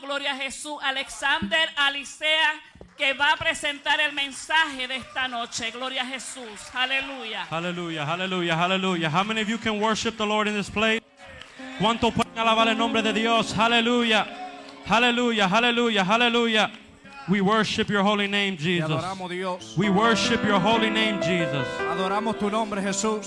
gloria 0.00 0.32
a 0.32 0.36
Jesús, 0.36 0.78
Alexander 0.82 1.68
Alicea, 1.76 2.60
que 2.96 3.12
va 3.12 3.32
a 3.32 3.36
presentar 3.36 4.00
el 4.00 4.12
mensaje 4.12 4.88
de 4.88 4.96
esta 4.96 5.28
noche. 5.28 5.70
Gloria 5.70 6.02
a 6.02 6.06
Jesús. 6.06 6.70
Aleluya. 6.74 7.44
Hallelujah, 7.50 8.04
hallelujah, 8.06 8.56
hallelujah. 8.56 9.10
How 9.10 9.24
many 9.24 9.42
of 9.42 9.48
you 9.48 9.58
can 9.58 9.80
worship 9.80 10.16
the 10.16 10.26
Lord 10.26 10.48
in 10.48 10.54
this 10.54 10.70
place? 10.70 11.00
¿Cuánto 11.78 12.10
pueden 12.10 12.38
alabar 12.38 12.68
el 12.68 12.76
nombre 12.76 13.02
de 13.02 13.12
Dios? 13.12 13.52
Hallelujah, 13.52 14.26
hallelujah, 14.86 15.46
hallelujah, 15.48 16.04
hallelujah. 16.04 16.70
We 17.28 17.40
worship 17.40 17.88
your 17.90 18.02
holy 18.04 18.28
name, 18.28 18.56
Te 18.56 18.62
Jesus. 18.78 18.88
adoramos 18.90 19.28
Dios. 19.28 19.76
We 19.76 19.90
worship 19.90 20.44
your 20.44 20.60
holy 20.60 20.90
name, 20.90 21.20
Jesus. 21.20 21.66
Adoramos 21.80 22.38
tu 22.38 22.48
nombre 22.50 22.80
Jesús. 22.80 23.26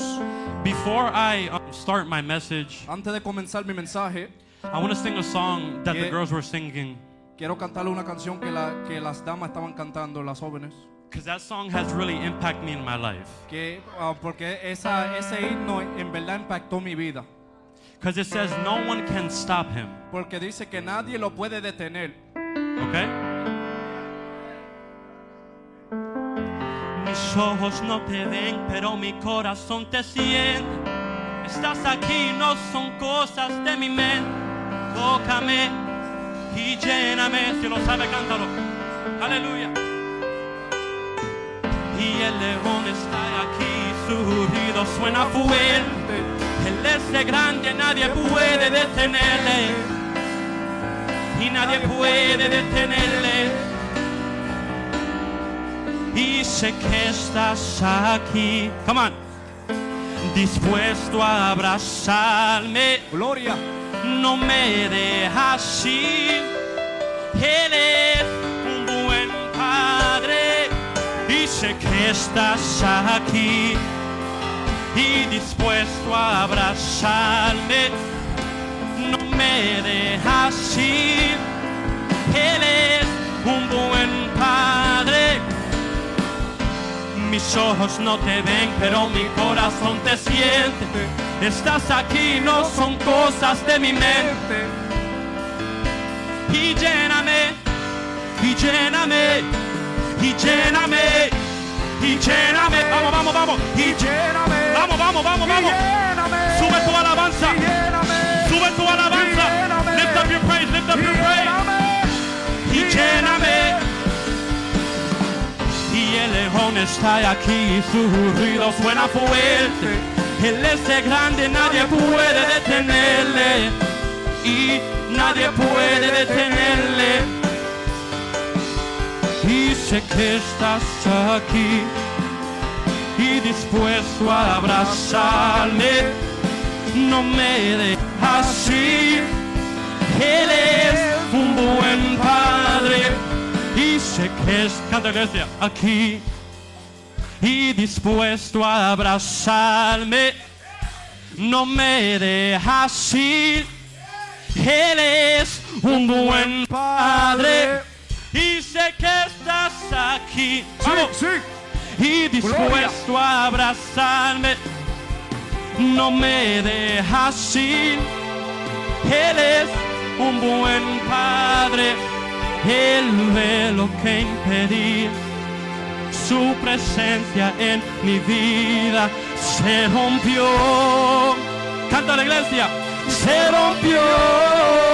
Before 0.63 1.11
I 1.13 1.49
um, 1.49 1.73
start 1.73 2.07
my 2.07 2.21
message, 2.21 2.85
Antes 2.87 3.11
de 3.13 3.19
comenzar 3.19 3.65
mi 3.65 3.73
mensaje, 3.73 4.29
I 4.63 4.77
want 4.79 4.89
to 4.89 4.95
sing 4.95 5.17
a 5.17 5.23
song 5.23 5.83
that 5.83 5.93
the 5.93 6.09
girls 6.09 6.31
were 6.31 6.41
singing. 6.41 6.97
quiero 7.39 7.57
cantarle 7.57 7.89
una 7.89 8.03
canción 8.03 8.37
que, 8.37 8.51
la, 8.51 8.83
que 8.85 8.99
las 8.99 9.23
damas 9.23 9.49
estaban 9.49 9.73
cantando, 9.73 10.21
las 10.21 10.41
jóvenes. 10.41 10.73
Because 11.09 11.25
that 11.25 11.39
song 11.39 11.71
has 11.71 11.91
really 11.93 12.17
impacted 12.17 12.63
me 12.65 12.73
in 12.73 12.83
my 12.83 12.95
life. 12.95 13.27
Que, 13.47 13.81
ah, 13.97 14.13
porque 14.13 14.59
esa, 14.61 15.17
ese 15.17 15.39
himno 15.41 15.81
en 15.81 16.11
verdad 16.11 16.41
impactó 16.41 16.81
mi 16.81 16.95
vida. 16.95 17.23
Because 17.97 18.17
it 18.17 18.27
says 18.27 18.51
no 18.63 18.75
one 18.87 19.07
can 19.07 19.29
stop 19.29 19.67
him. 19.71 19.87
Porque 20.11 20.39
dice 20.39 20.67
que 20.69 20.81
nadie 20.81 21.17
lo 21.17 21.31
puede 21.31 21.61
detener. 21.61 22.13
Okay? 22.35 23.07
Mis 27.05 27.37
ojos 27.37 27.81
no 27.83 28.01
te 28.01 28.25
ven, 28.25 28.65
pero 28.67 28.97
mi 28.97 29.13
corazón 29.13 29.89
te 29.89 30.03
siente. 30.03 30.91
Estás 31.45 31.83
aquí, 31.85 32.33
no 32.37 32.55
son 32.71 32.91
cosas 32.99 33.63
de 33.63 33.77
mi 33.77 33.89
mente. 33.89 34.48
Tócame 34.95 35.69
y 36.55 36.77
lléname. 36.77 37.55
Si 37.61 37.67
lo 37.67 37.77
sabe, 37.85 38.07
cántalo. 38.09 38.45
Aleluya. 39.21 39.69
Y 41.99 42.21
el 42.21 42.39
león 42.39 42.85
está 42.87 43.41
aquí, 43.43 43.75
su 44.07 44.15
rugido 44.15 44.85
suena 44.97 45.25
fuerte. 45.25 46.15
Él 46.65 46.85
es 46.85 47.11
de 47.11 47.23
grande, 47.23 47.73
nadie 47.73 48.07
puede 48.09 48.69
detenerle 48.69 49.75
y 51.41 51.49
nadie 51.49 51.79
puede 51.79 52.49
detenerle. 52.49 53.51
Y 56.15 56.43
sé 56.43 56.73
que 56.73 57.09
estás 57.09 57.81
aquí, 57.81 58.69
come 58.85 58.99
on, 59.01 59.13
dispuesto 60.35 61.21
a 61.21 61.51
abrazarme, 61.51 62.99
Gloria. 63.11 63.55
No 64.21 64.37
me 64.37 64.89
dejas 64.89 65.85
ir. 65.85 66.43
Él 67.35 67.73
es 67.73 68.23
un 68.65 69.05
buen 69.05 69.29
padre 69.57 70.69
y 71.29 71.47
sé 71.47 71.75
que 71.77 72.09
estás 72.09 72.83
aquí 72.83 73.75
y 74.95 75.25
dispuesto 75.27 76.15
a 76.15 76.43
abrazarme 76.43 77.89
no 79.11 79.17
me 79.35 79.81
dejas 79.81 80.77
ir. 80.77 81.37
Él 82.35 82.61
es 82.63 83.07
un 83.45 83.69
buen 83.69 84.29
padre. 84.37 85.39
Mis 87.29 87.55
ojos 87.55 87.99
no 87.99 88.17
te 88.17 88.41
ven, 88.41 88.69
pero 88.79 89.07
mi 89.09 89.25
corazón 89.35 89.99
te 90.03 90.17
siente. 90.17 91.07
Estás 91.41 91.89
aquí, 91.91 92.41
no 92.43 92.65
son 92.65 92.95
cosas 92.97 93.65
de 93.67 93.79
mi 93.79 93.93
mente. 93.93 94.65
Y 96.51 96.73
lléname, 96.73 97.53
y 98.41 98.55
lléname, 98.55 99.43
y 100.21 100.33
lléname, 100.33 101.29
y 102.01 102.17
lléname. 102.17 102.83
Vamos, 102.89 103.11
vamos, 103.11 103.33
vamos. 103.33 103.59
Y 103.75 103.93
Lléname. 103.93 104.73
vamos, 104.73 104.97
vamos, 104.97 105.23
vamos, 105.23 105.47
vamos. 105.47 105.71
Sube 106.57 106.81
tu 106.81 106.97
alabanza. 106.97 107.47
Sube 108.49 108.71
tu 108.75 108.87
alabanza. 108.87 109.45
Lift 109.95 110.17
up 110.17 110.31
your 110.31 110.41
praise, 110.41 110.71
lift 110.71 110.89
up 110.89 110.99
your 110.99 111.13
praise. 111.13 111.49
Y 112.73 112.89
lléname. 112.89 113.68
El 116.23 116.33
león 116.33 116.77
está 116.77 117.31
aquí 117.31 117.81
su 117.91 118.01
ruido 118.37 118.71
suena 118.81 119.07
fuerte. 119.07 119.89
Él 120.43 120.65
es 120.65 120.87
de 120.87 121.01
grande, 121.01 121.47
nadie 121.47 121.85
puede 121.85 122.41
detenerle. 122.55 123.69
Y 124.43 124.81
nadie 125.15 125.49
puede 125.51 126.11
detenerle. 126.19 127.11
Y 129.43 129.75
sé 129.75 130.01
que 130.13 130.37
estás 130.37 130.83
aquí 131.37 131.83
y 133.17 133.39
dispuesto 133.39 134.31
a 134.31 134.55
abrazarme. 134.57 135.93
No 136.95 137.23
me 137.23 137.75
dejas 137.83 138.69
ir. 138.69 139.23
Él 140.21 140.49
es 140.49 141.33
un 141.33 141.55
buen 141.55 142.17
padre 142.17 142.58
y 143.79 143.99
sé 143.99 144.29
que 144.45 144.65
es 144.65 144.73
iglesia 144.91 145.47
aquí 145.61 146.19
y 147.41 147.73
dispuesto 147.73 148.63
a 148.63 148.91
abrazarme. 148.91 150.33
No 151.37 151.65
me 151.65 152.19
dejas 152.19 153.13
ir. 153.13 153.65
Él 154.55 154.99
es 154.99 155.61
un 155.81 156.07
buen 156.07 156.67
padre 156.67 157.81
y 158.33 158.61
sé 158.61 158.93
que 158.97 159.23
estás 159.27 159.73
aquí. 159.93 160.65
Vamos. 160.85 161.15
Sí, 161.17 161.25
sí. 161.97 162.05
y 162.05 162.27
dispuesto 162.27 163.17
a 163.17 163.45
abrazarme. 163.45 164.55
No 165.77 166.11
me 166.11 166.61
dejas 166.61 167.55
ir. 167.55 167.99
Él 169.05 169.37
es 169.39 169.69
un 170.19 170.41
buen 170.41 170.99
padre. 171.07 172.08
Él 172.67 173.05
ve 173.33 173.71
lo 173.71 173.89
que 174.01 174.21
impedir. 174.21 175.09
Su 176.27 176.53
presencia 176.61 177.53
en 177.59 177.81
mi 178.03 178.19
vida 178.19 179.09
se 179.35 179.87
rompió. 179.87 180.45
Canta 181.89 182.15
la 182.15 182.23
iglesia. 182.23 182.67
Se 183.07 183.51
rompió. 183.51 184.88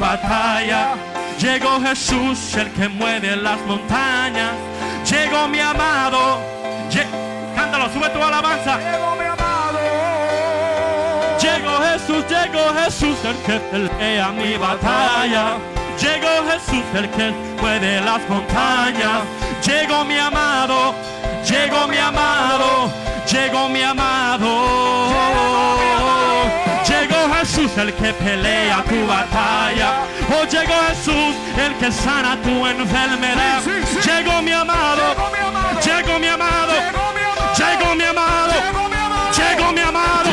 Tu 0.00 0.06
batalla. 0.06 0.94
Llegó 1.38 1.80
Jesús 1.80 2.54
el 2.56 2.70
que 2.72 2.88
mueve 2.88 3.36
las 3.36 3.58
montañas. 3.66 4.52
Llegó 5.10 5.48
mi 5.48 5.60
amado. 5.60 6.38
Lle- 6.90 7.06
Cántalo, 7.54 7.88
sube 7.92 8.08
tu 8.10 8.22
alabanza. 8.22 8.78
Llegó 8.78 9.14
mi 9.16 9.24
amado. 9.24 9.78
Llegó 11.40 11.72
Jesús, 11.88 12.24
llegó 12.28 12.74
Jesús 12.84 13.16
el 13.24 13.36
que 13.46 13.58
pelea 13.70 14.28
mi 14.30 14.56
batalla. 14.56 15.56
Llegó 16.00 16.32
Jesús 16.50 16.84
el 16.94 17.08
que 17.10 17.32
mueve 17.60 18.00
las 18.00 18.20
montañas. 18.28 19.22
Llegó 19.64 20.04
mi 20.04 20.18
amado, 20.18 20.94
llegó 21.46 21.86
mi 21.88 21.98
amado, 21.98 22.90
llegó 23.30 23.68
mi 23.68 23.82
amado. 23.82 24.48
Llegó 25.08 25.79
Jesús 27.70 27.78
el 27.78 27.94
que 27.94 28.12
pelea 28.14 28.82
tu 28.84 29.06
batalla. 29.06 30.02
Oh, 30.28 30.44
llegó 30.44 30.74
Jesús 30.88 31.34
el 31.56 31.74
que 31.76 31.92
sana 31.92 32.36
tu 32.42 32.66
enfermedad. 32.66 33.60
Sí, 33.64 33.70
sí, 33.84 33.98
sí. 34.02 34.10
Llegó 34.10 34.42
mi 34.42 34.52
amado, 34.52 35.14
Llegó 35.14 35.30
mi 35.30 35.38
amado. 35.38 35.80
llegó 35.84 36.18
mi 36.18 36.28
amado, 36.28 36.72
Llegó 36.72 37.12
mi 37.14 37.22
amado. 37.22 37.54
llegó 37.56 37.94
mi 37.94 38.04
amado. 38.04 38.52
Llegó 38.52 38.88
mi 38.90 38.96
amado. 38.96 39.30
Llegó 39.36 39.72
mi 39.72 39.80
amado. 39.80 40.30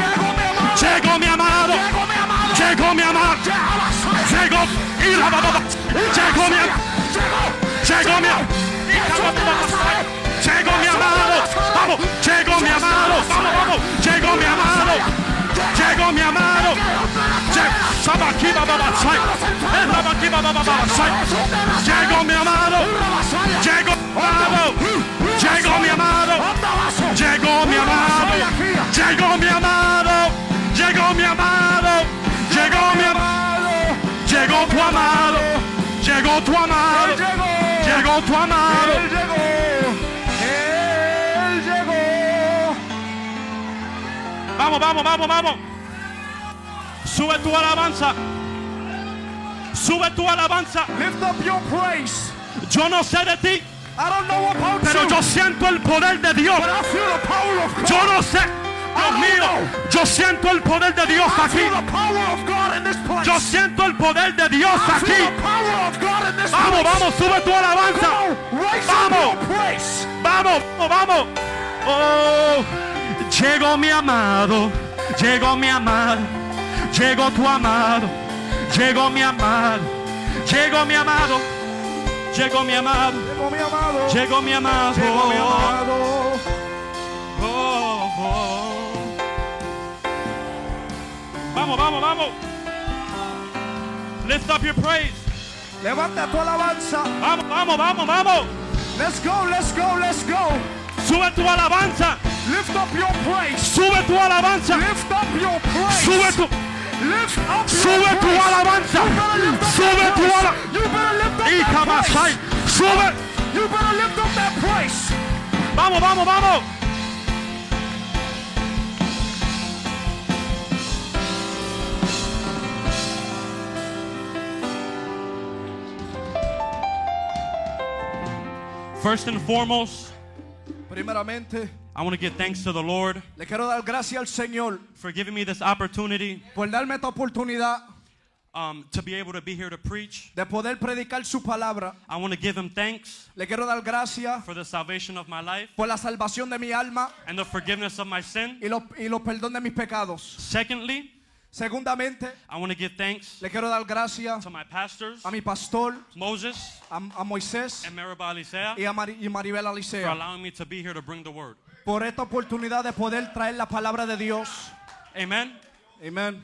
Llegó 0.78 1.20
mi 1.20 1.26
amado. 1.28 1.74
Llegó 1.74 2.08
mi 2.08 2.08
amado. 2.08 2.08
Llegó 2.08 2.08
mi 2.08 2.16
amado. 2.16 2.56
Llegó 2.58 2.94
mi 2.94 3.02
amado. 3.04 3.36
Llegó 3.46 3.74
la 3.78 3.90
suerte. 4.02 4.34
Llegó. 4.34 4.62
Y 5.00 5.16
la. 5.16 5.28
Llegó 6.18 6.44
mi 6.50 6.58
amado. 6.58 6.88
Llegó 7.88 8.16
mi. 8.22 8.28
Llegó 10.48 10.74
mi 10.78 10.88
amado. 10.88 11.38
Vamos. 11.76 12.00
Llegó 12.26 12.60
mi 12.60 12.70
amado. 12.70 13.16
Vamos, 13.30 13.54
vamos. 13.58 13.78
Llegó 14.06 14.36
mi 14.36 14.46
amado. 14.46 15.28
Llegó 15.78 16.12
mi 16.12 16.22
amado. 16.22 16.76
Llegó 21.84 22.24
mi 22.24 22.34
amado. 22.36 22.78
Llegó 23.62 23.74
mi 23.74 23.84
amado. 23.84 23.96
Llegó 25.42 25.80
mi 25.80 25.90
amado. 25.90 26.34
Llegó 27.16 27.66
mi 27.66 27.76
amado. 27.76 28.38
Llegó 28.94 29.38
mi 29.38 29.50
amado. 29.50 30.32
Llegó 30.76 31.14
mi 31.14 31.24
amado. 31.24 32.06
Llegó 32.54 32.96
mi 32.96 33.04
amado. 33.04 33.70
Llegó 34.28 34.68
tu 34.68 34.82
amado. 34.82 35.40
Llegó 36.04 36.42
tu 36.44 36.56
amado. 36.56 37.16
Llegó 37.86 38.22
tu 38.22 38.36
amado. 38.36 39.47
Vamos, 44.68 44.82
vamos, 44.82 45.04
vamos, 45.04 45.28
vamos. 45.28 45.56
Sube 47.06 47.40
tu 47.40 47.56
alabanza. 47.56 48.14
Sube 49.74 50.12
tu 50.12 50.28
alabanza. 50.28 50.86
Lift 51.00 51.24
up 51.24 51.42
your 51.46 51.62
praise. 51.70 52.34
Yo 52.70 52.90
no 52.90 53.02
sé 53.02 53.24
de 53.24 53.38
ti, 53.38 53.64
I 53.98 54.10
don't 54.10 54.28
know 54.28 54.52
about 54.52 54.82
pero 54.82 55.04
you, 55.04 55.10
yo 55.10 55.22
siento 55.22 55.70
el 55.70 55.80
poder 55.80 56.20
de 56.20 56.34
Dios. 56.34 56.60
but 56.60 56.70
I 56.70 56.84
feel 56.84 57.08
the 57.14 57.28
power 57.28 57.60
of 57.64 57.76
God. 57.76 57.88
Yo 57.88 58.14
no 58.14 58.22
sé. 58.22 58.40
Dios 58.98 59.20
mío, 59.20 59.70
yo 59.90 60.06
siento 60.06 60.52
el 60.52 60.62
poder 60.62 60.94
de 60.96 61.06
Dios 61.06 61.32
aquí. 61.40 61.64
Yo 63.24 63.40
siento 63.40 63.86
el 63.86 63.96
poder 63.96 64.36
de 64.36 64.50
Dios 64.50 64.82
aquí. 64.90 65.14
Vamos, 66.52 66.84
vamos, 66.84 67.16
sube 67.16 67.40
tu 67.40 67.54
alabanza. 67.54 68.10
Vamos. 68.86 69.36
Vamos, 70.22 70.62
vamos, 70.78 70.90
vamos. 70.90 71.28
Oh, 71.88 72.64
llegó 73.40 73.78
mi 73.78 73.90
amado, 73.90 74.72
llegó 75.20 75.56
mi 75.56 75.68
amado, 75.68 76.22
llegó 76.98 77.30
tu 77.32 77.48
amado, 77.48 78.08
llegó 78.78 79.10
mi 79.10 79.22
amado, 79.22 79.82
llegó 80.50 80.86
mi 80.86 80.96
amado, 80.96 81.40
llegó 82.36 82.64
mi 82.64 82.74
amado, 82.76 83.18
Llegó 83.28 83.50
mi 83.52 83.58
amado. 83.60 84.08
llegó 84.14 84.42
mi 84.42 84.54
amado. 84.54 84.96
Llegó 84.96 85.28
mi 85.28 85.36
amado. 85.36 85.96
Oh, 87.42 88.12
oh. 88.20 88.74
Vamos, 91.56 91.78
vamos, 91.78 92.02
vamos. 92.02 92.28
Lift 94.28 94.50
up 94.50 94.64
your 94.64 94.76
praise. 94.76 95.14
Levanta 95.84 96.28
tu 96.32 96.38
alabanza. 96.40 97.04
Vamos, 97.22 97.46
vamos, 97.48 97.78
vamos, 97.78 98.08
vamos. 98.08 98.46
Let's 98.98 99.20
go, 99.24 99.46
let's 99.50 99.72
go, 99.74 99.96
let's 100.00 100.24
go. 100.24 100.50
Sube 101.08 101.32
tu 101.36 101.42
alabanza. 101.48 102.18
Lift 102.50 102.76
up 102.76 102.92
your 102.94 103.12
praise. 103.26 103.60
Sube 103.62 104.00
tu 104.08 104.14
alabanza. 104.18 104.78
Lift 104.78 105.12
up 105.12 105.28
your 105.42 105.60
praise. 105.60 106.00
Sube 106.06 106.30
tu, 106.40 106.46
Lift 107.12 107.38
up 107.50 107.68
your 107.68 107.68
sube 107.68 108.10
tu 108.10 108.26
praise. 108.26 108.42
alabanza. 108.48 109.02
Sube 109.76 110.06
tu 110.16 110.22
praise. 110.22 110.34
alabanza. 110.34 110.74
You 110.74 110.84
better 110.94 111.16
lift 111.22 111.40
up 111.40 111.48
Y 111.48 111.58
that 111.60 111.74
Kamasai. 111.76 112.14
praise. 112.14 112.72
Sube. 112.78 113.08
You 113.56 113.64
better 113.68 113.94
lift 114.02 114.18
up 114.24 114.32
that 114.40 114.54
praise. 114.64 115.00
Vamos, 115.76 116.00
vamos, 116.00 116.26
vamos. 116.26 116.64
First 129.02 129.28
and 129.28 129.40
foremost, 129.42 130.12
Primeramente, 130.90 131.70
I 131.98 132.04
want 132.04 132.14
to 132.14 132.20
give 132.20 132.36
thanks 132.36 132.64
to 132.64 132.72
the 132.72 132.84
Lord 132.84 133.24
le 133.38 133.46
quiero 133.48 133.66
dar 133.68 133.82
gracias 133.82 134.20
al 134.20 134.28
Señor 134.28 134.80
for 134.94 135.12
giving 135.12 135.34
me 135.34 135.44
this 135.44 135.64
opportunity 135.64 136.44
por 136.54 136.68
darme 136.68 136.94
esta 136.94 137.08
oportunidad 137.08 137.82
um, 138.54 138.86
to 138.92 139.02
be 139.02 139.16
able 139.16 139.34
to 139.34 139.42
be 139.42 139.56
here 139.56 139.70
to 139.72 139.80
preach. 139.80 140.32
de 140.36 140.46
poder 140.46 140.76
predicar 140.78 141.26
su 141.26 141.40
palabra. 141.40 141.96
I 142.08 142.18
want 142.18 142.34
to 142.36 142.40
give 142.40 142.56
him 142.56 142.70
thanks 142.70 143.30
Le 143.36 143.48
quiero 143.48 143.66
dar 143.66 143.82
gracias 143.82 144.46
for 144.46 144.54
the 144.54 144.64
salvation 144.64 145.18
of 145.18 145.28
my 145.28 145.42
life 145.42 145.70
por 145.76 145.88
la 145.88 145.96
salvación 145.98 146.52
de 146.52 146.60
mi 146.60 146.72
alma 146.72 147.12
and 147.26 147.36
the 147.38 147.46
forgiveness 147.46 147.98
of 147.98 148.06
my 148.08 148.22
sin. 148.22 148.60
y 148.62 148.68
los 148.68 148.84
y 149.00 149.08
los 149.08 149.22
perdón 149.22 149.54
de 149.54 149.60
mis 149.62 149.74
pecados. 149.74 150.22
Secondly, 150.22 151.12
Segundamente, 151.50 152.30
I 152.50 152.60
want 152.60 152.72
to 152.72 152.78
give 152.78 152.92
thanks 152.98 153.42
le 153.42 153.50
quiero 153.50 153.70
dar 153.70 153.84
gracias 153.86 154.44
to 154.44 154.52
my 154.52 154.64
pastors, 154.64 155.26
a 155.26 155.32
mi 155.32 155.42
pastor, 155.42 155.96
Moses 156.16 156.80
a, 156.92 156.98
a 156.98 157.24
Moisés 157.26 157.88
and 157.88 157.96
Maribel 157.96 158.36
Elisea, 158.38 158.76
y 158.78 158.84
a 158.84 158.94
Mari- 158.94 159.18
y 159.20 159.28
Maribel 159.28 159.64
for 159.84 160.10
allowing 160.10 160.44
me 160.44 160.52
to 160.52 160.66
be 160.66 160.84
here 160.84 160.94
to 160.94 161.02
bring 161.02 161.24
the 161.24 161.32
word. 161.32 161.56
Por 161.88 162.04
esta 162.04 162.22
oportunidad 162.22 162.84
de 162.84 162.92
poder 162.92 163.32
traer 163.32 163.56
la 163.56 163.66
palabra 163.66 164.06
de 164.06 164.18
Dios. 164.18 164.50
Amen. 165.16 165.58
Amén. 166.06 166.44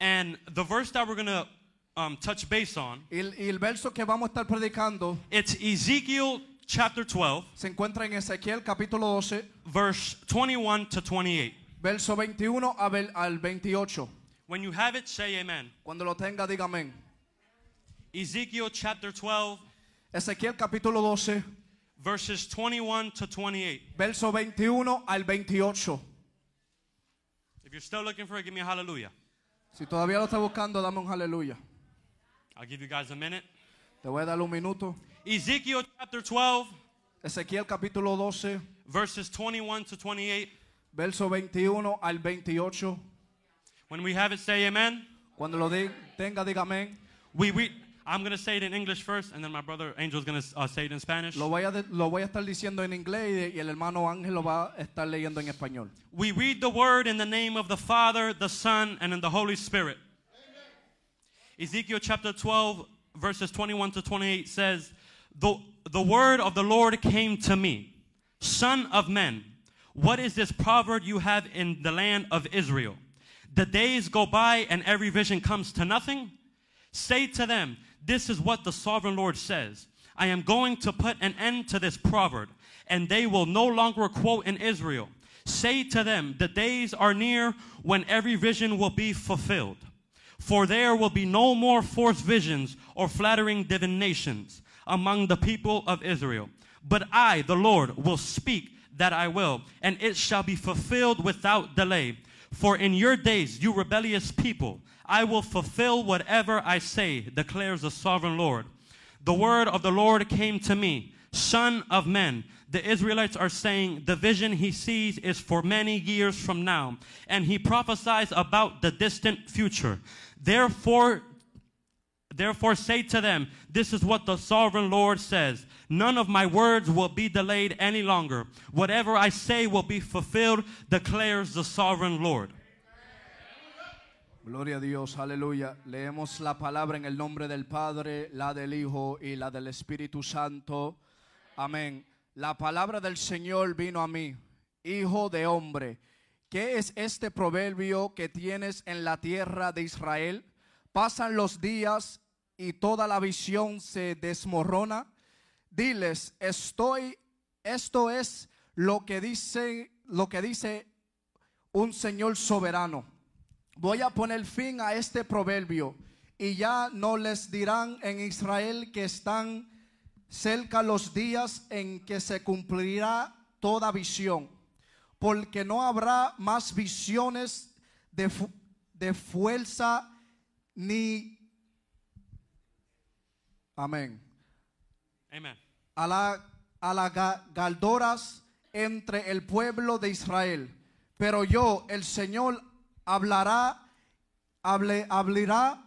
And 0.00 0.38
the 0.54 0.64
verse 0.64 0.90
that 0.92 1.06
we're 1.06 1.14
going 1.14 1.26
to 1.26 1.46
um, 1.94 2.16
touch 2.16 2.48
base 2.48 2.78
on, 2.78 3.04
el, 3.10 3.34
el 3.36 3.58
verso 3.58 3.90
que 3.90 4.02
vamos 4.06 4.30
a 4.30 4.32
estar 4.32 4.46
predicando 4.46 5.18
it's 5.30 5.54
Ezekiel 5.60 6.40
chapter 6.66 7.04
12, 7.04 7.44
se 7.54 7.68
encuentra 7.68 8.06
en 8.06 8.14
Ezequiel 8.14 8.62
capítulo 8.64 9.06
12, 9.20 9.44
verse 9.66 10.16
21 10.26 10.86
to 10.88 11.02
28. 11.02 11.54
verso 11.82 12.16
21 12.16 12.74
a 12.78 12.88
ver- 12.88 13.10
al 13.14 13.38
28. 13.38 14.08
When 14.46 14.62
you 14.62 14.72
have 14.72 14.96
it, 14.96 15.06
say 15.06 15.38
amen. 15.38 15.70
Cuando 15.84 16.02
lo 16.06 16.14
tenga, 16.14 16.46
diga 16.46 16.64
amén. 16.64 16.94
Ezekiel 18.10 18.70
chapter 18.72 19.12
12, 19.12 19.58
Ezequiel 20.14 20.56
capítulo 20.56 21.02
12, 21.02 21.44
verses 22.06 22.46
21 22.46 23.10
to 23.10 23.26
28. 23.26 23.80
verso 23.98 24.30
21 24.30 25.02
al 25.08 25.24
28. 25.24 25.98
If 27.64 27.72
you're 27.72 27.80
still 27.80 28.04
looking 28.04 28.26
for 28.28 28.38
it, 28.38 28.44
give 28.44 28.54
me 28.54 28.60
a 28.60 28.64
hallelujah. 28.64 29.10
Si 29.72 29.84
todavía 29.86 30.18
lo 30.20 30.26
está 30.26 30.38
buscando, 30.38 30.80
dame 30.80 30.98
un 30.98 31.08
aleluya. 31.08 31.56
I'll 32.56 32.64
give 32.64 32.80
you 32.80 32.86
guys 32.86 33.10
a 33.10 33.16
minute. 33.16 33.42
Te 34.02 34.08
voy 34.08 34.22
a 34.22 34.26
dar 34.26 34.40
un 34.40 34.48
minuto. 34.48 34.94
Ezekiel 35.26 35.82
chapter 35.98 36.22
12, 36.22 36.68
Ezequiel 37.24 37.66
capítulo 37.66 38.16
12, 38.16 38.60
verses 38.86 39.28
21 39.28 39.84
to 39.84 39.96
28. 39.96 40.48
verso 40.94 41.28
21 41.28 41.98
al 42.00 42.18
28. 42.18 42.96
When 43.88 44.02
we 44.04 44.14
have 44.14 44.30
it, 44.32 44.38
say 44.38 44.64
amen. 44.64 45.04
Cuando 45.36 45.58
lo 45.58 45.68
di- 45.68 45.90
tenga, 46.16 46.44
diga 46.44 46.62
amén. 46.62 46.96
We, 47.34 47.50
we, 47.50 47.70
I'm 48.08 48.20
going 48.20 48.32
to 48.32 48.38
say 48.38 48.56
it 48.56 48.62
in 48.62 48.72
English 48.72 49.02
first, 49.02 49.32
and 49.34 49.42
then 49.42 49.50
my 49.50 49.60
brother 49.60 49.92
Angel's 49.98 50.24
going 50.24 50.40
to 50.40 50.46
uh, 50.56 50.66
say 50.68 50.84
it 50.84 50.92
in 50.92 51.00
Spanish. 51.00 51.36
Lo 51.36 51.48
voy, 51.48 51.66
a 51.66 51.72
de- 51.72 51.84
lo 51.90 52.08
voy 52.08 52.22
a 52.22 52.28
estar 52.28 52.44
diciendo 52.44 52.84
en 52.84 52.92
inglés 52.92 53.52
y, 53.52 53.56
y 53.56 53.60
el 53.60 53.68
hermano 53.68 54.06
Ángel 54.06 54.32
lo 54.32 54.42
va 54.42 54.72
a 54.78 54.82
estar 54.82 55.06
leyendo 55.10 55.38
en 55.38 55.48
español. 55.48 55.88
We 56.12 56.30
read 56.30 56.60
the 56.60 56.70
word 56.70 57.08
in 57.08 57.16
the 57.16 57.26
name 57.26 57.56
of 57.56 57.66
the 57.66 57.76
Father, 57.76 58.32
the 58.32 58.48
Son, 58.48 58.96
and 59.00 59.12
in 59.12 59.20
the 59.20 59.30
Holy 59.30 59.56
Spirit. 59.56 59.98
Ezekiel 61.58 61.98
chapter 61.98 62.32
12, 62.32 62.86
verses 63.16 63.50
21 63.50 63.90
to 63.92 64.02
28 64.02 64.46
says, 64.46 64.92
the, 65.38 65.56
the 65.90 66.02
word 66.02 66.38
of 66.38 66.54
the 66.54 66.62
Lord 66.62 67.00
came 67.00 67.36
to 67.38 67.56
me, 67.56 67.94
Son 68.40 68.86
of 68.92 69.08
man, 69.08 69.42
what 69.94 70.20
is 70.20 70.34
this 70.34 70.52
proverb 70.52 71.02
you 71.02 71.18
have 71.18 71.46
in 71.54 71.78
the 71.82 71.90
land 71.90 72.26
of 72.30 72.46
Israel? 72.52 72.96
The 73.54 73.64
days 73.64 74.08
go 74.08 74.26
by 74.26 74.66
and 74.68 74.82
every 74.84 75.08
vision 75.08 75.40
comes 75.40 75.72
to 75.72 75.84
nothing? 75.86 76.30
Say 76.92 77.26
to 77.28 77.46
them, 77.46 77.78
This 78.06 78.30
is 78.30 78.40
what 78.40 78.64
the 78.64 78.72
sovereign 78.72 79.16
Lord 79.16 79.36
says. 79.36 79.86
I 80.16 80.26
am 80.28 80.42
going 80.42 80.76
to 80.78 80.92
put 80.92 81.16
an 81.20 81.34
end 81.38 81.68
to 81.68 81.78
this 81.78 81.96
proverb, 81.96 82.48
and 82.86 83.08
they 83.08 83.26
will 83.26 83.46
no 83.46 83.66
longer 83.66 84.08
quote 84.08 84.46
in 84.46 84.56
Israel. 84.56 85.08
Say 85.44 85.84
to 85.90 86.02
them, 86.02 86.36
The 86.38 86.48
days 86.48 86.94
are 86.94 87.12
near 87.12 87.54
when 87.82 88.04
every 88.08 88.36
vision 88.36 88.78
will 88.78 88.90
be 88.90 89.12
fulfilled. 89.12 89.76
For 90.38 90.66
there 90.66 90.94
will 90.94 91.10
be 91.10 91.24
no 91.24 91.54
more 91.54 91.82
forced 91.82 92.24
visions 92.24 92.76
or 92.94 93.08
flattering 93.08 93.64
divinations 93.64 94.62
among 94.86 95.26
the 95.26 95.36
people 95.36 95.82
of 95.86 96.02
Israel. 96.02 96.48
But 96.86 97.08
I, 97.12 97.42
the 97.42 97.56
Lord, 97.56 97.96
will 97.96 98.16
speak 98.16 98.70
that 98.96 99.12
I 99.12 99.28
will, 99.28 99.62
and 99.82 99.98
it 100.00 100.16
shall 100.16 100.42
be 100.42 100.56
fulfilled 100.56 101.24
without 101.24 101.74
delay. 101.74 102.18
For 102.52 102.76
in 102.76 102.94
your 102.94 103.16
days, 103.16 103.62
you 103.62 103.72
rebellious 103.72 104.30
people, 104.30 104.80
I 105.08 105.24
will 105.24 105.42
fulfill 105.42 106.04
whatever 106.04 106.62
I 106.64 106.78
say, 106.78 107.20
declares 107.20 107.82
the 107.82 107.90
sovereign 107.90 108.36
Lord. 108.36 108.66
The 109.24 109.34
word 109.34 109.68
of 109.68 109.82
the 109.82 109.90
Lord 109.90 110.28
came 110.28 110.60
to 110.60 110.74
me, 110.74 111.14
Son 111.32 111.84
of 111.90 112.06
man. 112.06 112.44
The 112.68 112.84
Israelites 112.84 113.36
are 113.36 113.48
saying 113.48 114.02
the 114.06 114.16
vision 114.16 114.52
he 114.52 114.72
sees 114.72 115.18
is 115.18 115.38
for 115.38 115.62
many 115.62 115.98
years 115.98 116.36
from 116.36 116.64
now, 116.64 116.98
and 117.28 117.44
he 117.44 117.58
prophesies 117.58 118.32
about 118.32 118.82
the 118.82 118.90
distant 118.90 119.48
future. 119.48 120.00
Therefore, 120.40 121.22
Therefore, 122.34 122.74
say 122.74 123.02
to 123.04 123.22
them, 123.22 123.48
This 123.70 123.94
is 123.94 124.04
what 124.04 124.26
the 124.26 124.36
sovereign 124.36 124.90
Lord 124.90 125.20
says 125.20 125.64
None 125.88 126.18
of 126.18 126.28
my 126.28 126.44
words 126.44 126.90
will 126.90 127.08
be 127.08 127.28
delayed 127.28 127.76
any 127.78 128.02
longer. 128.02 128.46
Whatever 128.72 129.16
I 129.16 129.30
say 129.30 129.66
will 129.66 129.82
be 129.82 130.00
fulfilled, 130.00 130.64
declares 130.90 131.54
the 131.54 131.64
sovereign 131.64 132.22
Lord. 132.22 132.52
Gloria 134.46 134.76
a 134.76 134.80
Dios, 134.80 135.18
aleluya. 135.18 135.76
Leemos 135.86 136.38
la 136.38 136.56
palabra 136.56 136.96
en 136.96 137.04
el 137.04 137.16
nombre 137.16 137.48
del 137.48 137.66
Padre, 137.66 138.30
la 138.32 138.54
del 138.54 138.74
Hijo 138.74 139.18
y 139.20 139.34
la 139.34 139.50
del 139.50 139.66
Espíritu 139.66 140.22
Santo. 140.22 141.00
Amén. 141.56 142.06
La 142.34 142.56
palabra 142.56 143.00
del 143.00 143.16
Señor 143.16 143.74
vino 143.74 144.00
a 144.00 144.06
mí, 144.06 144.36
hijo 144.84 145.30
de 145.30 145.48
hombre. 145.48 145.98
¿Qué 146.48 146.78
es 146.78 146.92
este 146.94 147.32
proverbio 147.32 148.14
que 148.14 148.28
tienes 148.28 148.84
en 148.86 149.02
la 149.02 149.20
tierra 149.20 149.72
de 149.72 149.82
Israel? 149.82 150.44
Pasan 150.92 151.34
los 151.34 151.60
días 151.60 152.20
y 152.56 152.74
toda 152.74 153.08
la 153.08 153.18
visión 153.18 153.80
se 153.80 154.14
desmorona. 154.14 155.12
Diles, 155.70 156.36
estoy, 156.38 157.18
esto 157.64 158.10
es 158.10 158.48
lo 158.76 159.04
que 159.04 159.20
dice, 159.20 159.90
lo 160.04 160.28
que 160.28 160.40
dice 160.40 160.86
un 161.72 161.92
Señor 161.92 162.36
soberano. 162.36 163.15
Voy 163.76 164.00
a 164.02 164.10
poner 164.10 164.44
fin 164.46 164.80
a 164.80 164.94
este 164.94 165.24
proverbio 165.24 165.94
y 166.38 166.54
ya 166.56 166.88
no 166.92 167.16
les 167.16 167.50
dirán 167.50 167.98
en 168.02 168.20
Israel 168.20 168.90
que 168.92 169.04
están 169.04 169.68
cerca 170.28 170.82
los 170.82 171.12
días 171.14 171.66
en 171.70 172.04
que 172.04 172.20
se 172.20 172.42
cumplirá 172.42 173.34
toda 173.60 173.92
visión, 173.92 174.50
porque 175.18 175.64
no 175.64 175.82
habrá 175.82 176.34
más 176.38 176.74
visiones 176.74 177.74
de, 178.12 178.28
fu- 178.28 178.50
de 178.92 179.14
fuerza 179.14 180.10
ni... 180.74 181.34
Amén 183.76 184.20
Amen. 185.30 185.56
a 185.94 186.06
la, 186.06 186.50
a 186.80 186.94
la 186.94 187.12
ga- 187.12 187.44
galdoras 187.52 188.42
entre 188.72 189.30
el 189.30 189.44
pueblo 189.44 189.98
de 189.98 190.08
Israel. 190.10 190.74
Pero 191.18 191.44
yo, 191.44 191.86
el 191.90 192.04
Señor, 192.04 192.62
hablará, 193.06 193.80
hable, 194.62 195.06
hablará 195.08 195.82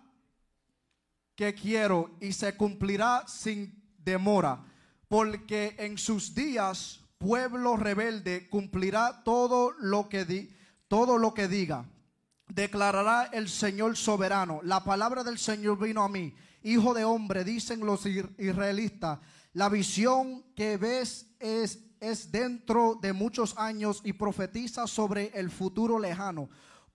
que 1.36 1.54
quiero 1.54 2.10
y 2.20 2.34
se 2.34 2.56
cumplirá 2.58 3.26
sin 3.28 3.80
demora. 3.98 4.66
Porque 5.08 5.76
en 5.78 5.98
sus 5.98 6.34
días, 6.34 7.02
pueblo 7.18 7.78
rebelde 7.78 8.50
cumplirá 8.50 9.24
todo 9.24 9.72
lo 9.80 10.10
que 10.10 10.26
di- 10.26 10.50
todo 10.88 11.18
lo 11.18 11.34
que 11.34 11.48
diga 11.48 11.86
declarará 12.48 13.30
el 13.32 13.48
Señor 13.48 13.96
soberano. 13.96 14.60
La 14.64 14.84
palabra 14.84 15.24
del 15.24 15.38
Señor 15.38 15.78
vino 15.78 16.04
a 16.04 16.10
mí. 16.10 16.34
Hijo 16.64 16.96
de 16.96 17.04
hombre, 17.06 17.44
dicen 17.44 17.86
los 17.86 18.06
israelitas, 18.08 19.20
la 19.54 19.70
visión 19.70 20.44
que 20.56 20.78
ves 20.78 21.28
es, 21.40 21.80
es 22.00 22.32
dentro 22.32 22.98
de 23.00 23.14
muchos 23.14 23.56
años 23.58 24.02
y 24.04 24.14
profetiza 24.14 24.88
sobre 24.88 25.28
el 25.36 25.52
futuro 25.52 26.00
lejano. 26.00 26.50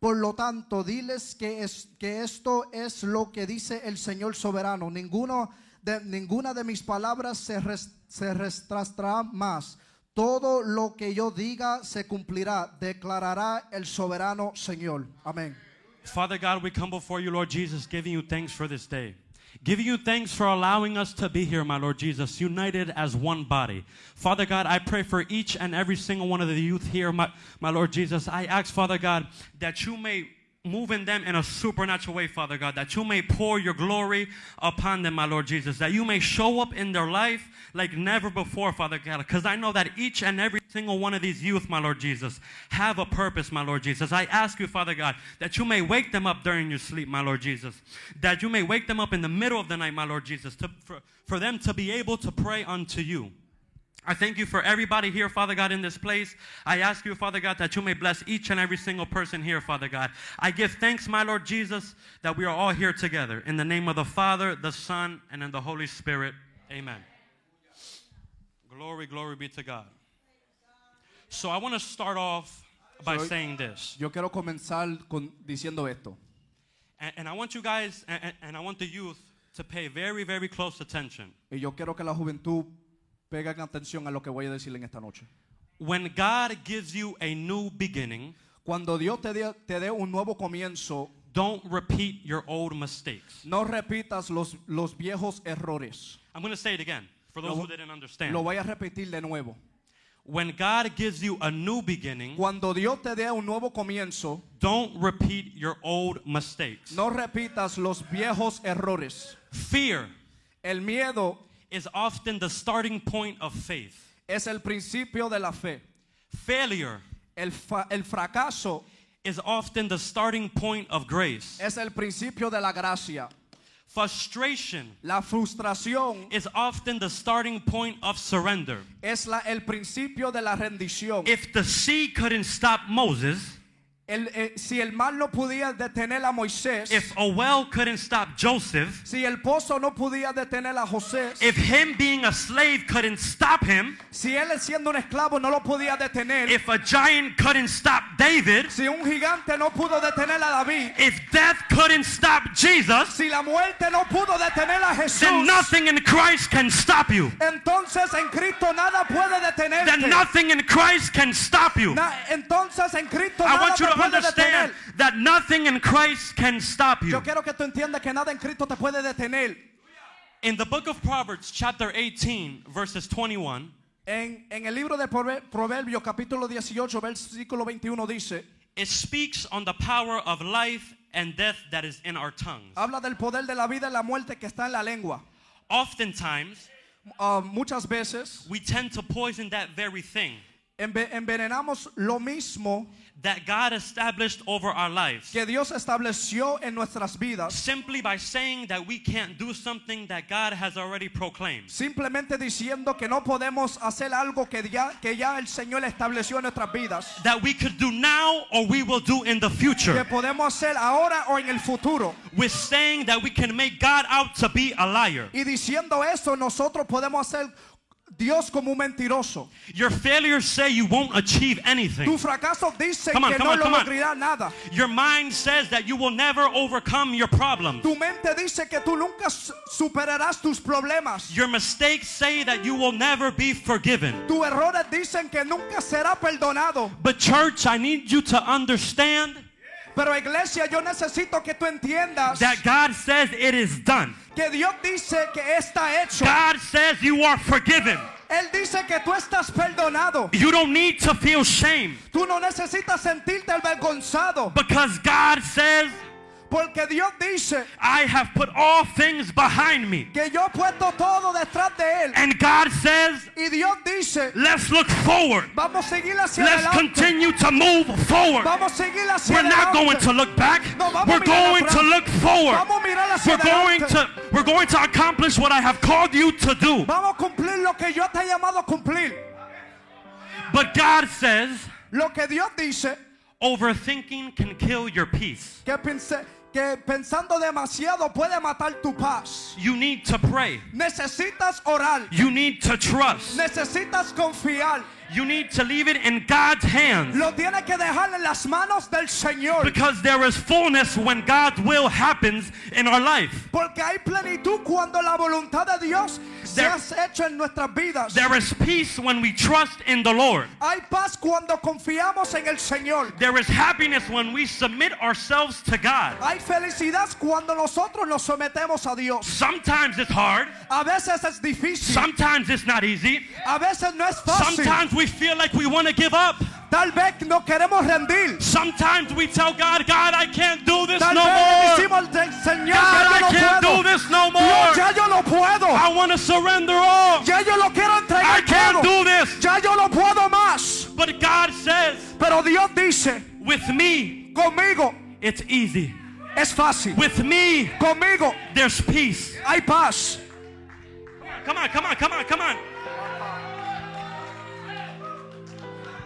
Por 0.04 0.18
lo 0.18 0.34
tanto, 0.34 0.84
diles 0.84 1.34
que, 1.34 1.62
es, 1.62 1.88
que 1.98 2.22
esto 2.22 2.70
es 2.74 3.04
lo 3.04 3.32
que 3.32 3.46
dice 3.46 3.80
el 3.88 3.96
Señor 3.96 4.36
soberano. 4.36 4.90
Ninguno 4.90 5.48
de, 5.80 6.04
ninguna 6.04 6.52
de 6.52 6.62
mis 6.62 6.82
palabras 6.82 7.38
se, 7.38 7.58
res- 7.58 7.88
se 8.06 8.34
más. 9.32 9.78
Todo 10.12 10.62
lo 10.62 10.94
que 10.94 11.14
yo 11.14 11.30
diga 11.30 11.82
se 11.84 12.06
cumplirá, 12.06 12.76
declarará 12.78 13.66
el 13.72 13.86
soberano 13.86 14.52
Señor. 14.54 15.06
Amén. 15.24 15.56
Father 16.04 16.38
God, 16.38 16.62
we 16.62 16.70
come 16.70 16.90
before 16.90 17.18
you, 17.24 17.30
Lord 17.30 17.48
Jesus, 17.48 17.88
giving 17.90 18.12
you 18.12 18.20
thanks 18.20 18.52
for 18.52 18.68
this 18.68 18.86
day. 18.86 19.16
Giving 19.62 19.86
you 19.86 19.96
thanks 19.96 20.34
for 20.34 20.46
allowing 20.46 20.98
us 20.98 21.12
to 21.14 21.28
be 21.28 21.44
here, 21.44 21.64
my 21.64 21.78
Lord 21.78 21.98
Jesus, 21.98 22.40
united 22.40 22.90
as 22.90 23.14
one 23.14 23.44
body. 23.44 23.84
Father 24.14 24.44
God, 24.44 24.66
I 24.66 24.78
pray 24.78 25.02
for 25.02 25.24
each 25.28 25.56
and 25.56 25.74
every 25.74 25.96
single 25.96 26.28
one 26.28 26.40
of 26.40 26.48
the 26.48 26.60
youth 26.60 26.90
here, 26.90 27.12
my, 27.12 27.32
my 27.60 27.70
Lord 27.70 27.92
Jesus. 27.92 28.26
I 28.26 28.44
ask, 28.44 28.74
Father 28.74 28.98
God, 28.98 29.28
that 29.60 29.86
you 29.86 29.96
may 29.96 30.28
move 30.64 30.90
in 30.90 31.04
them 31.04 31.22
in 31.24 31.36
a 31.36 31.42
supernatural 31.42 32.16
way, 32.16 32.26
Father 32.26 32.56
God, 32.56 32.74
that 32.74 32.96
you 32.96 33.04
may 33.04 33.20
pour 33.20 33.58
your 33.58 33.74
glory 33.74 34.28
upon 34.58 35.02
them, 35.02 35.12
my 35.12 35.26
Lord 35.26 35.46
Jesus, 35.46 35.76
that 35.76 35.92
you 35.92 36.06
may 36.06 36.18
show 36.18 36.60
up 36.60 36.74
in 36.74 36.92
their 36.92 37.06
life 37.06 37.46
like 37.74 37.92
never 37.92 38.30
before, 38.30 38.72
Father 38.72 38.98
God, 38.98 39.18
because 39.18 39.44
I 39.44 39.56
know 39.56 39.72
that 39.72 39.90
each 39.98 40.22
and 40.22 40.40
every 40.40 40.60
single 40.68 40.98
one 40.98 41.12
of 41.12 41.20
these 41.20 41.44
youth, 41.44 41.68
my 41.68 41.78
Lord 41.78 42.00
Jesus, 42.00 42.40
have 42.70 42.98
a 42.98 43.04
purpose, 43.04 43.52
my 43.52 43.62
Lord 43.62 43.82
Jesus. 43.82 44.10
I 44.10 44.24
ask 44.24 44.58
you, 44.58 44.66
Father 44.66 44.94
God, 44.94 45.16
that 45.38 45.58
you 45.58 45.66
may 45.66 45.82
wake 45.82 46.12
them 46.12 46.26
up 46.26 46.42
during 46.42 46.70
your 46.70 46.78
sleep, 46.78 47.08
my 47.08 47.20
Lord 47.20 47.42
Jesus, 47.42 47.82
that 48.22 48.40
you 48.40 48.48
may 48.48 48.62
wake 48.62 48.86
them 48.86 49.00
up 49.00 49.12
in 49.12 49.20
the 49.20 49.28
middle 49.28 49.60
of 49.60 49.68
the 49.68 49.76
night, 49.76 49.92
my 49.92 50.06
Lord 50.06 50.24
Jesus, 50.24 50.56
to, 50.56 50.70
for, 50.82 51.00
for 51.26 51.38
them 51.38 51.58
to 51.58 51.74
be 51.74 51.90
able 51.90 52.16
to 52.16 52.32
pray 52.32 52.64
unto 52.64 53.02
you. 53.02 53.32
I 54.06 54.12
thank 54.14 54.36
you 54.36 54.44
for 54.44 54.60
everybody 54.62 55.10
here, 55.10 55.28
Father 55.30 55.54
God, 55.54 55.72
in 55.72 55.80
this 55.80 55.96
place. 55.96 56.34
I 56.66 56.80
ask 56.80 57.04
you, 57.06 57.14
Father 57.14 57.40
God, 57.40 57.56
that 57.58 57.74
you 57.74 57.80
may 57.82 57.94
bless 57.94 58.22
each 58.26 58.50
and 58.50 58.60
every 58.60 58.76
single 58.76 59.06
person 59.06 59.42
here, 59.42 59.60
Father 59.62 59.88
God. 59.88 60.10
I 60.38 60.50
give 60.50 60.72
thanks, 60.72 61.08
my 61.08 61.22
Lord 61.22 61.46
Jesus, 61.46 61.94
that 62.22 62.36
we 62.36 62.44
are 62.44 62.54
all 62.54 62.70
here 62.72 62.92
together. 62.92 63.42
In 63.46 63.56
the 63.56 63.64
name 63.64 63.88
of 63.88 63.96
the 63.96 64.04
Father, 64.04 64.54
the 64.56 64.72
Son, 64.72 65.22
and 65.32 65.42
in 65.42 65.50
the 65.50 65.60
Holy 65.60 65.86
Spirit. 65.86 66.34
Amen. 66.70 67.00
Glory, 68.76 69.06
glory 69.06 69.36
be 69.36 69.48
to 69.48 69.62
God. 69.62 69.86
So 71.28 71.48
I 71.48 71.56
want 71.56 71.74
to 71.74 71.80
start 71.80 72.16
off 72.16 72.62
by 73.04 73.16
So- 73.16 73.24
saying 73.24 73.56
this. 73.56 73.96
Yo 73.98 74.10
quiero 74.10 74.28
comenzar 74.28 74.98
con, 75.08 75.32
diciendo 75.46 75.90
esto. 75.90 76.16
And, 77.00 77.12
and 77.16 77.28
I 77.28 77.32
want 77.32 77.54
you 77.54 77.62
guys, 77.62 78.04
and, 78.06 78.32
and- 78.42 78.56
I 78.56 78.60
want 78.60 78.78
the 78.78 78.86
youth 78.86 79.18
to 79.54 79.64
pay 79.64 79.88
very, 79.88 80.24
very 80.24 80.48
close 80.48 80.80
attention. 80.80 81.32
Y 81.50 81.56
yo 81.58 81.70
quiero 81.70 81.94
que 81.94 82.04
la 82.04 82.14
juventud 82.14 82.66
peguen 83.34 83.60
atención 83.60 84.06
a 84.06 84.10
lo 84.12 84.20
que 84.22 84.30
voy 84.30 84.46
a 84.46 84.50
decir 84.50 84.74
en 84.76 84.84
esta 84.84 85.00
noche. 85.00 85.26
When 85.80 86.04
God 86.14 86.56
gives 86.64 86.92
you 86.94 87.16
a 87.20 87.34
new 87.34 87.68
beginning, 87.76 88.34
Cuando 88.64 88.96
Dios 88.96 89.20
te 89.20 89.32
dé 89.32 89.52
te 89.66 89.80
dé 89.80 89.90
un 89.90 90.10
nuevo 90.12 90.36
comienzo, 90.36 91.10
don't 91.32 91.60
repeat 91.70 92.24
your 92.24 92.44
old 92.46 92.72
mistakes. 92.74 93.44
no 93.44 93.64
repitas 93.64 94.30
los, 94.30 94.56
los 94.68 94.94
viejos 94.96 95.42
errores. 95.44 96.18
I'm 96.34 96.42
going 96.42 96.52
to 96.52 96.56
say 96.56 96.74
it 96.74 96.80
again 96.80 97.08
for 97.32 97.42
those 97.42 97.50
Lo- 97.56 97.62
who 97.62 97.66
didn't 97.66 97.90
understand. 97.90 98.32
Lo 98.32 98.42
voy 98.42 98.56
a 98.56 98.62
repetir 98.62 99.10
de 99.10 99.20
nuevo. 99.20 99.56
When 100.26 100.54
God 100.56 100.92
gives 100.96 101.20
you 101.22 101.36
a 101.42 101.50
new 101.50 101.82
beginning, 101.82 102.36
Cuando 102.36 102.72
Dios 102.72 103.02
te 103.02 103.14
dé 103.16 103.30
un 103.30 103.44
nuevo 103.44 103.70
comienzo, 103.70 104.40
don't 104.60 104.92
repeat 105.02 105.52
your 105.56 105.76
old 105.82 106.24
mistakes. 106.24 106.92
no 106.92 107.10
repitas 107.10 107.76
los 107.76 108.00
viejos 108.10 108.60
errores. 108.64 109.36
Fear 109.50 110.08
El 110.62 110.80
miedo 110.80 111.36
is 111.74 111.88
often 111.92 112.38
the 112.38 112.48
starting 112.48 113.00
point 113.00 113.36
of 113.40 113.52
faith. 113.52 113.94
es 114.28 114.46
el 114.46 114.60
principio 114.60 115.28
de 115.28 115.38
la 115.38 115.50
fe. 115.52 115.80
Failure 116.46 117.00
El, 117.36 117.50
fa- 117.50 117.86
el 117.90 118.02
fracaso 118.02 118.84
is 119.24 119.40
often 119.44 119.88
the 119.88 119.98
starting 119.98 120.48
point 120.48 120.88
of 120.90 121.06
grace. 121.06 121.58
es 121.60 121.76
el 121.78 121.90
principio 121.90 122.48
de 122.50 122.60
la 122.60 122.72
gracia. 122.72 123.28
Frustration 123.88 124.90
La 125.02 125.20
frustración 125.20 126.26
is 126.32 126.48
often 126.54 126.98
the 126.98 127.08
starting 127.08 127.60
point 127.60 127.96
of 128.02 128.18
surrender. 128.18 128.78
es 129.02 129.26
la- 129.26 129.40
el 129.46 129.60
principio 129.60 130.30
de 130.32 130.40
la 130.42 130.56
rendición. 130.56 131.26
If 131.28 131.52
the 131.52 131.62
sea 131.62 132.08
couldn't 132.08 132.44
stop 132.44 132.80
Moses, 132.88 133.56
El- 134.06 134.28
eh, 134.34 134.52
si 134.56 134.82
el 134.82 134.92
mal 134.92 135.16
no 135.16 135.30
podía 135.30 135.72
detener 135.72 136.22
a 136.26 136.30
Moisés, 136.30 136.92
if 136.92 137.10
a 137.16 137.24
well 137.26 137.64
couldn't 137.70 137.96
stop 137.98 138.28
Joseph, 138.38 139.00
si 139.02 139.24
el 139.24 139.38
pozo 139.40 139.78
no 139.80 139.94
podía 139.94 140.30
detener 140.34 140.76
a 140.76 140.84
José, 140.86 141.32
if 141.40 141.56
him 141.56 141.96
being 141.96 142.22
a 142.26 142.30
slave 142.32 142.84
couldn't 142.86 143.18
stop 143.18 143.64
him, 143.64 143.96
si 144.10 144.36
él 144.36 144.48
siendo 144.60 144.90
un 144.90 144.96
esclavo 144.96 145.40
no 145.40 145.48
lo 145.48 145.60
podía 145.60 145.96
detener, 145.96 146.50
if 146.50 146.68
a 146.68 146.76
giant 146.76 147.34
couldn't 147.38 147.68
stop 147.70 148.02
David, 148.18 148.66
si 148.68 148.86
un 148.86 149.02
gigante 149.06 149.56
no 149.58 149.70
pudo 149.70 149.98
detener 149.98 150.36
a 150.36 150.50
David, 150.64 150.92
if 150.98 151.18
death 151.32 151.56
couldn't 151.70 152.04
stop 152.04 152.42
Jesus, 152.54 153.08
si 153.14 153.30
la 153.30 153.40
muerte 153.42 153.90
no 153.90 154.04
pudo 154.04 154.36
detener 154.38 154.82
a 154.82 154.94
then 154.94 155.08
Jesús, 155.08 155.46
nothing 155.46 155.86
in 155.88 155.96
Christ 156.04 156.50
can 156.50 156.68
stop 156.70 157.08
you. 157.10 157.32
entonces 157.40 158.12
en 158.12 158.28
Cristo 158.28 158.70
nada 158.74 159.04
puede 159.08 159.40
Then 159.56 159.70
detenerte. 159.72 160.08
nothing 160.10 160.50
in 160.50 160.60
Christ 160.64 161.14
can 161.14 161.32
stop 161.32 161.78
you. 161.78 161.94
Na- 161.94 162.12
entonces 162.28 162.92
en 162.94 163.06
Cristo 163.06 163.44
I 163.44 163.54
nada 163.54 163.60
want 163.62 163.80
you 163.80 163.86
to 163.86 163.93
understand 164.00 164.72
that 164.96 165.16
nothing 165.16 165.66
in 165.66 165.80
Christ 165.80 166.36
can 166.36 166.60
stop 166.60 167.02
you. 167.02 167.10
Yo 167.10 167.20
quiero 167.20 167.42
que 167.42 167.52
tú 167.52 167.64
entiendas 167.70 168.00
que 168.02 168.12
nada 168.12 168.30
en 168.30 168.38
Cristo 168.38 168.66
te 168.66 168.74
puede 168.76 169.02
detener. 169.02 169.56
In 170.42 170.56
the 170.56 170.66
book 170.66 170.86
of 170.88 171.00
Proverbs, 171.02 171.50
chapter 171.50 171.90
18, 171.92 172.64
verses 172.68 173.06
21, 173.06 173.70
En, 174.06 174.44
en 174.50 174.66
el 174.66 174.74
libro 174.74 174.96
de 174.98 175.06
Proverbios 175.08 176.02
capítulo 176.02 176.46
18 176.46 177.00
versículo 177.00 177.64
21 177.64 178.06
dice, 178.06 178.42
it 178.76 178.86
speaks 178.88 179.46
on 179.50 179.64
the 179.64 179.72
power 179.74 180.18
of 180.26 180.42
life 180.42 180.94
and 181.14 181.34
death 181.36 181.56
that 181.70 181.84
is 181.86 182.00
in 182.04 182.14
our 182.16 182.30
tongues. 182.30 182.74
habla 182.76 183.00
del 183.00 183.14
poder 183.14 183.46
de 183.46 183.54
la 183.54 183.66
vida 183.66 183.86
y 183.86 183.90
la 183.90 184.02
muerte 184.02 184.38
que 184.38 184.46
está 184.48 184.66
en 184.66 184.72
la 184.72 184.82
lengua. 184.82 185.20
Oftentimes, 185.70 186.68
Ah, 187.18 187.40
muchas 187.42 187.84
veces 187.86 188.46
we 188.48 188.58
tend 188.58 188.90
to 188.92 189.02
poison 189.02 189.50
that 189.50 189.70
very 189.76 190.00
thing. 190.02 190.36
enve- 190.78 191.10
envenenamos 191.12 191.86
lo 191.96 192.18
mismo 192.18 192.86
that 193.24 193.44
God 193.46 193.72
established 193.72 194.40
over 194.46 194.68
our 194.68 194.88
lives. 194.88 195.32
que 195.32 195.44
Dios 195.44 195.72
estableció 195.72 196.58
en 196.62 196.74
nuestras 196.74 197.16
vidas 197.18 197.52
Simply 197.54 198.00
by 198.00 198.16
saying 198.16 198.66
that 198.68 198.86
we 198.86 198.98
can't 199.00 199.36
do 199.38 199.52
something 199.52 200.06
that 200.06 200.28
God 200.28 200.52
has 200.52 200.76
already 200.76 201.08
proclaimed. 201.08 201.68
simplemente 201.68 202.38
diciendo 202.38 202.96
que 202.96 203.08
no 203.08 203.22
podemos 203.22 203.78
hacer 203.82 204.12
algo 204.14 204.48
que 204.48 204.62
ya, 204.68 204.92
que 205.02 205.16
ya 205.16 205.38
el 205.38 205.46
Señor 205.46 205.82
estableció 205.84 206.36
en 206.36 206.42
nuestras 206.42 206.70
vidas, 206.72 207.22
That 207.24 207.42
we 207.42 207.54
could 207.54 207.78
do 207.78 207.90
now 207.90 208.44
or 208.52 208.66
we 208.68 208.82
will 208.82 209.00
do 209.00 209.24
in 209.24 209.40
the 209.40 209.50
future. 209.50 209.94
que 209.94 210.04
podemos 210.04 210.46
hacer 210.54 210.76
ahora 210.76 211.24
o 211.28 211.36
en 211.38 211.48
el 211.48 211.58
futuro. 211.58 212.14
With 212.36 212.52
saying 212.52 213.06
that 213.06 213.22
we 213.22 213.30
can 213.30 213.56
make 213.56 213.80
God 213.80 214.04
out 214.08 214.34
to 214.36 214.48
be 214.48 214.72
a 214.76 214.86
liar. 214.86 215.28
Y 215.32 215.44
diciendo 215.44 216.02
eso, 216.04 216.36
nosotros 216.36 216.86
podemos 216.86 217.26
hacer 217.26 217.50
Dios 218.16 218.48
como 218.50 218.72
un 218.72 218.78
mentiroso. 218.78 219.48
Your 219.74 219.90
failures 219.90 220.44
say 220.44 220.68
you 220.70 220.86
won't 220.86 221.16
achieve 221.16 221.56
Tu 221.62 221.68
anything. 221.68 222.16
fracaso 222.18 222.72
dice 222.78 223.10
Come 223.12 223.24
on, 223.24 223.32
que 223.32 223.38
come 223.38 223.46
no 223.46 223.52
on, 223.52 223.58
come 223.60 223.74
on. 223.74 223.86
lograrás 223.86 224.16
nada. 224.16 224.52
Your 224.72 224.88
mind 224.88 225.32
says 225.32 225.68
that 225.70 225.86
you 225.88 225.96
will 225.96 226.10
never 226.10 226.42
overcome 226.54 227.12
your 227.14 227.28
problems. 227.28 227.82
Tu 227.82 227.94
mente 227.96 228.34
dice 228.36 228.68
que 228.70 228.80
tú 228.80 228.96
nunca 228.96 229.28
su- 229.30 229.52
superarás 229.70 230.40
tus 230.40 230.60
problemas. 230.60 231.34
Your 231.34 231.48
mistakes 231.48 232.08
say 232.08 232.44
that 232.44 232.64
you 232.64 232.74
will 232.74 232.92
never 232.92 233.30
be 233.30 233.52
forgiven. 233.52 234.14
Tus 234.28 234.44
errores 234.46 234.84
dicen 234.90 235.30
que 235.30 235.44
nunca 235.44 235.80
será 235.80 236.18
perdonado. 236.18 236.90
But, 237.02 237.18
church, 237.18 237.66
I 237.66 237.78
need 237.78 238.10
you 238.10 238.22
to 238.22 238.42
understand 238.50 239.36
Pero 239.94 240.12
iglesia, 240.16 240.66
yo 240.66 240.80
necesito 240.80 241.42
que 241.42 241.54
tú 241.54 241.66
entiendas 241.66 242.38
that 242.40 242.58
God 242.64 242.94
says 242.94 243.30
it 243.32 243.54
is 243.54 243.78
done. 243.84 244.14
que 244.34 244.50
Dios 244.50 244.74
dice 244.82 245.16
que 245.32 245.40
está 245.56 246.02
hecho. 246.02 246.24
God 246.24 246.58
says 246.60 247.00
you 247.00 247.22
are 247.24 247.38
forgiven. 247.38 247.98
Él 248.28 248.50
dice 248.52 248.84
que 248.88 248.98
tú 249.00 249.12
estás 249.14 249.50
perdonado. 249.52 250.30
You 250.32 250.50
don't 250.50 250.72
need 250.72 250.98
to 251.00 251.14
feel 251.14 251.44
shame 251.44 251.96
Tú 252.10 252.26
no 252.26 252.40
necesitas 252.40 253.00
sentirte 253.02 253.52
avergonzado. 253.52 254.52
because 254.54 254.98
God 255.00 255.42
says, 255.42 255.90
Porque 256.54 256.86
Dios 256.88 257.10
dice 257.18 257.64
I 257.80 258.02
have 258.06 258.30
put 258.34 258.48
all 258.54 258.84
things 258.84 259.32
behind 259.32 259.90
me. 259.90 260.04
que 260.14 260.30
yo 260.30 260.44
he 260.46 260.50
puesto 260.50 260.92
todo 260.96 261.32
detrás 261.32 261.76
de 261.76 261.82
Él. 261.84 262.12
And 262.14 262.38
God 262.38 262.70
says, 262.70 263.28
Y 263.36 263.48
Dios 263.48 263.76
dice, 263.84 264.30
let's 264.36 264.70
look 264.70 264.86
forward. 265.04 265.50
vamos 265.56 265.84
a 265.84 265.88
seguir 265.96 266.14
hacia 266.16 266.44
Let's 266.44 266.64
adelante. 266.64 266.94
continue 266.94 267.32
to 267.32 267.50
move 267.50 267.86
forward. 268.06 268.44
Vamos 268.44 268.70
a 268.72 268.84
seguir 268.84 269.08
hacia 269.10 269.34
We're 269.34 269.42
not 269.48 269.72
going 269.72 269.98
to 269.98 270.12
look 270.12 270.36
back. 270.36 270.62
No, 270.78 270.90
We're 271.08 271.18
going 271.18 271.66
to 271.66 271.82
look 271.82 272.06
forward. 272.22 272.54
Vamos 272.56 272.84
a 272.84 272.86
mirar 272.86 273.10
hacia 273.10 273.30
We're 273.36 273.42
going 273.42 273.80
to 273.88 274.10
we're 274.32 274.42
going 274.44 274.68
to 274.68 274.82
accomplish 274.82 275.38
what 275.38 275.50
I 275.50 275.60
have 275.60 275.80
called 275.80 276.14
you 276.14 276.30
to 276.30 276.54
do. 276.54 276.84
Vamos 276.84 277.16
a 277.18 277.22
cumplir 277.22 277.62
lo 277.64 277.72
que 277.72 277.92
yo 277.92 278.06
te 278.12 278.20
he 278.20 278.28
llamado 278.28 278.58
a 278.58 278.62
cumplir. 278.64 279.12
But 280.52 280.72
God 280.74 281.08
says, 281.08 281.50
Lo 281.90 282.10
que 282.10 282.26
Dios 282.28 282.50
dice, 282.56 282.96
overthinking 283.42 284.34
can 284.36 284.54
kill 284.56 284.88
your 284.88 285.06
peace. 285.06 285.62
que, 285.64 285.76
pense- 285.78 286.12
que 286.54 286.76
pensando 286.86 287.40
demasiado 287.40 288.08
puede 288.12 288.38
matar 288.40 288.80
tu 288.80 288.94
paz. 288.94 289.56
You 289.58 289.74
need 289.76 290.04
to 290.04 290.18
pray. 290.20 290.60
Necesitas 290.72 291.60
orar. 291.64 292.06
You 292.12 292.30
need 292.30 292.62
to 292.62 292.76
trust. 292.76 293.36
Necesitas 293.36 294.14
confiar. 294.14 294.84
You 295.12 295.24
need 295.24 295.50
to 295.50 295.64
leave 295.64 295.88
it 295.88 295.96
in 295.96 296.24
God's 296.26 296.64
hands. 296.64 297.16
Lo 297.16 297.32
tienes 297.32 297.64
que 297.66 297.76
dejar 297.76 298.14
en 298.14 298.22
las 298.22 298.46
manos 298.46 298.88
del 298.88 299.08
Señor. 299.08 299.64
Because 299.64 300.00
there 300.02 300.24
is 300.24 300.36
fullness 300.36 300.96
when 300.96 301.24
God's 301.26 301.60
will 301.60 301.88
happens 301.88 302.52
in 302.72 302.86
our 302.86 303.00
life. 303.00 303.48
Porque 303.50 303.82
hay 303.82 303.98
plenitud 303.98 304.62
cuando 304.64 305.02
la 305.02 305.16
voluntad 305.16 305.66
de 305.66 305.86
Dios 305.86 306.20
se 306.46 306.94
hecho 306.96 307.24
en 307.26 307.36
nuestras 307.36 307.68
vidas. 307.74 308.14
There 308.14 308.34
is 308.36 308.52
peace 308.54 308.98
when 308.98 309.20
we 309.20 309.32
trust 309.32 309.80
in 309.86 310.02
the 310.02 310.12
Lord. 310.12 310.48
Hay 310.60 310.80
paz 310.90 311.16
cuando 311.16 311.56
confiamos 311.56 312.34
en 312.34 312.46
el 312.48 312.56
Señor. 312.56 313.18
There 313.18 313.36
is 313.38 313.46
happiness 313.46 314.08
when 314.08 314.32
we 314.32 314.46
submit 314.46 314.92
ourselves 315.00 315.62
to 315.62 315.76
God. 315.78 316.16
Hay 316.20 316.38
felicidad 316.38 317.16
cuando 317.18 317.54
nosotros 317.54 318.06
nos 318.08 318.26
sometemos 318.26 318.90
a 318.90 318.96
Dios. 318.96 319.26
Sometimes 319.26 319.98
it's 319.98 320.10
hard. 320.10 320.48
A 320.70 320.84
veces 320.84 321.22
es 321.24 321.40
difícil. 321.40 321.92
Sometimes 321.94 322.48
it's 322.50 322.66
not 322.66 322.84
easy. 322.84 323.26
A 323.46 323.58
veces 323.58 323.94
no 323.94 324.06
es 324.06 324.20
fácil. 324.20 324.56
Sometimes 324.56 324.92
we 324.92 325.06
feel 325.06 325.36
like 325.36 325.52
we 325.54 325.66
want 325.66 325.86
to 325.86 325.92
give 325.94 326.14
up. 326.14 326.36
Tal 326.70 326.90
vez 326.90 327.14
no 327.26 327.40
queremos 327.42 327.86
rendir. 327.86 328.42
Sometimes 328.42 329.12
we 329.14 329.28
tell 329.28 329.52
God, 329.54 329.86
God, 329.86 330.12
I 330.12 330.26
can't 330.26 330.66
do 330.66 330.86
this 330.88 331.00
Tal 331.00 331.14
no 331.14 331.22
vez 331.22 331.88
more. 331.88 331.88
decimos 331.88 332.42
Señor, 332.42 332.74
God, 332.74 333.06
I 333.06 333.20
no 333.20 333.30
can't 333.30 333.64
puedo. 333.64 333.76
do 333.76 333.82
this 333.84 334.10
no 334.10 334.30
Dios, 334.30 334.32
more. 334.32 334.74
ya 334.76 334.90
yo 334.90 335.06
no 335.06 335.22
puedo. 335.22 335.68
I 335.68 335.88
want 335.94 336.10
to 336.10 336.18
surrender 336.40 336.74
all. 336.76 337.24
Ya 337.24 337.40
yo 337.42 337.56
lo 337.56 337.70
quiero 337.70 337.94
I 337.94 338.00
entregar 338.00 338.46
can't 338.46 338.82
todo. 338.82 338.82
do 338.82 339.04
this. 339.04 339.40
Ya 339.40 339.58
yo 339.58 339.74
no 339.74 339.88
puedo 339.88 340.28
más. 340.30 340.94
But 340.96 341.18
God 341.20 341.50
says, 341.52 341.96
Pero 342.18 342.42
Dios 342.42 342.70
dice, 342.74 343.22
with 343.40 343.68
me, 343.68 344.32
conmigo 344.34 344.94
it's 345.20 345.42
easy. 345.48 345.92
es 346.36 346.52
fácil. 346.52 346.94
With 346.96 347.18
me, 347.24 347.66
Conmigo 347.78 348.34
there's 348.54 348.80
peace. 348.80 349.36
hay 349.44 349.60
paz. 349.60 350.18
Come 351.44 351.58
on, 351.58 351.68
come 351.68 351.84
on, 351.86 351.96
come 351.96 352.12
on, 352.12 352.24
come 352.24 352.40
on. 352.40 352.56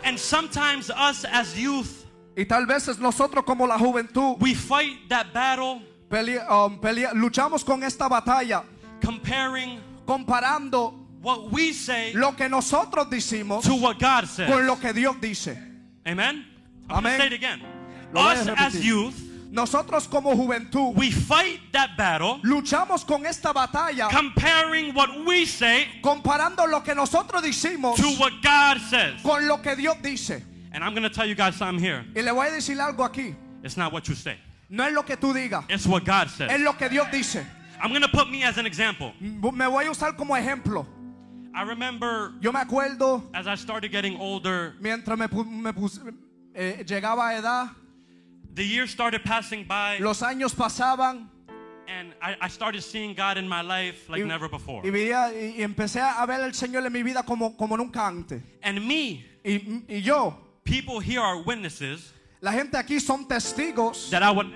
And 0.05 0.19
sometimes 0.19 0.91
us 0.91 1.25
as 1.25 1.57
youth, 1.59 2.07
Y 2.37 2.45
tal 2.45 2.67
vez 2.67 2.87
es 2.89 2.99
nosotros 2.99 3.45
como 3.45 3.67
la 3.67 3.77
juventud 3.77 4.41
we 4.41 4.55
fight 4.55 5.09
that 5.09 5.33
battle 5.35 5.83
pele- 6.09 6.39
um, 6.49 6.79
pelea- 6.81 7.13
luchamos 7.13 7.65
con 7.65 7.83
esta 7.83 8.09
batalla 8.09 8.63
comparing 9.05 9.81
comparando 10.09 10.95
what 11.21 11.53
we 11.53 11.73
say 11.73 12.13
lo 12.15 12.33
que 12.33 12.49
nosotros 12.49 13.09
decimos 13.11 13.63
to 13.63 13.75
what 13.75 13.99
God 13.99 14.27
says. 14.27 14.49
con 14.49 14.67
lo 14.67 14.77
que 14.77 14.93
Dios 14.93 15.17
dice. 15.21 15.57
Amen? 16.07 16.45
Amen. 16.89 17.21
say 17.21 17.27
it 17.27 17.33
again. 17.35 17.61
Lo 18.13 18.23
Us 18.23 18.49
as 18.49 18.83
youth, 18.83 19.15
Nosotros 19.51 20.07
como 20.07 20.35
juventud 20.35 20.95
we 20.95 21.11
fight 21.11 21.61
that 21.73 21.97
battle 21.97 22.39
luchamos 22.43 23.07
con 23.07 23.25
esta 23.25 23.53
batalla 23.53 24.11
comparing 24.11 24.95
what 24.95 25.25
we 25.25 25.47
say 25.47 25.87
comparando 26.03 26.69
lo 26.69 26.81
que 26.81 26.95
nosotros 26.95 27.43
decimos 27.43 27.97
to 27.97 28.09
what 28.21 28.33
God 28.43 28.79
says. 28.91 29.21
con 29.23 29.47
lo 29.47 29.59
que 29.59 29.75
Dios 29.77 29.97
dice. 30.03 30.43
And 30.73 30.85
I'm 30.85 30.93
going 30.95 31.03
to 31.03 31.11
tell 31.11 31.27
you 31.27 31.35
guys 31.35 31.57
something 31.57 31.83
here. 31.83 32.05
Y 32.15 32.21
le 32.23 32.31
voy 32.31 32.49
a 32.49 32.51
decir 32.51 32.79
algo 32.79 33.09
aquí. 33.09 33.35
It's 33.63 33.77
not 33.77 33.91
what 33.93 34.07
you 34.07 34.15
say, 34.15 34.37
No 34.69 34.87
es 34.87 34.93
lo 34.93 35.03
que 35.03 35.17
tú 35.17 35.33
digas, 35.33 35.65
it's 35.71 35.87
what 35.87 36.05
God 36.05 36.27
es 36.27 36.33
says. 36.35 36.61
lo 36.61 36.75
que 36.75 36.89
Dios 36.89 37.07
dice. 37.11 37.45
I'm 37.81 37.91
going 37.91 38.03
to 38.03 38.09
put 38.09 38.29
me 38.31 38.43
as 38.45 38.59
an 38.59 38.67
example. 38.67 39.13
Me 39.21 39.67
voy 39.67 39.87
a 39.87 39.91
usar 39.91 40.17
como 40.17 40.35
ejemplo. 40.35 40.87
I 41.55 41.63
remember 41.63 42.35
Yo 42.41 42.53
me 42.53 42.61
acuerdo 42.61 43.23
as 43.35 43.47
I 43.47 43.55
started 43.57 43.91
getting 43.91 44.17
older, 44.21 44.75
mientras 44.81 45.19
me, 45.19 45.27
me 45.45 45.73
pus- 45.73 46.01
eh, 46.55 46.85
llegaba 46.85 47.31
a 47.31 47.39
edad, 47.39 47.71
the 48.55 48.65
years 48.65 48.91
started 48.91 49.23
passing 49.25 49.65
by, 49.67 49.99
los 49.99 50.21
años 50.23 50.55
pasaban 50.55 51.29
and 51.89 52.13
I, 52.23 52.37
I 52.43 52.49
started 52.49 52.83
seeing 52.83 53.15
God 53.15 53.39
in 53.39 53.49
my 53.49 53.63
life 53.63 54.09
like 54.11 54.23
y, 54.23 54.27
never 54.29 54.49
before. 54.49 54.83
y 54.85 54.91
y- 54.91 55.55
y 55.59 55.63
empecé 55.63 56.01
a 56.01 56.25
ver 56.27 56.43
al 56.43 56.53
Señor 56.53 56.85
en 56.87 56.93
mi 56.93 57.03
vida 57.03 57.23
como, 57.25 57.57
como 57.57 57.77
nunca 57.77 58.07
antes. 58.07 58.43
And 58.63 58.81
me, 58.87 59.25
Y, 59.45 59.85
y 59.89 60.01
yo, 60.03 60.37
people 60.65 61.01
here 61.01 61.21
are 61.23 61.43
witnesses 61.43 62.13
la 62.41 62.53
gente 62.53 62.77
aquí 62.77 63.01
son 63.01 63.27
testigos 63.27 64.11
that 64.11 64.23
I 64.23 64.31
would. 64.31 64.47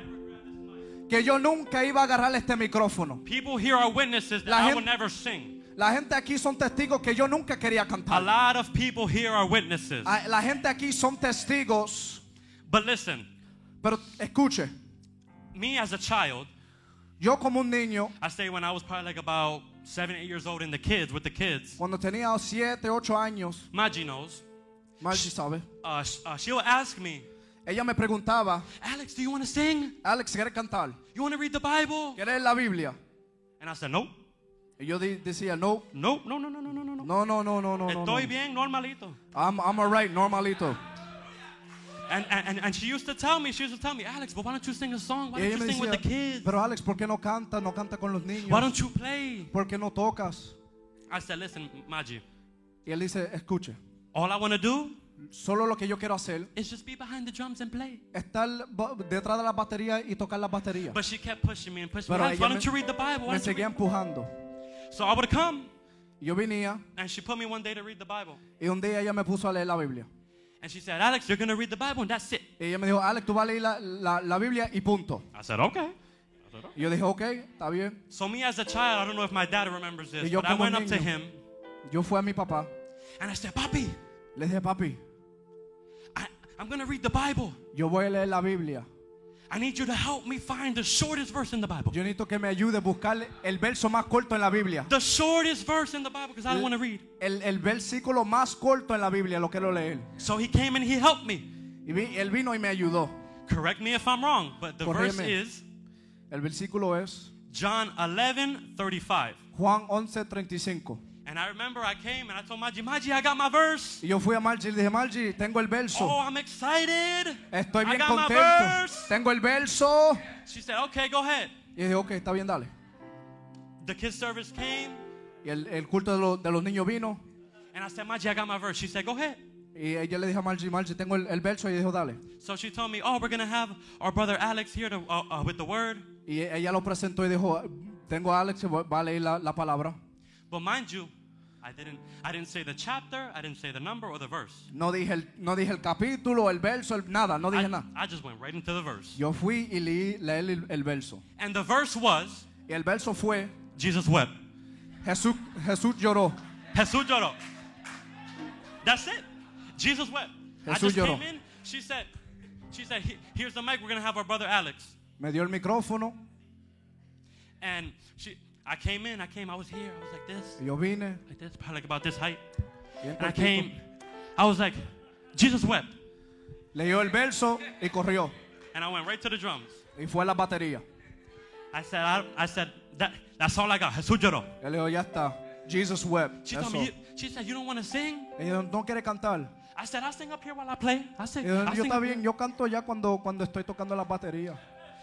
Que 1.12 1.22
yo 1.22 1.38
nunca 1.38 1.85
iba 1.85 2.01
a 2.01 2.05
agarrar 2.05 2.35
este 2.35 2.57
micrófono. 2.57 3.22
People 3.22 3.59
here 3.59 3.77
are 3.77 3.90
witnesses 3.90 4.42
that 4.44 4.51
La 4.51 4.68
I 4.70 4.75
would 4.75 4.87
never 4.87 5.11
sing. 5.11 5.62
La 5.77 5.92
gente 5.92 6.14
aquí 6.14 6.38
son 6.38 6.57
testigos 6.57 7.03
que 7.03 7.14
yo 7.14 7.27
nunca 7.27 7.59
quería 7.59 7.87
A 8.09 8.20
lot 8.20 8.57
of 8.57 8.72
people 8.72 9.07
here 9.07 9.31
are 9.31 9.46
witnesses. 9.46 10.05
Ah, 10.07 10.22
La 10.27 10.40
gente 10.40 10.66
aquí 10.68 10.90
son 10.90 11.18
testigos, 11.18 12.20
But 12.70 12.87
listen, 12.87 13.27
pero 13.83 13.98
escuche, 14.18 14.70
me 15.55 15.79
as 15.79 15.92
a 15.92 15.98
child, 15.98 16.46
yo 17.20 17.37
como 17.37 17.61
un 17.61 17.70
niño, 17.70 18.11
I 18.22 18.29
say 18.31 18.48
when 18.48 18.64
I 18.64 18.70
was 18.72 18.83
probably 18.83 19.05
like 19.05 19.18
about 19.18 19.61
seven, 19.85 20.16
eight 20.16 20.27
years 20.27 20.46
old, 20.46 20.62
in 20.62 20.70
the 20.70 20.79
kids 20.79 21.12
with 21.12 21.25
the 21.25 21.31
kids, 21.31 21.75
cuando 21.77 21.98
tenía 21.98 22.40
7, 22.40 22.88
8 22.88 23.14
años, 23.14 23.68
Maji 23.70 24.07
knows. 24.07 24.42
Margie 25.03 25.29
sabe, 25.29 25.61
Uh, 25.85 26.03
uh, 26.25 26.37
she'll 26.38 26.61
ask 26.61 26.98
me, 26.98 27.22
ella 27.66 27.85
me 27.85 27.94
preguntaba, 27.94 28.62
Alex, 28.83 29.14
do 29.14 29.22
you 29.22 29.31
want 29.31 29.42
to 29.42 29.48
sing? 29.48 29.94
Alex, 30.05 30.35
¿quieres 30.35 30.53
cantar? 30.53 30.94
You 31.14 31.22
want 31.22 31.33
to 31.35 31.38
read 31.38 31.53
the 31.53 31.61
Bible? 31.61 32.14
¿Quieres 32.16 32.42
la 32.42 32.55
Biblia? 32.55 32.94
And 33.61 33.70
I 33.70 33.75
said, 33.75 33.90
nope, 33.90 34.09
Y 34.83 34.87
yo 34.87 34.98
decía, 34.98 35.57
no, 35.57 35.85
no, 35.92 36.20
no, 36.25 36.38
no, 36.40 36.51
no, 36.51 36.61
no, 36.61 36.72
no, 36.72 36.83
no. 36.83 37.05
no, 37.05 37.25
no, 37.25 37.42
no, 37.42 37.61
no, 37.61 37.77
no, 37.77 37.87
no. 37.87 37.88
Estoy 37.88 38.22
no. 38.22 38.29
bien, 38.29 38.53
normalito. 38.53 39.14
I'm, 39.35 39.61
I'm 39.61 39.79
alright, 39.79 40.12
normalito. 40.12 40.77
And, 42.11 42.27
and, 42.31 42.61
and 42.64 42.75
she 42.75 42.87
used 42.87 43.07
to 43.07 43.14
tell 43.14 43.38
me, 43.38 43.53
she 43.53 43.62
used 43.62 43.77
to 43.77 43.81
tell 43.81 43.94
me, 43.94 44.05
Alex, 44.05 44.35
but 44.35 44.44
why 44.44 44.51
don't 44.51 44.66
you 44.66 44.75
sing 44.75 44.92
a 44.92 44.98
song? 44.98 45.31
Why 45.31 45.38
don't 45.38 45.53
you 45.53 45.66
sing 45.66 45.79
with 45.79 45.92
the 45.92 45.98
decía, 45.98 46.33
kids? 46.33 46.44
pero 46.44 46.59
Alex, 46.61 46.83
¿por 46.83 46.96
qué 46.96 47.07
no 47.07 47.16
canta? 47.16 47.61
No 47.61 47.72
canta 47.72 47.96
con 47.96 48.12
los 48.12 48.22
niños. 48.22 48.51
Why 48.51 48.61
don't 48.61 48.77
you 48.77 48.90
play? 48.90 49.48
¿Por 49.53 49.66
qué 49.66 49.79
no 49.79 49.90
tocas? 49.90 50.55
I 51.11 51.20
said, 51.20 51.38
listen, 51.38 51.70
Maji, 51.88 52.20
Y 52.85 52.90
él 52.92 52.98
dice, 52.98 53.31
escuche, 53.33 53.77
all 54.12 54.33
I 54.33 54.37
want 54.37 54.53
to 54.53 54.59
do 54.59 54.90
solo 55.30 55.66
lo 55.66 55.76
que 55.76 55.87
yo 55.88 55.98
quiero 55.98 56.14
hacer 56.14 56.48
is 56.56 56.68
just 56.70 56.85
be 56.87 56.96
behind 56.96 57.26
the 57.26 57.32
drums 57.32 57.61
and 57.61 57.70
play. 57.70 58.00
es 58.12 58.24
estar 58.24 58.48
detrás 59.08 59.38
de 59.38 59.44
la 59.44 59.52
batería 59.52 60.00
y 60.00 60.14
tocar 60.16 60.38
las 60.40 60.50
baterías. 60.50 60.92
But 60.94 61.04
she 61.04 61.18
kept 61.18 61.42
pushing 61.42 61.72
me 61.74 61.82
and 61.82 61.90
pushing 61.90 62.12
me. 62.12 62.16
Pero 62.18 62.24
Alex, 62.24 62.40
why 62.40 62.46
ella 62.46 62.54
don't 62.54 62.64
me- 62.64 62.70
you 62.70 62.72
read 62.72 62.87
the 62.87 62.92
Bible? 62.92 63.26
Why 63.26 63.32
Me 63.32 63.38
don't 63.38 63.46
you 63.46 63.52
seguía 63.52 63.68
read-" 63.68 63.76
empujando. 63.76 64.26
So 64.90 65.04
I 65.06 65.14
would 65.14 65.28
come, 65.30 65.66
Yo 66.20 66.35
venía 66.37 66.78
and 66.96 67.11
she 67.11 67.20
put 67.20 67.37
me 67.37 67.46
one 67.46 67.62
day 67.62 67.74
to 67.74 67.82
read 67.82 67.98
the 67.98 68.04
Bible. 68.04 68.37
y 68.61 68.68
un 68.68 68.80
día 68.80 69.00
ella 69.00 69.12
me 69.12 69.24
puso 69.24 69.48
a 69.48 69.52
leer 69.52 69.66
la 69.66 69.76
Biblia. 69.76 70.06
And 70.62 70.70
she 70.70 70.80
said, 70.80 71.00
Alex, 71.00 71.26
you're 71.28 71.37
going 71.37 71.48
to 71.48 71.56
read 71.56 71.70
the 71.70 71.76
Bible 71.76 72.02
and 72.02 72.11
that's 72.11 72.32
it. 72.32 72.40
Y 72.61 72.66
ella 72.66 72.78
me 72.78 72.87
dijo, 72.87 73.00
Alex, 73.02 73.26
tú 73.26 73.35
vas 73.35 73.42
a 73.42 73.46
leer 73.46 73.61
la, 73.62 73.78
la- 73.80 74.20
la 74.20 74.38
Biblia 74.38 74.70
y 74.72 74.80
punto. 74.80 75.22
I 75.35 75.42
said, 75.42 75.58
okay. 75.58 75.92
Y 76.76 76.82
yo 76.82 76.90
dije, 76.90 77.02
ok, 77.02 77.20
está 77.22 77.68
bien. 77.70 78.04
So 78.08 78.28
me 78.28 78.44
as 78.44 78.58
a 78.61 78.64
child, 78.64 79.00
I 79.02 79.04
don't 79.06 79.16
know 79.16 79.24
if 79.24 79.32
my 79.32 79.46
dad 79.46 79.66
remembers 79.72 80.11
this, 80.12 80.22
Y 80.22 80.28
yo 80.28 80.40
but 80.40 80.50
I 80.50 80.52
como 80.52 80.64
went 80.64 80.76
up 80.76 80.87
to 80.87 80.94
niño. 80.96 81.02
him 81.02 81.22
Yo 81.90 82.02
fui 82.02 82.16
a 82.18 82.22
mi 82.22 82.32
papá, 82.32 82.64
and 83.20 83.28
I 83.30 83.35
said, 83.35 83.52
Papi, 83.52 83.88
le 84.37 84.46
dije, 84.46 84.61
papi, 84.61 84.96
I'm 86.62 86.68
going 86.68 86.79
to 86.81 86.87
read 86.87 87.03
the 87.03 87.11
Bible. 87.11 87.53
yo 87.75 87.88
voy 87.88 88.07
a 88.07 88.11
leer 88.11 88.27
la 88.27 88.40
Biblia. 88.40 88.85
I 89.51 89.59
need 89.59 89.77
you 89.77 89.85
to 89.85 89.92
help 89.94 90.25
me 90.27 90.38
find 90.38 90.77
the 90.77 90.83
shortest 90.85 91.33
verse 91.35 91.53
in 91.53 91.61
the 91.61 91.66
Bible. 91.66 91.90
Yo 91.92 92.03
necesito 92.05 92.27
que 92.29 92.38
me 92.38 92.48
ayude 92.48 92.77
a 92.77 92.81
buscar 92.81 93.16
el 93.42 93.59
verso 93.59 93.88
más 93.88 94.05
corto 94.07 94.35
en 94.37 94.40
la 94.40 94.48
Biblia. 94.48 94.87
The 94.88 95.01
shortest 95.01 95.66
verse 95.66 95.92
in 95.94 96.05
the 96.05 96.09
Bible 96.11 96.29
because 96.29 96.46
I 96.46 96.55
don't 96.55 96.62
want 96.62 96.72
to 96.75 96.79
read. 96.79 97.01
El, 97.20 97.42
el 97.42 97.59
versículo 97.59 98.25
más 98.25 98.55
corto 98.55 98.94
en 98.94 99.01
la 99.01 99.11
Biblia, 99.11 99.40
lo 99.40 99.48
quiero 99.51 99.72
leer. 99.72 99.98
So 100.18 100.38
he 100.38 100.46
came 100.46 100.77
and 100.77 100.85
he 100.85 100.98
helped 100.98 101.27
me. 101.27 101.42
Y 101.85 101.92
vi- 101.92 102.16
él 102.16 102.31
vino 102.31 102.53
y 102.55 102.59
me 102.59 102.68
ayudó. 102.68 103.11
Correct 103.48 103.81
me 103.81 103.94
if 103.94 104.07
I'm 104.07 104.22
wrong, 104.22 104.53
but 104.61 104.79
the 104.79 104.85
verse 104.87 105.18
is 105.18 105.62
El 106.31 106.40
versículo 106.40 106.94
es 106.96 107.33
John 107.53 107.90
11 107.98 108.77
35. 108.77 109.35
Juan 109.59 109.87
11:35. 109.88 110.98
And 111.24 111.38
I 111.38 111.46
remember 111.48 111.80
I 111.80 111.94
came 111.94 112.28
and 112.30 112.38
I 112.38 112.42
told 112.42 112.61
Maji, 112.61 112.82
Maji, 112.82 113.12
I 113.12 113.20
got 113.20 113.37
my 113.37 113.48
verse. 113.48 114.00
Y 114.02 114.08
yo 114.08 114.18
fui 114.18 114.35
a 114.35 114.40
Margie 114.40 114.68
y 114.70 114.72
le 114.72 114.78
dije, 114.82 114.90
Margie, 114.90 115.32
tengo 115.32 115.61
el 115.61 115.68
verso. 115.68 116.04
Oh, 116.04 116.18
I'm 116.20 116.37
excited. 116.37 117.37
Estoy 117.52 117.82
I 117.85 117.96
bien 117.96 117.98
my 118.00 118.06
contento. 118.06 118.28
verse. 118.35 119.06
Tengo 119.08 119.30
el 119.30 119.40
verso. 119.40 120.18
She 120.46 120.61
said, 120.61 120.78
okay, 120.85 121.08
go 121.08 121.20
ahead. 121.22 121.48
Y 121.76 121.82
dije, 121.85 121.94
ok, 121.94 122.11
está 122.11 122.32
bien, 122.32 122.46
dale. 122.46 122.66
The 123.87 123.94
kids 123.94 124.16
service 124.16 124.52
came 124.52 124.90
Y 125.44 125.50
el, 125.50 125.66
el 125.68 125.87
culto 125.88 126.12
de, 126.12 126.18
los- 126.18 126.42
de 126.42 126.50
los 126.50 126.62
niños 126.62 126.87
vino. 126.87 127.18
and 127.74 127.85
I 127.85 127.88
said, 127.88 128.06
Maji, 128.06 128.28
I 128.28 128.35
got 128.35 128.46
my 128.48 128.58
verse. 128.58 128.76
She 128.78 128.87
said, 128.88 129.04
go 129.06 129.16
ahead. 129.16 129.37
Y 129.74 129.94
ella 129.96 130.18
le 130.18 130.26
dijo 130.26 130.38
a 130.40 130.42
Margie, 130.42 130.68
Margie, 130.70 130.94
tengo 130.94 131.14
el, 131.14 131.26
el 131.28 131.40
verso. 131.40 131.68
Y 131.68 131.72
dijo, 131.78 131.90
dale. 131.92 132.16
So 132.40 132.56
she 132.56 132.70
told 132.70 132.90
me, 132.90 133.00
oh, 133.02 133.18
we're 133.20 133.28
going 133.28 133.38
to 133.40 133.46
have 133.46 133.70
our 134.00 134.11
brother 134.12 134.37
Alex 134.40 134.74
here 134.74 134.90
to, 134.90 134.98
uh, 135.08 135.22
uh, 135.30 135.42
with 135.44 135.56
the 135.56 135.64
word. 135.64 135.98
Y 136.26 136.40
ella 136.42 136.72
lo 136.72 136.80
presentó 136.82 137.24
y 137.24 137.28
dijo, 137.28 137.62
tengo 138.08 138.32
a 138.32 138.40
Alex, 138.40 138.64
va 138.64 139.00
a 139.00 139.02
leer 139.04 139.22
la, 139.22 139.38
la 139.38 139.54
palabra. 139.54 139.94
But 140.52 140.60
mind 140.60 140.92
you, 140.92 141.08
I 141.64 141.72
didn't, 141.72 141.98
I 142.22 142.30
didn't 142.30 142.48
say 142.48 142.62
the 142.62 142.74
chapter, 142.74 143.30
I 143.34 143.40
didn't 143.40 143.56
say 143.56 143.72
the 143.72 143.80
number 143.80 144.06
or 144.06 144.18
the 144.18 144.26
verse. 144.28 144.52
No 144.74 144.92
dije 144.92 145.10
el, 145.12 145.22
no 145.38 145.56
dije 145.56 145.70
el 145.70 145.78
capítulo, 145.78 146.50
el 146.50 146.58
verso, 146.58 146.94
el- 146.96 147.04
nada, 147.08 147.38
no 147.38 147.50
dije 147.50 147.64
I, 147.64 147.68
nada. 147.68 147.84
I 147.96 148.06
just 148.06 148.22
went 148.22 148.38
right 148.38 148.54
into 148.54 148.74
the 148.74 148.82
verse. 148.82 149.14
Yo 149.18 149.32
fui 149.32 149.66
y 149.72 149.80
leí, 149.80 150.18
leí 150.20 150.50
el, 150.50 150.64
el 150.68 150.82
verso. 150.82 151.22
And 151.38 151.54
the 151.56 151.62
verse 151.62 151.96
was, 151.96 152.44
Y 152.68 152.74
el 152.74 152.82
verso 152.82 153.14
fue, 153.14 153.48
Jesus 153.78 154.06
wept. 154.06 154.30
Jesús, 155.06 155.34
Jesús 155.64 155.94
lloró. 155.98 156.34
Jesús 156.74 157.06
lloró. 157.06 157.32
That's 158.84 159.06
it. 159.06 159.24
Jesus 159.78 160.10
wept. 160.10 160.30
I 160.66 160.72
Jesús 160.74 160.80
just 160.80 160.96
lloró. 160.98 161.18
came 161.18 161.22
in. 161.36 161.40
She 161.62 161.80
said, 161.80 162.04
she 162.72 162.84
said, 162.84 163.00
"He- 163.02 163.16
here's 163.34 163.54
the 163.54 163.62
mic. 163.62 163.80
We're 163.80 163.88
gonna 163.88 164.02
have 164.02 164.18
our 164.18 164.24
brother 164.24 164.46
Alex. 164.46 164.86
Me 165.18 165.32
dio 165.32 165.42
el 165.44 165.48
micrófono 165.48 166.12
And 167.62 167.92
she, 168.18 168.36
I 168.66 168.77
came 168.77 169.07
in. 169.07 169.20
I 169.20 169.27
came. 169.27 169.51
I 169.51 169.55
was 169.55 169.68
here. 169.68 169.90
I 169.90 170.05
was 170.05 170.12
like 170.12 170.27
this, 170.27 170.57
yo 170.61 170.77
vine. 170.77 171.18
like 171.29 171.38
this, 171.38 171.53
probably 171.57 171.75
like 171.75 171.85
about 171.85 172.03
this 172.03 172.16
height. 172.16 172.38
And 173.03 173.16
I 173.20 173.33
came. 173.33 173.72
I 174.38 174.46
was 174.46 174.59
like, 174.59 174.75
Jesus 175.35 175.64
wept. 175.64 175.88
Leyó 176.75 177.03
el 177.03 177.11
verso 177.11 177.59
y 177.81 177.88
corrió. 177.88 178.31
And 178.75 178.85
I 178.85 178.88
went 178.88 179.07
right 179.07 179.20
to 179.20 179.29
the 179.29 179.37
drums. 179.37 179.68
Y 179.98 180.07
fue 180.07 180.22
a 180.22 180.27
la 180.27 180.35
batería. 180.35 180.81
I 181.75 181.83
said, 181.83 182.01
I, 182.01 182.25
I 182.37 182.46
said, 182.46 182.70
that, 182.98 183.12
that's 183.38 183.57
all 183.59 183.70
I 183.70 183.79
got. 183.79 183.92
Jesús 183.92 184.18
lloró. 184.18 184.44
Él 184.62 184.72
dijo, 184.72 184.88
ya 184.90 185.03
está. 185.03 185.35
Jesus 185.68 186.05
wept. 186.05 186.46
She 186.46 186.57
told 186.57 186.72
me, 186.72 186.87
you, 186.87 186.92
she 187.16 187.29
said, 187.29 187.46
you 187.46 187.55
don't 187.55 187.66
want 187.66 187.79
to 187.79 187.85
sing? 187.85 188.27
Ella 188.38 188.62
no 188.62 188.83
quiere 188.85 189.03
cantar. 189.03 189.48
I 189.77 189.85
said, 189.85 190.03
I'll 190.03 190.12
sing 190.12 190.31
up 190.33 190.42
here 190.42 190.55
while 190.55 190.68
I 190.68 190.75
play. 190.77 191.05
I. 191.18 191.25
Y 191.25 191.42
yo, 191.42 191.64
yo 191.64 191.75
sing 191.75 191.85
está 191.85 191.96
up 191.96 192.03
here." 192.03 192.14
bien, 192.14 192.22
yo 192.22 192.33
canto 192.35 192.66
ya 192.66 192.83
cuando, 192.83 193.18
cuando 193.22 193.44
estoy 193.44 193.64
tocando 193.64 193.96
la 193.96 194.05
batería. 194.05 194.59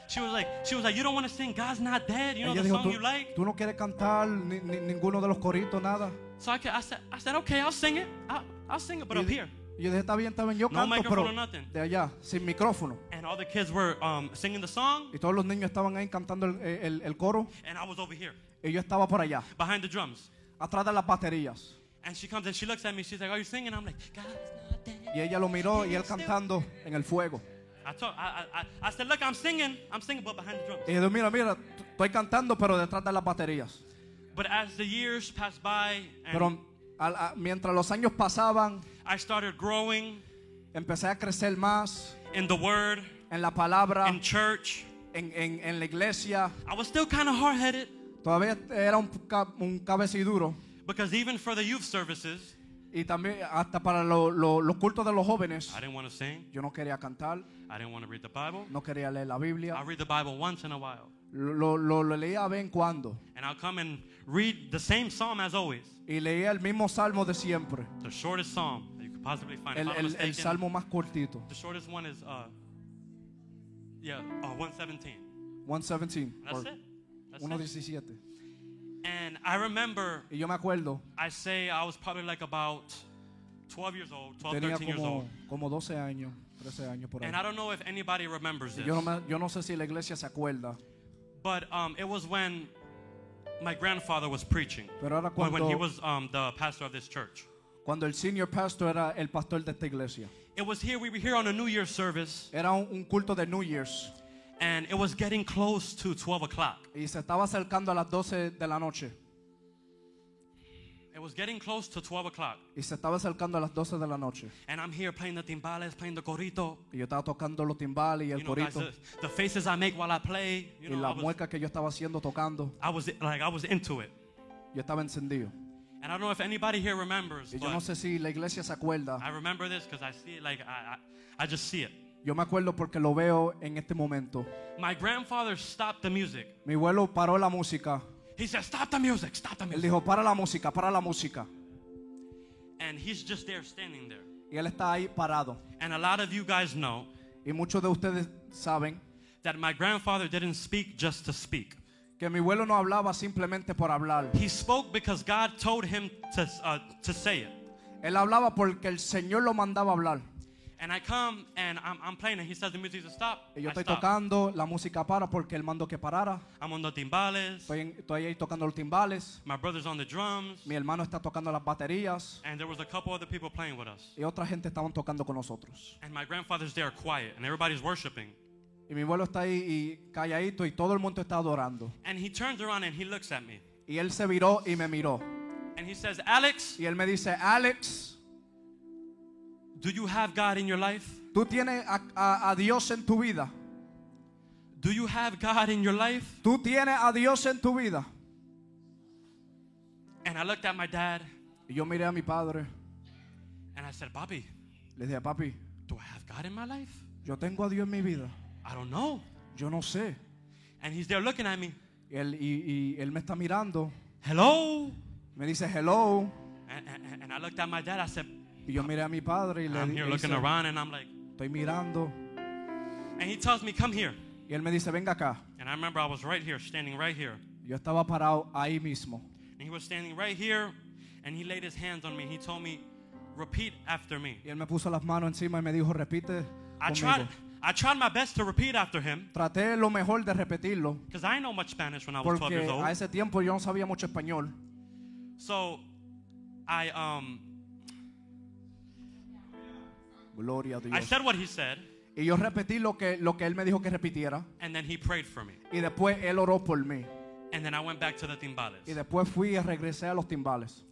She 0.09 0.19
was 0.21 0.31
like, 0.33 0.47
she 0.65 0.75
was 0.75 0.83
like, 0.83 0.95
you 0.95 1.03
don't 1.03 1.13
want 1.13 1.27
to 1.27 1.33
sing. 1.33 1.53
God's 1.53 1.79
not 1.79 2.07
dead. 2.07 2.35
You 2.37 2.45
know 2.45 2.51
Ella 2.53 2.63
the 2.63 2.69
dijo, 2.69 2.81
song 2.83 2.91
you 2.91 2.99
like. 2.99 3.35
tú 3.35 3.45
no 3.45 3.53
quieres 3.55 3.75
cantar 3.75 4.27
ni, 4.27 4.59
ni- 4.59 4.79
ninguno 4.93 5.21
de 5.21 5.27
los 5.27 5.37
coritos, 5.37 5.81
nada. 5.81 6.11
So 6.39 6.51
I, 6.51 6.55
I 6.73 6.81
said, 6.81 6.99
I 7.11 7.19
said, 7.19 7.35
okay, 7.35 7.59
I'll 7.61 7.71
sing 7.71 7.97
it. 7.97 8.07
I'll, 8.29 8.43
I'll 8.69 8.79
sing 8.79 9.01
it, 9.01 9.07
but 9.07 9.17
up 9.17 9.27
here. 9.27 9.47
y 9.77 9.83
yo 9.83 9.91
dije, 9.91 9.99
está 9.99 10.15
bien, 10.17 10.31
está 10.33 10.45
bien, 10.45 10.57
yo 10.57 10.67
No 10.69 10.79
canto, 10.79 10.95
microphone 10.95 11.25
pero 11.27 11.33
nothing. 11.33 11.65
de 11.71 11.79
allá, 11.81 12.11
sin 12.21 12.43
micrófono. 12.45 12.97
And 13.11 13.25
all 13.25 13.37
the 13.37 13.45
kids 13.45 13.71
were 13.71 13.97
um, 14.03 14.29
singing 14.33 14.61
the 14.61 14.67
song, 14.67 15.09
Y 15.13 15.19
todos 15.19 15.33
los 15.35 15.45
niños 15.45 15.69
estaban 15.71 15.95
ahí 15.95 16.07
cantando 16.09 16.47
el, 16.47 16.59
el- 16.61 17.01
el 17.03 17.15
coro. 17.17 17.47
and 17.65 17.77
I 17.77 17.87
was 17.87 17.99
over 17.99 18.15
here 18.15 18.33
Y 18.63 18.71
yo 18.71 18.79
estaba 18.81 19.07
por 19.07 19.21
allá, 19.21 19.43
behind 19.57 19.81
the 19.83 19.87
drums. 19.87 20.31
atrás 20.59 20.83
de 20.85 20.91
las 20.91 21.05
baterías. 21.05 21.75
And 22.03 22.15
she 22.15 22.27
comes 22.27 22.47
and 22.47 22.55
she 22.55 22.65
looks 22.65 22.83
at 22.85 22.95
me. 22.95 23.03
She's 23.03 23.19
like, 23.19 23.29
"Are 23.29 23.37
you 23.37 23.43
singing?" 23.45 23.73
I'm 23.73 23.85
like, 23.85 23.95
"God's 24.15 24.27
not 24.71 24.83
dead." 24.85 25.13
Y 25.15 25.19
ella 25.21 25.37
lo 25.39 25.49
miró 25.49 25.85
y 25.85 25.93
él 25.95 26.03
cantando 26.03 26.63
en 26.85 26.93
el 26.95 27.03
fuego. 27.03 27.41
I 27.89 28.05
I, 28.05 28.07
I, 28.17 28.61
I- 28.61 28.87
I 28.87 28.91
said, 28.91 29.07
"Look, 29.07 29.21
I'm 29.21 29.33
singing. 29.33 29.77
I'm 29.91 30.01
singing, 30.01 30.23
but 30.23 30.35
behind 30.35 30.57
the 30.59 30.65
drums." 30.67 30.83
Y 30.87 30.93
dijo, 30.93 31.09
mira, 31.11 31.29
mira, 31.31 31.57
estoy 31.91 32.09
cantando, 32.09 32.57
pero 32.57 32.77
detrás 32.77 33.03
de 33.03 33.11
las 33.11 33.23
baterías. 33.23 33.79
But 34.35 34.45
as 34.47 34.75
the 34.77 34.85
years 34.85 35.31
passed 35.31 35.61
by, 35.61 35.95
and 36.25 36.31
Pero 36.33 36.59
al- 36.99 37.15
a- 37.15 37.33
mientras 37.35 37.73
los 37.73 37.89
años 37.91 38.11
pasaban, 38.13 38.81
I 39.05 39.17
started 39.17 39.57
growing 39.57 40.21
empecé 40.73 41.09
a 41.09 41.15
crecer 41.17 41.57
más 41.57 42.15
in 42.33 42.47
the 42.47 42.53
Word, 42.55 42.99
en 43.31 43.41
la 43.41 43.51
palabra, 43.51 44.07
in 44.09 44.21
church, 44.21 44.85
en, 45.13 45.31
en- 45.35 45.59
en 45.63 45.79
la 45.79 45.85
iglesia. 45.85 46.51
I 46.71 46.75
was 46.75 46.87
still 46.87 47.05
kind 47.07 47.27
of 47.27 47.35
hard-headed 47.35 47.87
Todavía 48.23 48.57
era 48.69 48.97
un, 48.97 49.07
ca- 49.27 49.47
un 49.59 49.79
cabeciduro. 49.79 50.53
because 50.85 51.13
even 51.13 51.37
for 51.39 51.55
the 51.55 51.63
youth 51.65 51.83
services, 51.83 52.55
Y 52.91 53.03
también 53.03 53.37
hasta 53.51 53.79
para 53.79 54.03
lo- 54.03 54.31
lo- 54.31 54.61
los 54.61 54.77
cultos 54.77 55.05
de 55.05 55.11
los 55.13 55.25
jóvenes. 55.25 55.71
I 55.75 55.79
didn't 55.81 55.93
want 55.95 56.07
to 56.09 56.13
sing. 56.15 56.47
Yo 56.51 56.61
no 56.61 56.71
quería 56.73 56.97
cantar, 56.97 57.43
I 57.69 57.77
didn't 57.77 57.91
want 57.91 58.03
to 58.03 58.09
read 58.09 58.21
the 58.23 58.29
Bible. 58.29 58.65
no 58.71 58.81
quería 58.81 59.11
leer 59.13 59.27
la 59.27 59.37
Biblia. 59.37 59.75
I 59.75 59.83
read 59.83 59.99
the 59.99 60.05
Bible 60.05 60.37
once 60.37 60.63
in 60.63 60.71
a 60.71 60.77
while, 60.77 61.09
Lo, 61.31 61.75
lo- 61.75 62.01
lo 62.01 62.15
leía 62.17 62.49
vez 62.49 62.61
en 62.61 62.69
cuando. 62.69 63.15
and 63.35 63.45
I'll 63.45 63.55
come 63.59 63.77
and 63.79 63.99
read 64.25 64.71
the 64.71 64.79
same 64.79 65.09
psalm 65.11 65.39
as 65.39 65.53
always, 65.53 65.83
Y 66.07 66.19
leía 66.19 66.49
el 66.51 66.59
mismo 66.59 66.89
salmo 66.89 67.23
de 67.25 67.33
siempre. 67.33 67.85
the 68.01 68.09
shortest 68.09 68.53
psalm 68.53 68.87
that 68.97 69.03
you 69.03 69.11
could 69.11 69.23
possibly 69.23 69.57
find. 69.57 69.77
If 69.77 69.85
El, 69.87 69.91
I'm 69.91 70.05
el- 70.05 70.15
el 70.19 70.33
salmo 70.33 70.69
más 70.69 70.85
cortito. 70.85 71.47
The 71.47 71.55
shortest 71.55 71.87
one 71.89 72.05
is 72.07 72.23
uh 72.23 72.47
yeah, 74.01 74.19
uh, 74.43 74.55
117. 74.55 75.17
117. 75.65 76.33
That's 76.45 76.59
it. 76.61 76.65
That's 77.31 77.43
it. 77.43 77.49
117. 77.49 78.17
And 79.05 79.37
I 79.45 79.55
remember 79.55 80.23
Y 80.31 80.37
yo 80.37 80.47
me 80.47 80.55
acuerdo, 80.55 80.99
I 81.17 81.29
say 81.29 81.69
I 81.69 81.83
was 81.85 81.95
probably 81.97 82.23
like 82.23 82.41
about 82.41 82.93
12 83.69 83.95
years 83.95 84.11
old, 84.11 84.39
12, 84.39 84.55
tenía 84.59 84.69
13 84.77 84.87
years 84.87 84.99
como, 84.99 85.15
old. 85.19 85.29
como 85.47 85.69
12 85.69 85.95
años, 85.95 86.31
13 86.59 86.87
años 86.87 87.09
por 87.09 87.21
ahí. 87.21 87.27
And 87.27 87.35
I 87.35 87.41
don't 87.43 87.55
know 87.55 87.71
if 87.71 87.81
anybody 87.85 88.27
remembers 88.27 88.75
this. 88.75 88.85
Yo 88.85 88.95
no, 88.95 89.01
me- 89.01 89.21
yo 89.27 89.37
no 89.37 89.47
sé 89.47 89.63
si 89.63 89.75
la 89.75 89.85
iglesia 89.85 90.15
se 90.15 90.25
acuerda, 90.27 90.77
But 91.41 91.63
um, 91.71 91.95
it 91.97 92.03
was 92.07 92.27
when 92.27 92.67
my 93.61 93.73
grandfather 93.73 94.27
was 94.29 94.43
preaching. 94.43 94.89
pero 95.01 95.17
era 95.17 95.29
When, 95.35 95.51
when 95.51 95.63
he 95.63 95.75
cuando, 95.75 95.77
was 95.77 95.99
um, 96.03 96.29
the 96.31 96.51
pastor 96.57 96.85
of 96.85 96.91
this 96.91 97.07
church. 97.07 97.45
cuando 97.85 98.05
el 98.05 98.13
senior 98.13 98.45
pastor 98.47 98.89
era 98.89 99.13
el 99.17 99.27
pastor 99.27 99.59
de 99.63 99.71
esta 99.71 99.85
iglesia. 99.85 100.27
It 100.57 100.65
was 100.65 100.81
here, 100.81 100.97
we 100.99 101.09
were 101.09 101.19
here 101.19 101.35
on 101.35 101.47
a 101.47 101.53
New 101.53 101.67
Year's 101.67 101.89
service, 101.89 102.49
Era 102.53 102.73
un, 102.73 102.87
un 102.91 103.05
culto 103.05 103.33
de 103.35 103.45
New 103.45 103.61
Year's 103.63 104.11
and 104.61 104.85
it 104.89 104.95
was 104.97 105.15
getting 105.15 105.45
close 105.45 105.93
to 105.95 106.13
12 106.13 106.43
o'clock. 106.43 106.79
y 106.93 107.05
se 107.07 107.19
estaba 107.19 107.45
acercando 107.45 107.91
a 107.91 107.95
las 107.95 108.09
12 108.09 108.51
de 108.51 108.67
la 108.67 108.77
noche. 108.77 109.09
It 111.19 111.21
was 111.21 111.33
getting 111.33 111.59
close 111.59 111.89
to 111.89 112.01
12 112.01 112.27
o'clock. 112.27 112.57
Y 112.77 112.81
se 112.81 112.95
estaba 112.95 113.17
acercando 113.17 113.57
a 113.57 113.59
las 113.59 113.73
12 113.73 113.97
de 113.99 114.07
la 114.07 114.17
noche. 114.17 114.49
And 114.69 114.79
I'm 114.79 114.89
here 114.89 115.11
playing 115.11 115.35
the 115.35 115.43
timbales, 115.43 115.93
playing 115.93 116.15
the 116.15 116.21
corito. 116.21 116.77
Y 116.93 116.97
yo 116.99 117.03
estaba 117.03 117.21
tocando 117.21 117.65
los 117.65 117.77
timbales 117.77 118.29
y 118.29 118.31
el 118.31 118.39
You 118.39 118.45
know, 118.45 118.55
guys, 118.55 118.73
the, 118.73 118.93
the 119.21 119.27
faces 119.27 119.67
I 119.67 119.75
make 119.75 119.97
while 119.97 120.13
I 120.13 120.19
play. 120.19 120.77
You 120.79 120.87
Y 120.87 120.91
know, 120.91 120.99
I 120.99 121.01
la 121.01 121.11
was, 121.11 121.21
mueca 121.21 121.49
que 121.49 121.59
yo 121.59 121.67
estaba 121.67 121.89
haciendo 121.89 122.21
tocando. 122.21 122.73
I 122.81 122.89
was 122.89 123.07
like, 123.19 123.41
I 123.41 123.49
was 123.49 123.65
into 123.65 123.99
it. 123.99 124.11
Yo 124.73 124.81
estaba 124.81 125.01
encendido. 125.01 125.51
And 126.01 126.05
I 126.05 126.07
don't 126.07 126.21
know 126.21 126.31
if 126.31 126.39
anybody 126.39 126.79
here 126.79 126.95
remembers, 126.95 127.53
Y 127.53 127.59
yo 127.59 127.69
no 127.69 127.81
sé 127.81 127.97
si 127.97 128.17
la 128.17 128.29
iglesia 128.29 128.63
se 128.63 128.71
acuerda. 128.71 129.19
I 129.21 129.27
remember 129.31 129.67
this 129.67 129.83
because 129.83 130.01
I 130.01 130.13
see 130.13 130.37
it 130.37 130.41
like 130.41 130.61
I, 130.61 130.95
I, 130.95 131.43
I 131.43 131.47
just 131.47 131.65
see 131.67 131.83
it. 131.83 131.91
Yo 132.23 132.33
me 132.33 132.43
acuerdo 132.43 132.73
porque 132.73 132.97
lo 132.97 133.13
veo 133.13 133.55
en 133.61 133.77
este 133.77 133.93
momento. 133.93 134.45
My 134.79 134.93
grandfather 134.93 135.57
stopped 135.57 136.01
the 136.01 136.09
music. 136.09 136.47
Mi 136.65 136.75
abuelo 136.75 137.13
paró 137.13 137.37
la 137.37 137.49
música. 137.49 138.01
He 138.39 138.47
said, 138.47 138.63
"Stop 138.63 138.89
the 138.89 138.99
music! 138.99 139.35
Stop 139.35 139.57
the 139.57 139.65
Él 139.65 139.71
music!" 139.71 139.81
dijo, 139.83 140.03
para 140.03 140.23
la 140.23 140.33
música, 140.33 140.71
para 140.71 140.89
la 140.89 141.01
música. 141.01 141.45
And 142.79 142.97
he's 142.97 143.21
just 143.21 143.45
there, 143.45 143.63
standing 143.63 144.07
there. 144.07 144.23
Y 144.49 144.57
él 144.57 144.67
está 144.67 144.93
ahí 144.93 145.09
parado. 145.09 145.57
And 145.81 145.93
a 145.93 145.97
lot 145.97 146.21
of 146.21 146.31
you 146.31 146.45
guys 146.45 146.73
know 146.73 147.05
Y 147.45 147.51
muchos 147.51 147.81
de 147.81 147.89
ustedes 147.89 148.27
saben 148.51 148.99
that 149.43 149.57
my 149.57 149.73
grandfather 149.73 150.29
didn't 150.29 150.55
speak 150.55 150.97
just 150.97 151.25
to 151.25 151.33
speak. 151.33 151.75
que 152.17 152.29
mi 152.29 152.39
abuelo 152.39 152.65
no 152.65 152.75
hablaba 152.75 153.13
simplemente 153.13 153.75
por 153.75 153.91
hablar. 153.91 154.29
He 154.33 154.47
spoke 154.49 154.91
because 154.93 155.23
God 155.23 155.57
told 155.57 155.85
him 155.85 156.09
to, 156.35 156.47
uh, 156.63 156.79
to 157.01 157.13
say 157.13 157.39
it. 157.41 157.49
Él 158.03 158.15
hablaba 158.15 158.55
porque 158.55 158.87
el 158.87 158.99
Señor 158.99 159.43
lo 159.43 159.53
mandaba 159.53 159.91
hablar. 159.91 160.21
And 160.81 160.93
I 160.93 161.01
come 161.01 161.45
and 161.57 161.77
I'm, 161.79 161.99
I'm 162.01 162.15
playing 162.15 162.39
and 162.39 162.47
he 162.47 162.55
says 162.55 162.71
the 162.71 162.77
music 162.77 163.03
to 163.03 163.09
stop. 163.09 163.51
Y 163.53 163.61
yo 163.61 163.67
I 163.69 163.71
estoy 163.73 163.83
stop. 163.83 163.97
tocando, 163.99 164.51
la 164.55 164.65
música 164.65 165.05
para 165.05 165.29
porque 165.29 165.55
él 165.57 165.63
mandó 165.63 165.85
que 165.89 165.97
parara. 165.97 166.39
I'm 166.61 166.71
on 166.71 166.81
the 166.81 166.91
timbales. 166.93 167.63
Estoy, 167.63 167.81
en- 167.81 167.95
estoy 167.99 168.25
ahí 168.25 168.35
tocando 168.35 168.65
los 168.65 168.73
timbales. 168.73 169.41
My 169.43 169.57
brother's 169.57 169.85
on 169.85 169.97
the 169.97 170.05
drums. 170.05 170.65
Mi 170.65 170.75
hermano 170.75 171.03
está 171.03 171.21
tocando 171.21 171.51
las 171.51 171.61
baterías. 171.63 172.39
And 172.45 172.57
there 172.57 172.65
was 172.69 172.79
a 172.79 172.85
couple 172.85 173.11
other 173.13 173.27
people 173.27 173.49
playing 173.49 173.77
with 173.77 173.89
us. 173.89 174.13
Y 174.17 174.23
otra 174.23 174.45
gente 174.47 174.69
estaban 174.69 174.93
tocando 174.93 175.25
con 175.25 175.35
nosotros. 175.35 175.97
And 176.01 176.13
my 176.13 176.23
grandfather's 176.25 176.73
there 176.73 176.91
quiet 176.91 177.35
and 177.35 177.45
everybody's 177.45 177.81
worshiping. 177.83 178.33
Y 178.89 178.95
mi 178.95 179.01
abuelo 179.01 179.25
está 179.25 179.41
ahí 179.41 179.61
y 179.67 180.11
calladito 180.13 180.65
y 180.65 180.71
todo 180.71 180.93
el 180.93 180.99
mundo 180.99 181.21
está 181.21 181.35
adorando. 181.35 181.93
And 182.05 182.17
he 182.17 182.29
turns 182.29 182.61
around 182.61 182.85
and 182.85 182.95
he 182.95 183.03
looks 183.03 183.31
at 183.33 183.41
me. 183.43 183.59
Y 183.85 183.97
él 183.97 184.11
se 184.11 184.25
viró 184.27 184.61
y 184.65 184.77
me 184.77 184.87
miró. 184.87 185.19
And 185.77 185.87
he 185.87 185.93
says, 185.93 186.21
Alex, 186.25 186.79
Y 186.79 186.85
él 186.85 186.95
me 186.95 187.05
dice, 187.05 187.31
Alex, 187.31 188.17
do 189.81 189.89
you 189.89 190.05
have 190.07 190.33
God 190.35 190.57
in 190.57 190.67
your 190.67 190.77
life? 190.79 191.05
¿tú 191.33 191.45
tienes 191.45 191.85
a, 191.87 192.01
a- 192.15 192.51
a 192.51 192.55
Dios 192.55 192.89
en 192.91 193.03
tu 193.05 193.17
vida? 193.21 193.49
Do 194.79 194.91
you 194.91 195.05
have 195.07 195.39
God 195.39 195.69
in 195.69 195.83
your 195.83 195.93
life? 195.93 196.25
¿Tú 196.41 196.57
tienes 196.61 196.97
a 197.01 197.11
Dios 197.13 197.45
en 197.45 197.59
tu 197.59 197.73
vida? 197.77 198.05
And 200.25 200.37
I 200.37 200.43
looked 200.43 200.65
at 200.65 200.75
my 200.75 200.87
dad 200.87 201.21
Y 201.67 201.75
yo 201.75 201.85
miré 201.85 202.05
a 202.05 202.11
mi 202.11 202.21
padre. 202.21 202.65
and 203.75 203.85
I 203.85 203.91
said, 203.91 204.11
Bobby, 204.11 204.45
Le 204.97 205.05
dije, 205.05 205.21
papi, 205.21 205.53
do 205.87 205.95
I 205.95 206.03
have 206.13 206.25
God 206.27 206.45
in 206.45 206.53
my 206.53 206.65
life? 206.65 206.91
yo 207.25 207.35
tengo 207.37 207.63
a 207.65 207.69
Dios 207.69 207.83
en 207.85 207.91
mi 207.91 208.01
vida. 208.01 208.27
I 208.65 208.73
don't 208.73 208.89
know. 208.89 209.21
Yo 209.55 209.69
no 209.69 209.79
sé. 209.81 210.15
And 210.81 210.93
he's 210.93 211.07
there 211.07 211.21
looking 211.21 211.45
at 211.45 211.57
me. 211.59 211.73
Y 212.11 212.15
él, 212.17 212.35
y, 212.35 212.95
y 212.95 212.95
él 213.01 213.11
me 213.11 213.19
está 213.21 213.35
mirando. 213.35 213.91
Hello? 214.21 214.91
Me 215.35 215.45
dice, 215.45 215.67
hello. 215.67 216.29
And, 216.69 216.87
and, 216.87 217.23
and 217.23 217.33
I 217.33 217.37
looked 217.39 217.59
at 217.59 217.69
my 217.69 217.81
dad. 217.81 217.99
I 217.99 218.07
said, 218.07 218.25
Y 218.69 218.73
yo 218.73 218.83
miré 218.83 219.01
a 219.01 219.09
mi 219.09 219.19
padre 219.19 219.65
y 219.65 219.67
le, 219.67 219.79
I'm 219.79 219.89
here 219.89 220.05
le 220.05 220.11
looking 220.11 220.31
around 220.31 220.67
and 220.67 220.77
I'm 220.77 220.91
like, 220.91 221.07
estoy 221.35 221.49
mirando. 221.49 222.11
and 223.19 223.23
he 223.23 223.35
tells 223.35 223.63
me, 223.63 223.73
come 223.73 223.91
here. 223.91 224.13
Y 224.47 224.53
él 224.53 224.61
me 224.61 224.69
dice, 224.69 224.91
venga 224.91 225.15
acá. 225.15 225.37
And 225.59 225.67
I 225.67 225.71
remember 225.71 225.99
I 225.99 226.05
was 226.05 226.23
right 226.23 226.43
here, 226.43 226.59
standing 226.59 226.95
right 226.95 227.17
here. 227.17 227.33
Yo 227.65 227.75
estaba 227.75 228.05
parado 228.05 228.47
ahí 228.53 228.79
mismo. 228.79 229.21
And 229.53 229.63
he 229.63 229.71
was 229.71 229.83
standing 229.83 230.15
right 230.15 230.37
here 230.37 230.71
and 231.25 231.35
he 231.35 231.43
laid 231.43 231.63
his 231.63 231.73
hands 231.73 232.05
on 232.05 232.15
me. 232.15 232.27
He 232.27 232.37
told 232.37 232.61
me, 232.61 232.79
repeat 233.35 233.73
after 233.87 234.19
me. 234.19 234.37
Y 234.45 234.51
él 234.51 234.55
me 234.55 234.67
puso 234.67 234.91
las 234.91 235.03
manos 235.03 235.29
encima 235.29 235.57
y 235.57 235.61
me 235.63 235.73
dijo, 235.73 235.91
repite 235.91 236.45
I 236.79 236.91
conmigo. 236.91 236.99
tried, 236.99 237.27
I 237.63 237.71
tried 237.73 237.97
my 237.97 238.09
best 238.09 238.35
to 238.35 238.43
repeat 238.43 238.75
after 238.75 239.01
him 239.01 239.31
Traté 239.33 239.77
lo 239.79 239.89
mejor 239.89 240.23
de 240.23 240.33
repetirlo. 240.33 240.95
because 241.07 241.23
I 241.23 241.33
didn't 241.33 241.43
know 241.43 241.53
much 241.53 241.71
Spanish 241.71 242.05
when 242.05 242.15
I 242.15 242.19
was 242.21 242.37
12 242.37 242.39
Porque 242.39 242.51
years 242.53 242.69
old. 242.69 242.85
a 242.85 242.91
ese 242.91 243.07
tiempo 243.09 243.41
yo 243.41 243.53
no 243.53 243.59
sabía 243.59 243.87
mucho 243.87 244.05
español. 244.05 244.53
So 245.37 245.79
I, 246.67 246.91
um, 246.91 247.39
Gloria 250.39 250.77
a 250.77 250.79
I 250.79 250.81
Dios. 250.89 251.05
said 251.05 251.23
what 251.23 251.35
he 251.35 251.45
said 251.45 251.77
Y 252.15 252.25
yo 252.25 252.35
repetí 252.35 252.79
lo 252.79 252.97
que, 252.97 253.17
lo 253.17 253.37
que 253.37 253.45
él 253.45 253.55
me 253.55 253.63
dijo 253.63 253.81
que 253.81 253.89
repitiera. 253.89 254.43
and 254.59 254.73
then 254.75 254.83
he 254.85 254.97
prayed 254.97 255.25
for 255.25 255.43
me. 255.45 255.53
Y 255.71 255.79
después 255.79 256.17
él 256.23 256.37
oró 256.39 256.63
por 256.63 256.77
mí. 256.83 257.05
And 257.53 257.63
then 257.63 257.73
I 257.73 257.79
went 257.79 257.99
back 257.99 258.17
to 258.17 258.27
the 258.27 258.35
timbales. 258.37 258.81
Y 258.87 258.93
después 258.93 259.27
fui 259.29 259.55
y 259.55 259.59
regresé 259.59 260.07
a 260.07 260.13
los 260.13 260.27
timbales. 260.27 260.83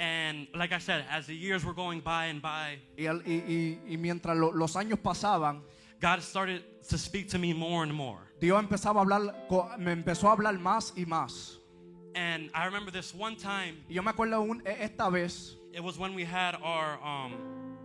And 0.00 0.46
like 0.54 0.72
I 0.72 0.78
said, 0.78 1.04
as 1.10 1.26
the 1.26 1.34
years 1.36 1.64
were 1.64 1.74
going 1.74 2.00
by 2.00 2.26
and 2.26 2.40
by, 2.40 2.78
Y, 2.96 3.06
el- 3.06 3.22
y- 3.26 3.42
y- 3.48 3.78
y 3.94 3.96
mientras 3.96 4.36
lo- 4.36 4.52
los 4.52 4.76
años 4.76 4.98
pasaban, 5.00 5.62
God 6.00 6.20
started 6.20 6.62
to 6.88 6.96
speak 6.96 7.28
to 7.30 7.38
me 7.38 7.52
more 7.52 7.82
and 7.82 7.92
more. 7.92 8.20
Dios 8.40 8.60
empezaba 8.62 9.00
a 9.00 9.04
hablar, 9.04 9.34
me 9.78 9.90
empezó 9.92 10.28
a 10.28 10.32
hablar 10.36 10.56
más 10.60 10.92
y 10.96 11.04
más. 11.04 11.58
And 12.14 12.50
I 12.54 12.64
remember 12.66 12.92
this 12.92 13.12
one 13.12 13.34
time, 13.36 13.84
Y 13.88 13.94
yo 13.94 14.02
me 14.02 14.10
acuerdo 14.12 14.40
un- 14.42 14.62
esta 14.64 15.08
vez, 15.10 15.56
it 15.72 15.80
was 15.82 15.98
when 15.98 16.14
we 16.14 16.24
had 16.24 16.54
our 16.62 16.98
um, 17.02 17.32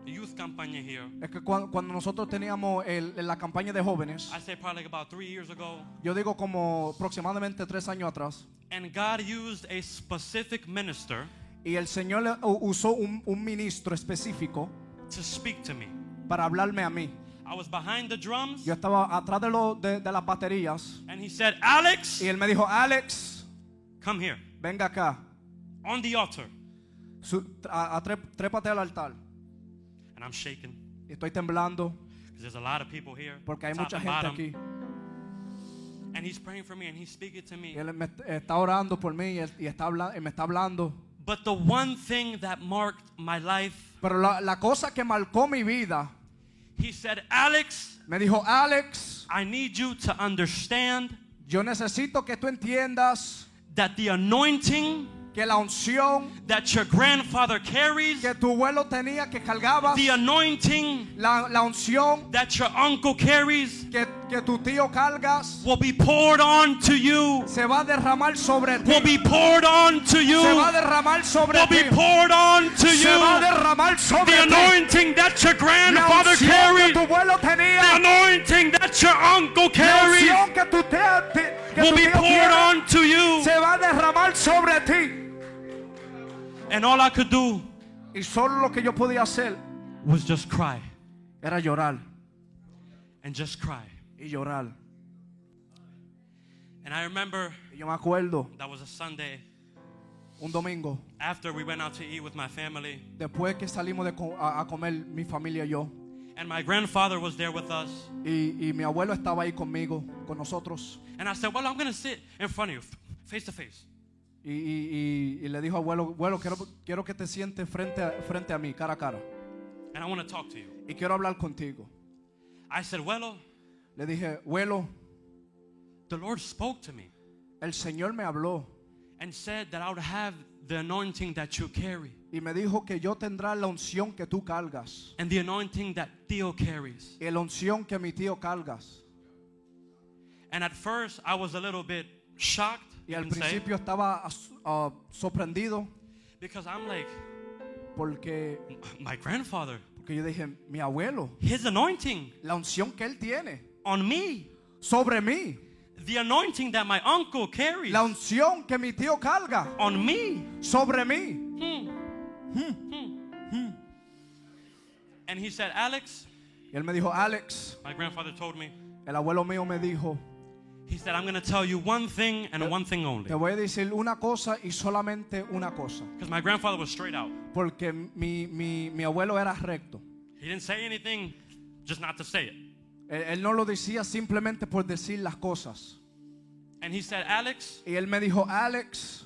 youth 0.06 0.36
campaña 0.36 0.80
here. 0.80 1.10
es 1.22 1.30
que 1.30 1.42
cuando, 1.42 1.72
cuando 1.72 1.94
nosotros 1.94 2.28
teníamos 2.30 2.86
el- 2.86 3.14
la 3.26 3.38
campaña 3.38 3.72
de 3.74 3.82
jóvenes, 3.82 4.32
I 4.36 4.40
say 4.42 4.56
probably 4.56 4.86
about 4.86 5.10
three 5.10 5.28
years 5.28 5.50
ago. 5.50 5.82
yo 6.04 6.14
digo 6.14 6.36
como 6.36 6.94
aproximadamente 6.96 7.66
tres 7.66 7.88
años 7.88 8.10
atrás, 8.10 8.46
And 8.72 8.88
God 8.94 9.22
used 9.22 9.66
a 9.70 9.82
specific 9.82 10.68
minister 10.68 11.28
y 11.64 11.76
el 11.76 11.88
Señor 11.88 12.40
usó 12.42 12.92
un, 12.94 13.22
un 13.26 13.44
ministro 13.44 13.94
específico 13.94 14.70
to 15.14 15.22
speak 15.22 15.62
to 15.64 15.74
me. 15.74 15.88
para 16.28 16.46
hablarme 16.46 16.82
a 16.84 16.90
mí. 16.90 17.10
I 17.46 17.56
was 17.56 17.70
behind 17.70 18.10
the 18.10 18.18
drums, 18.18 18.64
Yo 18.66 18.74
estaba 18.74 19.16
atrás 19.16 19.42
de, 19.42 19.50
lo- 19.50 19.76
de, 19.76 20.00
de 20.00 20.12
las 20.12 20.26
baterías 20.26 21.04
and 21.08 21.22
he 21.22 21.30
said, 21.30 21.56
Alex, 21.62 22.22
y 22.22 22.28
él 22.30 22.38
me 22.38 22.48
dijo, 22.48 22.66
Alex, 22.68 23.46
come 24.04 24.20
here 24.26 24.38
venga 24.62 24.86
acá, 24.86 25.20
on 25.86 26.02
the 26.02 26.16
altar. 26.16 26.48
Su- 27.22 27.46
a- 27.70 27.96
a 27.98 28.02
tre- 28.04 28.18
trépate 28.36 28.70
al 28.70 28.80
altar. 28.80 29.14
And 30.24 30.30
I'm 30.30 30.32
shaking 30.32 30.74
estoy 31.10 31.32
temblando 31.32 31.92
because 32.28 32.42
there's 32.42 32.56
a 32.56 32.62
lot 32.62 32.82
of 32.82 32.90
people 32.90 33.14
here. 33.14 33.34
porque 33.46 33.64
hay 33.64 33.74
mucha 33.74 34.00
gente 34.00 34.06
bottom. 34.06 34.36
aquí. 34.36 34.56
And 36.16 36.26
he's 36.26 36.40
praying 36.40 36.64
for 36.64 36.78
me 36.78 36.88
and 36.88 36.98
he's 36.98 37.10
speaking 37.10 37.42
to 37.42 37.58
me. 37.58 37.74
Y 37.76 37.80
él 37.82 37.94
me 37.94 38.08
está 38.08 38.56
orando 38.56 38.98
por 38.98 39.12
mí 39.14 39.36
y, 39.60 39.66
está 39.66 39.88
habla- 39.88 40.14
y 40.16 40.20
me 40.20 40.30
está 40.32 40.44
hablando. 40.44 40.94
But 41.26 41.44
the 41.44 41.52
one 41.52 41.98
thing 41.98 42.38
that 42.40 42.62
marked 42.62 43.04
my 43.18 43.38
life, 43.40 43.76
Pero 44.02 44.18
la, 44.18 44.40
la 44.40 44.56
cosa 44.56 44.92
que 44.92 45.04
marcó 45.04 45.50
mi 45.50 45.62
vida, 45.64 46.10
he 46.78 46.94
said, 46.94 47.24
Alex, 47.30 47.98
me 48.08 48.18
dijo, 48.18 48.46
Alex, 48.46 49.26
I 49.30 49.44
need 49.44 49.78
you 49.78 49.94
to 49.96 50.16
understand 50.24 51.18
yo 51.48 51.64
necesito 51.64 52.26
que 52.26 52.38
tú 52.38 52.48
entiendas 52.48 53.48
that 53.76 53.98
the 53.98 54.08
anointing 54.08 55.06
que 55.34 55.46
la 55.46 55.56
unción 55.58 56.30
that 56.48 56.72
your 56.76 56.86
grandfather 56.86 57.58
carries, 57.60 58.22
que 58.22 58.34
tu 58.36 58.52
abuelo 58.56 58.86
tenía, 58.88 59.30
que 59.32 59.40
cargaba, 59.40 59.96
the 59.96 60.10
anointing 60.10 61.08
la, 61.18 61.48
la 61.50 61.62
unción 61.64 62.32
that 62.32 62.56
your 62.60 62.68
uncle 62.78 63.16
carries, 63.16 63.86
que, 63.92 64.06
que 64.30 64.42
tu 64.42 64.60
tío 64.60 64.92
cargas, 64.94 65.64
will 65.66 65.76
be 65.78 65.92
poured 65.92 66.40
on 66.40 66.80
to 66.80 66.96
you, 66.96 67.44
se 67.48 67.66
va 67.66 67.82
a 67.82 67.84
derramar 67.86 68.36
sobre 68.38 68.78
ti. 68.84 68.92
will 68.92 69.02
be 69.02 69.18
poured 69.18 69.66
on 69.66 70.04
to 70.06 70.24
you, 70.24 70.42
Se 70.42 70.54
va 70.54 70.70
a 70.70 70.72
derramar 70.72 71.24
sobre 71.24 71.54
will 71.60 71.68
ti. 71.68 71.84
be 71.84 71.90
poured 71.90 72.32
on 72.32 72.70
to 72.76 72.88
Se 72.90 73.10
va 73.18 73.38
a 73.38 73.40
you. 73.40 73.46
derramar 73.48 73.98
sobre 74.00 74.26
The 74.36 74.48
ti. 74.48 74.54
anointing 74.54 75.16
that 75.16 75.44
your 75.44 75.54
grandfather 75.56 76.36
que 76.36 76.48
carried, 76.48 76.94
tu 76.94 77.00
abuelo 77.08 77.40
the 77.42 77.98
anointing 77.98 78.72
that 78.72 79.02
your 79.02 79.16
uncle 79.16 79.64
la 79.64 79.70
carries, 79.70 80.30
unción 80.30 80.54
que 80.54 80.66
tu 80.66 80.84
tío, 80.84 81.34
ti- 81.34 81.74
que 81.74 81.82
will 81.82 81.90
tu 81.90 81.96
be 81.96 82.10
poured 82.12 82.22
tiene, 82.22 82.52
on 82.54 82.86
to 82.86 83.00
you. 83.04 83.44
se 83.44 83.58
va 83.60 83.74
a 83.74 83.80
derramar 83.80 84.36
sobre 84.36 84.80
ti. 84.86 85.23
And 86.74 86.84
all 86.86 87.00
I 87.00 87.10
could 87.10 87.30
do 87.30 87.62
Y 88.16 88.22
solo 88.24 88.60
lo 88.62 88.70
que 88.72 88.82
yo 88.82 88.92
podía 88.94 89.22
hacer 89.22 89.56
was 90.06 90.24
just 90.28 90.50
cry 90.50 90.80
era 91.42 91.60
llorar 91.62 92.00
and 93.24 93.34
just 93.36 93.60
cry. 93.62 93.84
y 94.20 94.28
llorar. 94.30 94.74
And 96.86 96.94
I 96.94 97.04
remember 97.04 97.54
Y 97.72 97.78
yo 97.78 97.86
me 97.88 97.94
acuerdo 97.94 98.50
that 98.58 98.70
was 98.70 98.82
a 98.82 98.86
Sunday 98.88 99.40
un 100.42 100.52
domingo, 100.52 101.00
after 101.22 101.54
we 101.54 101.64
went 101.64 101.82
out 101.82 101.94
to 101.94 102.04
eat 102.04 102.22
with 102.22 102.36
my 102.36 102.48
family, 102.50 103.02
después 103.18 103.58
que 103.58 103.68
salimos 103.68 104.04
de 104.06 104.12
co- 104.12 104.36
a, 104.38 104.60
a 104.62 104.66
comer 104.66 104.92
mi 104.92 105.24
familia 105.24 105.64
y 105.64 105.70
yo, 105.70 105.90
and 106.36 106.50
my 106.50 106.62
grandfather 106.62 107.18
was 107.20 107.38
there 107.38 107.52
with 107.52 107.70
us. 107.72 107.90
y, 108.26 108.54
y 108.60 108.74
mi 108.74 108.84
abuelo 108.84 109.14
estaba 109.14 109.44
ahí 109.44 109.54
conmigo, 109.54 110.04
con 110.28 110.38
nosotros, 110.38 111.00
And 111.18 111.30
I 111.30 111.34
said, 111.34 111.54
Well, 111.54 111.66
I'm 111.66 111.76
going 111.78 111.88
to 111.88 111.94
sit 111.94 112.20
in 112.40 112.50
front 112.50 112.72
of 112.72 112.76
you, 112.76 112.80
f- 112.82 112.98
face 113.26 113.46
to 113.46 113.52
face. 113.54 113.86
Y, 114.44 114.52
y- 114.52 115.40
y- 115.44 115.48
le 115.50 115.62
dijo 115.62 115.78
abuelo, 115.78 116.04
abuelo, 116.04 116.40
quiero, 116.40 116.58
quiero 116.86 117.04
que 117.04 117.14
te 117.14 117.26
sientes 117.28 117.70
frente 117.70 118.02
a, 118.02 118.12
frente 118.24 118.52
a 118.54 118.58
mí, 118.58 118.74
cara 118.74 118.94
a 118.94 118.98
cara, 118.98 119.20
And 119.96 120.04
I 120.04 120.08
want 120.10 120.22
to 120.22 120.28
talk 120.28 120.50
to 120.50 120.58
you. 120.58 120.68
y 120.88 120.96
quiero 120.96 121.14
hablar 121.14 121.38
contigo. 121.38 121.88
I 122.70 122.84
said, 122.84 123.00
Well, 123.02 123.38
Le 123.96 124.06
dije, 124.08 124.40
abuelo, 124.44 124.88
the 126.10 126.18
Lord 126.18 126.40
spoke 126.40 126.82
to 126.82 126.92
me 126.94 127.12
el 127.62 127.72
Señor 127.74 128.14
me 128.14 128.24
habló 128.24 128.66
and 129.20 129.32
said 129.34 129.70
that 129.72 129.82
I 129.82 129.90
would 129.90 130.00
have 130.00 130.34
the 130.68 130.78
anointing 130.80 131.34
that 131.36 131.52
you 131.60 131.70
carry 131.70 132.12
y 132.32 132.40
me 132.42 132.52
dijo 132.54 132.86
que 132.86 133.00
yo 133.00 133.16
tendrá 133.16 133.56
la 133.56 133.68
unción 133.68 134.14
que 134.16 134.26
tú 134.26 134.44
cargas, 134.44 135.14
and 135.20 135.30
the 135.30 135.38
anointing 135.40 135.94
that 135.94 136.10
Theo 136.28 136.54
carries. 136.54 137.18
y 137.22 137.30
la 137.30 137.40
unción 137.40 137.86
que 137.88 137.98
mi 138.00 138.12
tío 138.12 138.40
cargas. 138.40 139.04
And 140.52 140.64
at 140.64 140.74
first, 140.74 141.20
I 141.26 141.36
was 141.36 141.56
a 141.56 141.60
little 141.60 141.84
bit 141.84 142.06
shocked, 142.38 142.93
Y 143.08 143.14
al 143.14 143.28
principio 143.28 143.76
estaba 143.76 144.24
ah, 144.64 144.92
sorprendido 145.12 145.88
because 146.40 146.68
I'm 146.68 146.88
like, 146.88 147.08
porque, 147.96 148.60
My 149.00 149.16
grandfather, 149.16 149.80
porque 149.96 150.16
yo 150.16 150.24
dije, 150.24 150.48
mi 150.70 150.80
abuelo, 150.80 151.30
his 151.40 151.66
anointing 151.66 152.32
la 152.44 152.56
unción 152.56 152.92
que 152.92 153.06
él 153.06 153.18
tiene 153.18 153.62
on 153.86 154.08
me, 154.08 154.48
sobre 154.80 155.22
mí, 155.22 155.58
the 156.06 156.18
anointing 156.18 156.72
that 156.72 156.86
my 156.86 157.00
uncle 157.06 157.48
carries 157.48 157.92
la 157.92 158.04
unción 158.04 158.66
que 158.68 158.78
mi 158.78 158.92
tío 158.94 159.20
carga 159.20 159.74
on 159.80 160.04
me. 160.06 160.62
sobre 160.62 161.06
mí. 161.06 161.40
And 165.28 165.40
he 165.40 165.50
said, 165.50 165.72
Alex, 165.74 166.28
Y 166.72 166.78
él 166.78 166.84
me 166.84 166.94
dijo, 166.94 167.12
Alex, 167.14 167.78
my 167.84 167.94
grandfather 167.94 168.34
told 168.34 168.56
me, 168.56 168.72
el 169.06 169.16
abuelo 169.16 169.46
mío 169.46 169.66
me 169.66 169.80
dijo, 169.80 170.18
he 170.88 170.98
said, 170.98 171.16
I'm 171.16 171.24
going 171.24 171.34
to 171.34 171.42
tell 171.42 171.66
you 171.66 171.80
one 171.80 172.08
thing 172.08 172.48
and 172.52 172.70
one 172.70 172.86
thing 172.86 173.06
only. 173.06 173.30
te 173.30 173.34
voy 173.34 173.54
a 173.54 173.56
decir 173.56 173.92
una 173.94 174.18
cosa 174.18 174.58
y 174.64 174.70
solamente 174.70 175.44
una 175.52 175.72
cosa. 175.72 176.04
Because 176.16 176.30
my 176.30 176.42
grandfather 176.42 176.78
was 176.78 176.90
straight 176.90 177.16
out. 177.16 177.32
Porque 177.54 177.94
mi, 177.94 178.48
mi, 178.48 178.90
mi 178.90 179.04
abuelo 179.04 179.40
era 179.40 179.56
recto. 179.62 180.02
He 180.40 180.48
didn't 180.48 180.62
say 180.62 180.86
anything 180.86 181.34
just 181.86 182.02
not 182.02 182.18
to 182.18 182.24
say 182.24 182.46
it. 182.46 182.54
Él, 183.10 183.24
él 183.38 183.42
no 183.42 183.54
lo 183.54 183.66
decía 183.66 184.04
simplemente 184.04 184.68
por 184.68 184.84
decir 184.84 185.20
las 185.20 185.36
cosas. 185.36 186.00
And 186.82 186.94
he 186.94 187.02
said, 187.02 187.26
Alex, 187.28 187.82
Y 187.86 187.96
él 187.96 188.08
me 188.08 188.20
dijo, 188.20 188.46
Alex, 188.50 189.26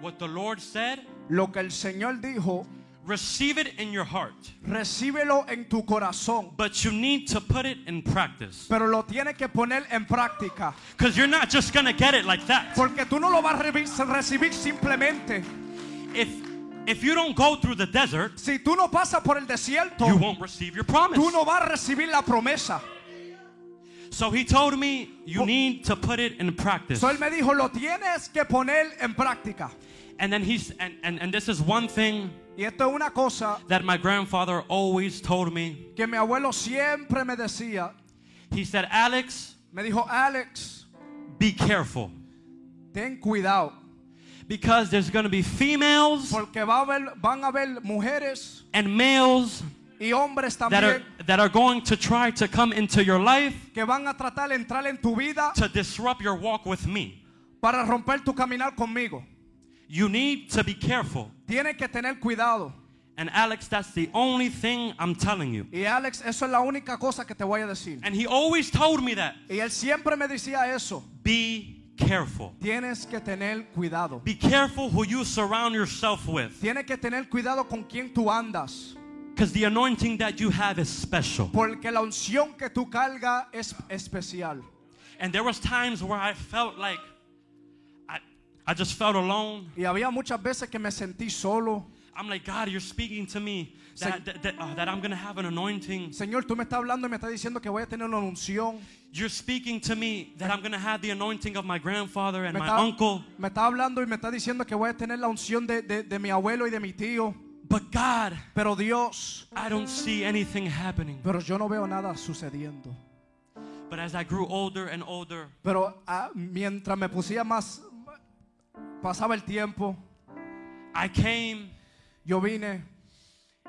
what 0.00 0.18
the 0.18 0.28
Lord 0.28 0.60
said, 0.60 1.00
lo 1.28 1.50
que 1.50 1.60
el 1.60 1.72
Señor 1.72 2.20
dijo, 2.20 2.66
receive 3.04 3.58
it 3.58 3.74
in 3.78 3.92
your 3.92 4.04
heart. 4.04 4.34
recíbelo 4.66 5.48
en 5.48 5.64
tu 5.64 5.82
corazón. 5.82 6.56
But 6.56 6.84
you 6.84 6.92
need 6.92 7.28
to 7.28 7.40
put 7.40 7.66
it 7.66 7.78
in 7.86 8.02
practice. 8.02 8.66
Pero 8.68 8.86
lo 8.86 9.02
tienes 9.02 9.36
que 9.36 9.48
poner 9.48 9.84
en 9.90 10.04
práctica. 10.04 10.74
Because 10.96 11.16
you're 11.16 11.26
not 11.26 11.50
just 11.50 11.72
going 11.72 11.86
to 11.86 11.92
get 11.92 12.14
it 12.14 12.24
like 12.24 12.46
that. 12.46 12.74
Porque 12.74 13.04
tú 13.08 13.20
no 13.20 13.30
lo 13.30 13.42
vas 13.42 13.60
a 13.60 13.64
recibir 13.64 14.52
simplemente. 14.52 15.44
If, 16.14 16.28
if 16.86 17.02
you 17.02 17.14
don't 17.14 17.34
go 17.34 17.56
through 17.56 17.76
the 17.76 17.86
desert, 17.86 18.38
Si 18.38 18.58
tú 18.58 18.76
no 18.76 18.88
pasas 18.88 19.22
por 19.22 19.36
el 19.36 19.46
desierto, 19.46 20.06
you 20.06 20.16
won't 20.16 20.40
receive 20.40 20.74
your 20.74 20.84
promise. 20.84 21.18
tú 21.18 21.32
no 21.32 21.44
vas 21.44 21.62
a 21.62 21.70
recibir 21.70 22.10
la 22.10 22.22
promesa. 22.22 22.80
So 24.10 24.30
he 24.30 24.44
told 24.44 24.78
me, 24.78 25.10
you 25.24 25.40
oh. 25.40 25.44
need 25.46 25.86
to 25.86 25.96
put 25.96 26.20
it 26.20 26.38
in 26.38 26.52
practice. 26.54 27.00
So 27.00 27.08
él 27.08 27.18
me 27.18 27.30
dijo, 27.30 27.56
lo 27.56 27.70
tienes 27.70 28.30
que 28.32 28.44
poner 28.44 28.90
en 29.00 29.14
práctica. 29.14 29.70
And 30.18 30.30
then 30.30 30.44
he's, 30.44 30.70
and, 30.78 30.94
and, 31.02 31.20
and 31.20 31.32
this 31.32 31.48
is 31.48 31.62
one 31.62 31.88
thing 31.88 32.30
Y 32.56 32.64
esto 32.64 32.88
es 32.88 32.94
una 32.94 33.10
cosa 33.10 33.58
that 33.68 33.82
my 33.84 33.96
grandfather 33.96 34.62
always 34.68 35.20
told 35.20 35.52
me. 35.52 35.92
que 35.96 36.06
mi 36.06 36.16
abuelo 36.18 36.52
siempre 36.52 37.24
me 37.24 37.34
decía. 37.36 37.92
He 38.50 38.64
said, 38.64 38.86
Alex, 38.90 39.56
Me 39.72 39.82
dijo, 39.82 40.06
Alex, 40.06 40.84
be 41.38 41.52
careful. 41.52 42.10
ten 42.92 43.18
cuidado. 43.18 43.72
Because 44.46 44.90
there's 44.90 45.08
going 45.08 45.22
to 45.22 45.30
be 45.30 45.40
females 45.40 46.30
Porque 46.30 46.62
va 46.66 46.80
a 46.80 46.84
haber, 46.84 47.14
van 47.16 47.42
a 47.42 47.46
haber 47.50 47.80
mujeres 47.82 48.64
and 48.74 48.86
males 48.88 49.62
y 49.98 50.12
hombres 50.12 50.56
también 50.58 50.70
that 50.70 50.84
are, 50.84 51.02
that 51.26 51.40
are 51.40 51.48
going 51.48 51.80
to 51.80 51.96
try 51.96 52.30
to 52.30 52.46
come 52.48 52.72
into 52.72 53.02
your 53.02 53.18
life 53.18 53.54
que 53.72 53.86
van 53.86 54.06
a 54.08 54.12
tratar 54.14 54.48
de 54.48 54.56
entrar 54.58 54.84
en 54.86 54.98
tu 54.98 55.14
vida 55.16 55.52
to 55.54 55.68
disrupt 55.68 56.20
your 56.20 56.34
walk 56.34 56.66
with 56.66 56.86
me. 56.86 57.24
para 57.62 57.86
romper 57.86 58.22
tu 58.22 58.34
caminar 58.34 58.74
conmigo. 58.76 59.24
You 59.88 60.08
need 60.08 60.50
to 60.50 60.64
be 60.64 60.74
careful. 60.74 61.30
Tienes 61.52 61.76
que 61.76 61.86
tener 61.86 62.18
cuidado. 62.18 62.72
And 63.18 63.28
Alex, 63.30 63.68
that's 63.68 63.92
the 63.92 64.08
only 64.14 64.48
thing 64.48 64.94
I'm 64.98 65.14
telling 65.14 65.52
you. 65.52 65.66
Y 65.70 65.84
Alex, 65.84 66.22
eso 66.24 66.46
es 66.46 66.50
la 66.50 66.60
única 66.60 66.98
cosa 66.98 67.26
que 67.26 67.34
te 67.34 67.44
voy 67.44 67.60
a 67.60 67.66
decir. 67.66 68.00
And 68.02 68.14
he 68.14 68.24
always 68.26 68.70
told 68.70 69.02
me 69.02 69.12
that. 69.14 69.34
Y 69.50 69.56
él 69.56 69.70
siempre 69.70 70.16
me 70.16 70.26
decía 70.26 70.74
eso. 70.74 71.04
Be 71.22 71.76
careful. 71.98 72.54
Tienes 72.58 73.04
que 73.04 73.20
tener 73.20 73.66
cuidado. 73.74 74.22
Be 74.24 74.34
careful 74.34 74.88
who 74.88 75.04
you 75.04 75.26
surround 75.26 75.74
yourself 75.74 76.26
with. 76.26 76.58
Tienes 76.58 76.86
que 76.86 76.96
tener 76.96 77.24
cuidado 77.28 77.68
con 77.68 77.84
quien 77.84 78.14
tú 78.14 78.30
andas. 78.30 78.94
Because 79.34 79.52
the 79.52 79.64
anointing 79.64 80.16
that 80.16 80.40
you 80.40 80.48
have 80.48 80.78
is 80.78 80.88
special. 80.88 81.50
Porque 81.52 81.92
la 81.92 82.00
unción 82.00 82.56
que 82.56 82.70
tú 82.70 82.90
cargas 82.90 83.44
es 83.52 83.74
especial. 83.90 84.62
And 85.20 85.34
there 85.34 85.44
was 85.44 85.60
times 85.60 86.02
where 86.02 86.18
I 86.18 86.32
felt 86.32 86.78
like 86.78 86.98
I, 88.66 88.74
just 88.74 88.94
felt 88.98 89.16
alone. 89.16 89.70
Y 89.76 89.84
había 89.84 90.10
muchas 90.10 90.40
veces 90.42 90.68
que 90.68 90.78
me 90.78 90.90
sentí 90.90 91.30
solo. 91.30 91.84
I'm 92.14 92.28
like, 92.28 92.44
God, 92.44 92.68
you're 92.68 92.80
speaking 92.80 93.26
to 93.28 93.40
me 93.40 93.74
that, 93.98 94.24
that, 94.26 94.42
that, 94.42 94.54
uh, 94.58 94.74
that 94.74 94.88
I'm 94.88 95.00
going 95.00 95.10
to 95.10 95.16
have 95.16 95.38
an 95.38 95.46
anointing. 95.46 96.10
Señor, 96.12 96.44
tú 96.46 96.54
me 96.56 96.64
estás 96.64 96.78
hablando 96.78 97.06
y 97.06 97.10
me 97.10 97.16
estás 97.16 97.30
diciendo 97.30 97.60
que 97.60 97.70
voy 97.70 97.82
a 97.82 97.86
tener 97.86 98.06
una 98.06 98.18
unción. 98.18 98.78
You're 99.12 99.30
speaking 99.30 99.80
to 99.82 99.96
me 99.96 100.32
that 100.38 100.50
I'm 100.50 100.60
going 100.60 100.72
to 100.72 100.78
have 100.78 101.00
the 101.02 101.10
anointing 101.10 101.56
of 101.56 101.64
my 101.64 101.78
grandfather 101.78 102.44
and 102.44 102.54
Me 102.54 102.60
my 102.60 102.66
está, 102.68 102.80
uncle. 102.80 103.24
me 103.38 103.48
está 103.48 103.66
hablando 103.66 104.02
y 104.02 104.06
me 104.06 104.16
está 104.16 104.30
diciendo 104.30 104.66
que 104.66 104.74
voy 104.74 104.90
a 104.90 104.94
tener 104.96 105.18
la 105.18 105.28
unción 105.28 105.66
de, 105.66 105.82
de- 105.82 106.02
de 106.02 106.18
mi 106.18 106.30
abuelo 106.30 106.66
y 106.66 106.70
de 106.70 106.80
mi 106.80 106.92
tío. 106.92 107.34
But 107.68 107.90
God, 107.92 108.34
Pero 108.54 108.74
Dios, 108.76 109.46
I 109.56 109.68
don't 109.70 109.88
see 109.88 110.24
anything 110.24 110.66
happening. 110.66 111.18
pero 111.22 111.40
yo 111.40 111.56
no 111.58 111.68
veo 111.68 111.86
nada 111.86 112.14
sucediendo. 112.16 112.94
But 113.88 113.98
as 113.98 114.14
I 114.14 114.24
grew 114.24 114.46
older 114.46 114.88
and 114.88 115.02
older, 115.06 115.48
Pero 115.62 116.02
ah, 116.06 116.30
mientras 116.34 116.96
me 116.98 117.08
pusía 117.08 117.44
más, 117.44 117.80
pasaba 119.02 119.34
el 119.34 119.42
tiempo, 119.42 119.96
I 120.94 121.08
came 121.08 121.70
yo 122.24 122.40
vine 122.40 122.82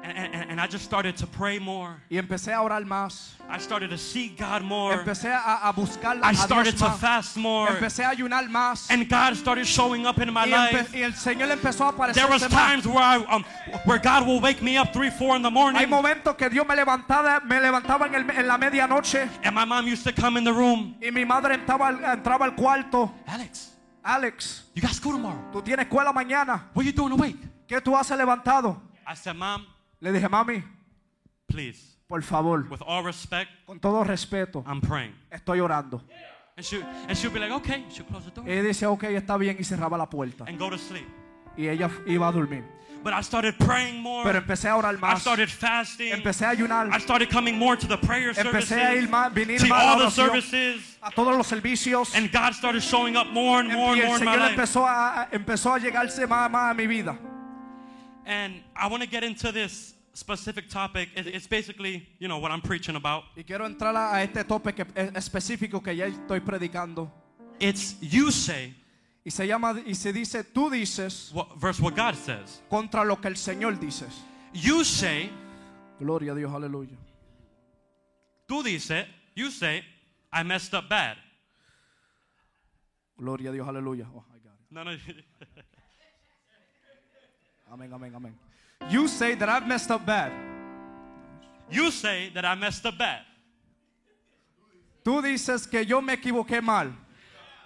and, 0.06 0.18
and, 0.18 0.52
and 0.52 0.60
I 0.62 0.68
just 0.68 0.84
started 0.84 1.16
to 1.18 1.28
pray 1.28 1.60
more. 1.60 1.96
y 2.10 2.18
empecé 2.18 2.52
a 2.52 2.62
orar 2.62 2.84
más. 2.84 3.36
I 3.50 3.58
started 3.58 3.90
to 3.92 3.98
seek 3.98 4.38
God 4.38 4.62
more. 4.62 4.98
Empecé 4.98 5.32
a, 5.32 5.70
a 5.70 5.72
buscar 5.74 6.20
a 6.22 6.28
I 6.28 6.34
started 6.34 6.78
to 6.78 6.86
más. 6.86 6.98
fast 7.00 7.38
more. 7.38 7.70
Empecé 7.70 8.04
a 8.04 8.10
ayunar 8.14 8.50
más. 8.50 8.92
And 8.92 9.08
God 9.08 9.38
started 9.38 9.66
showing 9.66 10.06
up 10.06 10.20
in 10.20 10.34
my 10.34 10.44
life. 10.46 10.94
y 10.94 11.04
el 11.04 11.14
Señor 11.14 11.50
empezó 11.52 11.86
a 11.86 11.92
aparecer 11.94 12.16
There 12.16 12.28
was 12.30 12.46
times 12.50 12.86
where 12.86 12.98
I, 13.00 13.24
um, 13.34 13.46
where 13.86 13.98
God 14.00 14.28
will 14.28 14.42
wake 14.42 14.62
me 14.62 14.78
up 14.78 14.92
three, 14.92 15.10
four 15.10 15.38
in 15.38 15.42
the 15.42 15.50
Hay 15.50 15.54
morning, 15.54 15.90
momentos 15.90 16.38
que 16.38 16.50
Dios 16.50 16.68
me 16.68 16.76
levantaba, 16.76 17.42
me 17.46 17.62
levantaba 17.62 18.08
en, 18.08 18.16
el- 18.16 18.30
en 18.32 18.46
la 18.48 18.58
medianoche 18.58 19.30
and 19.44 19.56
my 19.56 19.64
mom 19.64 19.88
used 19.88 20.04
to 20.04 20.12
come 20.12 20.36
in 20.36 20.44
the 20.44 20.54
room. 20.54 20.96
y 21.02 21.12
mi 21.12 21.24
madre 21.24 21.54
entraba, 21.56 22.14
entraba 22.14 22.44
al 22.44 22.56
cuarto. 22.56 23.10
Alex, 23.26 23.72
Alex, 24.04 24.64
you 24.76 24.82
got 24.82 24.92
school 24.94 25.14
tomorrow. 25.14 25.40
tú 25.52 25.62
tienes 25.62 25.86
escuela 25.86 26.12
mañana. 26.14 26.70
What 26.74 26.84
are 26.84 26.86
you 26.86 26.92
doing 26.92 27.14
awake? 27.14 27.38
¿Qué 27.68 27.80
tú 27.82 27.96
haces 27.96 28.18
levantado? 28.18 28.82
I 29.08 29.16
said, 29.16 29.36
Mom, 29.36 29.66
Le 30.00 30.12
dije, 30.12 30.28
mami, 30.30 30.62
please, 31.48 31.96
por 32.08 32.22
favor, 32.22 32.66
with 32.70 32.82
all 32.86 33.04
respect, 33.04 33.50
con 33.66 33.80
todo 33.80 34.04
respeto, 34.04 34.64
I'm 34.68 34.82
praying. 34.82 35.14
estoy 35.32 35.60
orando. 35.62 36.02
And 36.56 36.64
she 36.66 36.82
and 37.08 37.18
she'll 37.18 37.32
be 37.32 37.40
like, 37.40 37.52
okay, 37.52 37.86
she'll 37.90 38.06
close 38.06 38.26
the 38.26 38.32
door 38.32 38.48
Y 38.48 38.62
dice, 38.62 38.86
ok, 38.86 39.04
está 39.06 39.38
bien, 39.38 39.56
y 39.60 39.64
cerraba 39.64 39.98
la 39.98 40.10
puerta. 40.10 40.44
and 40.48 40.60
go 40.60 40.70
to 40.70 40.78
sleep. 40.78 41.08
Y 41.58 41.68
ella 41.68 41.90
iba 42.06 42.28
a 42.28 42.32
dormir. 42.32 42.64
But 43.04 43.14
I 43.14 43.22
started 43.22 43.58
praying 43.60 44.02
more. 44.02 44.24
Pero 44.24 44.40
empecé 44.40 44.70
a 44.70 44.78
orar 44.78 44.96
I 44.96 44.98
más. 44.98 45.20
started 45.20 45.50
fasting. 45.50 46.14
Empecé 46.14 46.46
a 46.46 46.52
ayunar. 46.56 46.90
I 46.90 47.00
started 47.00 47.30
coming 47.30 47.58
more 47.58 47.76
to 47.76 47.86
the 47.88 47.98
prayer 47.98 48.30
Empecé 48.34 48.76
a 48.82 48.96
ir 48.96 49.08
services, 49.08 49.10
más, 49.10 49.34
venir 49.34 49.60
to 49.60 49.66
más 49.68 49.72
a 49.82 49.92
all 49.92 50.00
la 50.00 50.06
the 50.06 50.12
services, 50.12 50.98
a 51.02 51.12
todos 51.12 51.36
los 51.36 51.48
servicios. 51.48 52.16
and 52.16 52.32
God 52.32 52.54
started 52.54 52.82
showing 52.82 53.18
up 53.18 53.28
more 53.28 53.60
and 53.60 53.70
more 53.74 53.94
and 53.94 54.04
more 54.04 54.18
in 54.18 54.24
my 54.26 54.36
Señor 54.38 54.40
life. 54.40 54.52
empezó 54.56 54.88
a, 54.88 55.24
a- 55.24 55.30
empezó 55.32 55.74
a 55.76 55.80
llegarse 55.80 56.26
más, 56.28 56.50
más 56.50 56.72
a 56.72 56.74
mi 56.74 56.88
vida. 56.88 57.18
And 58.26 58.64
I 58.76 58.88
want 58.88 59.04
to 59.04 59.10
get 59.10 59.24
into 59.24 59.52
this 59.52 59.96
specific 60.14 60.70
topic. 60.70 61.10
It- 61.16 61.28
It's 61.28 61.48
basically, 61.48 62.08
you 62.20 62.28
know, 62.30 62.38
what 62.40 62.52
I'm 62.52 62.62
preaching 62.62 62.96
about. 62.96 63.24
Y 63.36 63.44
quiero 63.44 63.66
entrar 63.66 63.96
a, 63.96 64.16
a 64.16 64.24
este 64.24 64.46
que, 64.74 64.86
es 64.96 65.12
específico 65.16 65.84
que 65.84 65.94
ya 65.96 66.06
estoy 66.06 66.40
predicando. 66.40 67.12
It's 67.60 67.96
you 68.02 68.32
say 68.32 68.74
Y 69.26 69.32
se 69.32 69.48
llama 69.48 69.76
y 69.86 69.96
se 69.96 70.12
dice, 70.12 70.44
tú 70.44 70.70
dices 70.70 71.32
what, 71.34 71.58
versus 71.58 71.82
what 71.82 71.96
God 71.96 72.16
says. 72.16 72.62
contra 72.70 73.06
lo 73.06 73.22
que 73.22 73.30
el 73.30 73.38
Señor 73.38 73.80
dices. 73.80 74.22
You 74.54 74.84
say, 74.84 75.32
Gloria 76.00 76.34
a 76.34 76.36
Dios, 76.36 76.52
aleluya. 76.52 76.98
tú 78.48 78.62
dice, 78.64 79.08
you 79.36 79.50
say, 79.50 79.84
I 80.32 80.44
messed 80.44 80.74
up 80.74 80.90
bad. 80.90 81.18
Gloria 83.18 83.50
a 83.50 83.54
Dios, 83.54 83.68
aleluya. 83.68 84.06
Oh, 84.14 84.24
I 84.30 84.40
got 84.40 84.54
it. 84.60 84.72
No, 84.72 84.84
no. 84.84 84.92
Amén, 87.72 87.92
amén, 87.94 88.14
amén. 88.14 88.34
You 88.90 89.08
say 89.08 89.36
that 89.36 89.48
I've 89.50 89.68
messed 89.68 89.90
up 89.90 90.06
bad. 90.06 90.32
you 91.70 91.90
say 91.92 92.30
that 92.34 92.46
I 92.46 92.56
messed 92.56 92.86
up 92.86 92.98
bad. 92.98 93.22
Tú 95.04 95.22
dices 95.22 95.66
que 95.70 95.84
yo 95.86 96.02
me 96.02 96.14
equivoqué 96.16 96.62
mal. 96.62 96.94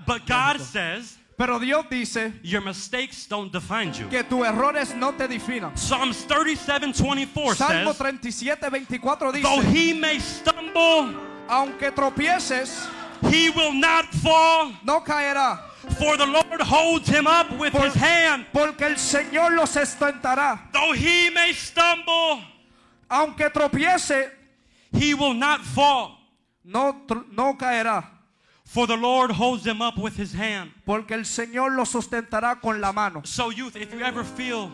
But 0.05 0.25
God 0.25 0.59
says 0.61 1.16
Pero 1.37 1.59
Dios 1.59 1.85
dice 1.87 2.33
your 2.41 2.61
mistakes 2.63 3.27
don't 3.27 3.51
define 3.51 3.93
you. 3.93 4.07
que 4.09 4.23
tus 4.23 4.43
errores 4.45 4.95
no 4.95 5.11
te 5.13 5.27
definan. 5.27 5.77
Psalms 5.77 6.25
37 6.25 6.93
24 6.93 7.55
Salmo 7.55 7.91
says, 7.93 7.97
37, 7.97 8.69
24 8.87 9.17
Though 9.43 9.61
dice, 9.61 9.71
he 9.71 9.93
may 9.93 10.19
stumble, 10.19 11.13
aunque 11.47 11.91
tropieces, 11.91 12.87
he 13.29 13.51
will 13.51 13.73
not 13.73 14.05
fall, 14.15 14.71
no 14.83 15.01
caerá, 15.01 15.59
for 15.99 16.17
the 16.17 16.25
Lord 16.25 16.59
holds 16.61 17.07
him 17.07 17.27
up 17.27 17.51
with 17.59 17.71
Por- 17.71 17.85
his 17.85 17.93
hand. 17.93 18.47
porque 18.51 18.81
el 18.81 18.95
Señor 18.97 19.51
los 19.55 19.69
sustentará. 19.69 20.71
Though 20.73 20.93
he 20.93 21.29
may 21.29 21.53
stumble, 21.53 22.41
Aunque 23.09 23.49
tropiece, 23.53 24.31
he 24.91 25.13
will 25.13 25.33
not 25.35 25.61
fall, 25.63 26.17
no 26.65 26.93
caerá, 27.57 28.03
for 28.69 28.85
the 28.85 28.97
Lord 28.97 29.31
holds 29.31 29.63
them 29.63 29.81
up 29.81 29.97
with 29.97 30.17
his 30.17 30.33
hand. 30.33 30.71
porque 30.85 31.11
el 31.13 31.23
Señor 31.25 31.71
los 31.75 31.89
sustentará 31.89 32.59
con 32.61 32.79
la 32.81 32.91
mano. 32.91 33.21
So, 33.23 33.49
youth, 33.49 33.75
if 33.77 33.93
you 33.93 34.01
ever 34.01 34.23
feel 34.25 34.69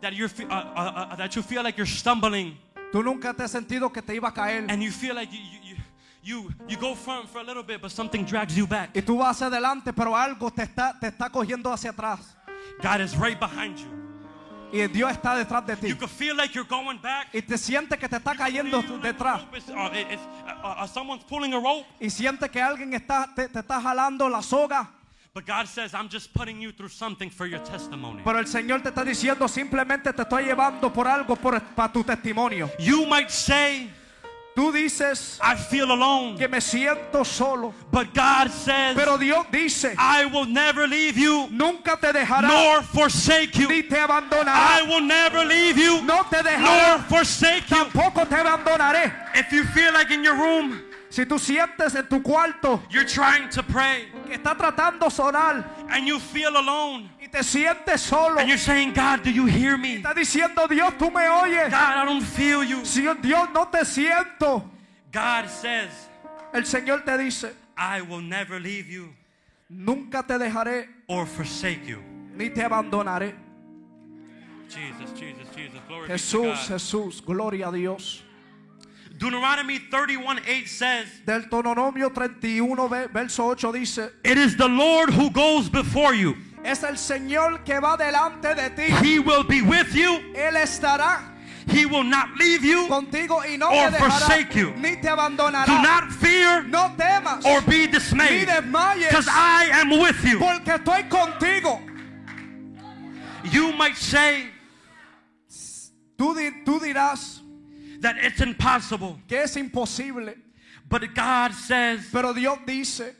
that 0.00 0.12
you're 0.14 0.28
fe- 0.28 0.44
uh, 0.44 0.54
uh, 0.54 1.08
uh, 1.12 1.16
that 1.16 1.34
you 1.36 1.42
feel 1.42 1.62
like 1.62 1.76
you're 1.76 1.86
stumbling, 1.86 2.56
Tú 2.92 3.04
nunca 3.04 3.32
te 3.32 3.44
has 3.44 3.52
sentido 3.52 3.92
que 3.92 4.02
te 4.02 4.14
iba 4.16 4.28
a 4.28 4.32
caer 4.32 4.66
and 4.68 4.82
you 4.82 4.90
feel 4.90 5.14
like 5.14 5.30
you 5.32 5.38
you 5.38 5.60
you 5.62 5.76
you, 6.22 6.54
you 6.68 6.76
go 6.76 6.94
front 6.96 7.28
for 7.28 7.38
a 7.40 7.44
little 7.44 7.62
bit, 7.62 7.80
but 7.80 7.90
something 7.92 8.24
drags 8.24 8.56
you 8.56 8.66
back. 8.66 8.90
y 8.94 9.00
tú 9.00 9.18
vas 9.18 9.40
adelante, 9.40 9.92
pero 9.92 10.14
algo 10.16 10.50
te 10.50 10.62
está, 10.64 10.98
te 11.00 11.06
está 11.08 11.30
cogiendo 11.30 11.72
hacia 11.72 11.92
atrás. 11.92 12.34
God 12.82 13.00
is 13.00 13.16
right 13.16 13.38
behind 13.38 13.78
you. 13.78 13.86
Y 14.72 14.86
Dios 14.88 15.10
está 15.10 15.34
detrás 15.34 15.66
de 15.66 15.76
ti. 15.76 15.88
You 15.88 15.96
can 15.96 16.08
feel 16.08 16.36
like 16.36 16.54
you're 16.54 16.68
going 16.68 16.98
back. 17.00 17.28
Y 17.32 17.42
te 17.42 17.58
sientes 17.58 17.98
que 17.98 18.08
te 18.08 18.16
está 18.16 18.34
cayendo 18.34 18.82
detrás. 19.02 19.42
uh, 19.68 19.74
uh, 19.74 20.84
uh, 21.66 21.84
Y 22.00 22.10
sientes 22.10 22.50
que 22.50 22.60
alguien 22.62 22.94
está, 22.94 23.28
te, 23.34 23.48
te 23.48 23.58
está 23.60 23.80
jalando 23.80 24.28
la 24.28 24.42
soga. 24.42 24.88
But 25.32 25.46
God 25.46 25.66
says, 25.68 25.94
I'm 25.94 26.08
just 26.08 26.32
putting 26.34 26.60
you 26.60 26.72
through 26.72 26.88
something 26.90 27.30
for 27.30 27.46
your 27.46 27.60
testimony. 27.60 28.20
Pero 28.24 28.38
el 28.40 28.46
Señor 28.46 28.82
te 28.82 28.88
está 28.88 29.04
diciendo, 29.04 29.46
simplemente 29.46 30.12
te 30.12 30.22
estoy 30.22 30.44
llevando 30.44 30.92
por 30.92 31.06
algo 31.06 31.36
por- 31.36 31.60
para 31.60 31.92
tu 31.92 32.02
testimonio. 32.02 32.68
You 32.80 33.06
might 33.06 33.30
say, 33.30 33.88
Tú 34.60 34.70
dices 34.72 35.38
I 35.42 35.54
feel 35.56 35.90
alone. 35.90 36.36
que 36.36 36.46
me 36.46 36.60
siento 36.60 37.24
solo, 37.24 37.72
But 37.90 38.12
God 38.12 38.50
says, 38.50 38.94
pero 38.94 39.16
Dios 39.16 39.46
dice, 39.50 39.94
I 39.96 40.26
will 40.26 40.44
never 40.44 40.86
leave 40.86 41.16
you 41.16 41.48
nunca 41.50 41.96
te 41.98 42.12
dejará 42.12 42.42
nor 42.46 42.82
forsake 42.82 43.56
you. 43.56 43.68
ni 43.68 43.82
te 43.84 43.96
I 43.96 44.82
will 44.86 45.00
never 45.00 45.46
leave 45.46 45.78
you 45.78 46.02
No 46.02 46.24
te 46.24 46.42
nor 46.42 46.52
dejará, 46.52 46.98
forsake 47.08 47.70
you. 47.70 47.76
tampoco 47.76 48.28
te 48.28 48.36
abandonaré. 48.36 49.10
If 49.34 49.50
you 49.50 49.64
feel 49.64 49.94
like 49.94 50.10
in 50.10 50.22
your 50.22 50.36
room, 50.36 50.82
Si 51.08 51.24
tú 51.24 51.38
sientes 51.38 51.94
en 51.96 52.06
tu 52.06 52.20
cuarto 52.20 52.82
you're 52.90 53.04
trying 53.04 53.48
to 53.48 53.62
pray 53.62 54.08
que 54.28 54.36
está 54.36 54.54
tratando 54.56 55.06
de 55.06 55.10
sonar 55.10 55.64
and 55.88 56.06
you 56.06 56.20
feel 56.20 56.54
alone 56.56 57.08
te 57.30 57.42
sientes 57.42 58.00
solo, 58.00 58.38
and 58.38 58.48
you're 58.48 58.58
saying, 58.58 58.92
God, 58.92 59.22
do 59.22 59.30
you 59.30 59.46
hear 59.46 59.76
me? 59.76 60.02
está 60.02 60.14
diciendo 60.14 60.68
Dios, 60.68 60.94
tú 60.98 61.12
me 61.12 61.28
oyes. 61.28 61.70
God, 61.70 61.74
I 61.74 62.04
don't 62.04 62.22
feel 62.22 62.62
you. 62.64 62.84
Si 62.84 63.02
Dios 63.02 63.48
no 63.52 63.66
te 63.66 63.84
siento, 63.84 64.64
God 65.12 65.48
says, 65.48 65.90
el 66.52 66.62
Señor 66.64 67.04
te 67.04 67.16
dice, 67.18 67.52
I 67.76 68.02
will 68.02 68.20
never 68.20 68.60
leave 68.60 68.88
you 68.88 69.14
nunca 69.70 70.22
te 70.26 70.34
dejaré 70.34 70.88
or 71.06 71.26
forsake 71.26 71.86
you. 71.86 72.02
ni 72.34 72.50
te 72.50 72.62
abandonaré. 72.62 73.34
Jesus, 74.68 75.12
Jesus, 75.18 75.48
Jesus. 75.54 75.80
Glory 75.88 76.08
Jesús. 76.08 76.68
Jesús, 76.68 77.20
gloria 77.24 77.68
a 77.68 77.72
Dios. 77.72 78.22
Deuteronomy 79.18 79.80
31 79.90 80.38
8 80.46 80.68
says, 80.68 81.08
Del 81.26 81.42
Deuteronomio 81.42 82.10
31, 82.10 82.88
ve- 82.88 83.08
verso 83.08 83.50
8 83.50 83.72
dice, 83.72 84.12
It 84.24 84.38
is 84.38 84.56
the 84.56 84.68
Lord 84.68 85.10
who 85.10 85.30
goes 85.30 85.68
before 85.68 86.14
you. 86.14 86.36
Es 86.64 86.82
el 86.82 86.96
Señor 86.98 87.64
que 87.64 87.78
va 87.80 87.96
delante 87.96 88.54
de 88.54 88.70
ti. 88.70 88.82
He 89.04 89.18
will 89.18 89.44
be 89.44 89.62
with 89.62 89.94
you. 89.94 90.18
Él 90.34 90.56
estará 90.56 91.26
He 91.66 91.86
will 91.86 92.02
not 92.04 92.30
leave 92.38 92.64
you. 92.64 92.88
contigo 92.88 93.42
y 93.44 93.56
no 93.56 93.68
Or 93.68 93.90
te 93.90 93.96
dejará 93.98 94.10
forsake 94.10 94.54
you. 94.56 94.72
ni 94.76 94.96
te 94.96 95.08
abandonará. 95.08 95.66
Do 95.66 95.80
not 95.80 96.10
fear 96.12 96.62
no 96.64 96.92
temas 96.96 97.44
or 97.44 97.60
be 97.62 97.86
dismayed. 97.86 98.46
Because 98.48 99.28
I 99.28 99.68
am 99.72 99.90
with 99.90 100.22
you. 100.24 100.38
porque 100.38 100.66
estoy 100.78 101.08
contigo. 101.08 101.80
You 103.52 103.72
might 103.72 103.96
say 103.96 104.50
Tú, 106.18 106.34
tú 106.66 106.78
dirás 106.80 107.40
that 108.00 108.16
it's 108.22 108.40
impossible. 108.40 109.18
que 109.28 109.38
es 109.42 109.56
imposible, 109.56 110.36
But 110.88 111.14
God 111.14 111.52
says 111.54 112.08
pero 112.12 112.32
Dios 112.34 112.58
dice 112.66 113.14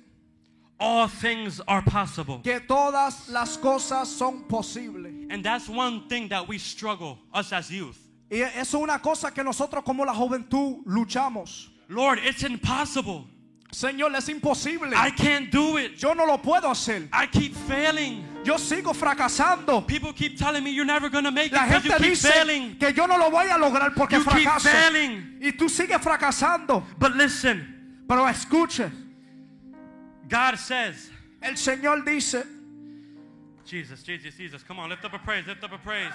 all 0.80 1.06
things 1.08 1.60
are 1.68 1.82
possible. 1.82 2.40
que 2.42 2.58
todas 2.60 3.28
las 3.28 3.56
cosas 3.58 4.06
son 4.08 4.44
posibles. 4.48 5.12
And 5.30 5.44
that's 5.44 5.68
one 5.68 6.08
thing 6.08 6.28
that 6.28 6.48
we 6.48 6.58
struggle, 6.58 7.18
us 7.32 7.52
as 7.52 7.70
youth. 7.70 7.98
Y 8.30 8.38
eso 8.38 8.78
es 8.78 8.82
una 8.82 8.98
cosa 9.00 9.30
que 9.32 9.42
nosotros 9.44 9.84
como 9.84 10.04
la 10.04 10.14
juventud 10.14 10.82
luchamos. 10.86 11.68
Lord, 11.88 12.20
it's 12.22 12.42
impossible. 12.44 13.24
Señor, 13.72 14.12
es 14.16 14.28
imposible. 14.28 14.92
I 14.96 15.10
can't 15.10 15.50
do 15.52 15.76
it. 15.76 15.96
Yo 15.96 16.12
no 16.14 16.24
lo 16.24 16.38
puedo 16.38 16.70
hacer. 16.70 17.08
I 17.12 17.26
keep 17.26 17.54
failing. 17.54 18.24
Yo 18.44 18.54
sigo 18.56 18.92
fracasando. 18.94 19.86
People 19.86 20.12
keep 20.12 20.36
telling 20.36 20.64
me 20.64 20.70
you're 20.72 20.84
never 20.84 21.08
going 21.08 21.22
to 21.24 21.30
make 21.30 21.52
it 21.52 21.54
La 21.54 21.66
because 21.66 21.84
you 21.84 21.90
gente 21.92 22.02
keep 22.02 22.12
dice 22.14 22.32
failing. 22.32 22.76
que 22.80 22.92
yo 22.92 23.06
no 23.06 23.16
lo 23.16 23.30
voy 23.30 23.46
a 23.48 23.56
lograr 23.58 23.94
porque 23.94 24.12
You 24.18 24.24
keep 24.24 24.42
fracaso. 24.48 24.68
failing. 24.68 25.38
Y 25.40 25.52
tú 25.52 25.68
sigues 25.68 26.00
fracasando. 26.00 26.82
But 26.98 27.14
listen, 27.14 28.04
Pero 28.08 28.26
escuche, 28.26 28.90
God 30.30 30.56
says, 30.58 31.10
el 31.42 31.54
Señor 31.54 32.04
dice, 32.04 32.44
Jesus, 33.66 34.02
Jesus, 34.02 34.34
Jesus, 34.34 34.62
come 34.62 34.78
on, 34.78 34.88
lift 34.88 35.04
up 35.04 35.12
a 35.12 35.18
praise, 35.18 35.46
lift 35.46 35.62
up 35.64 35.72
a 35.72 35.78
praise. 35.78 36.14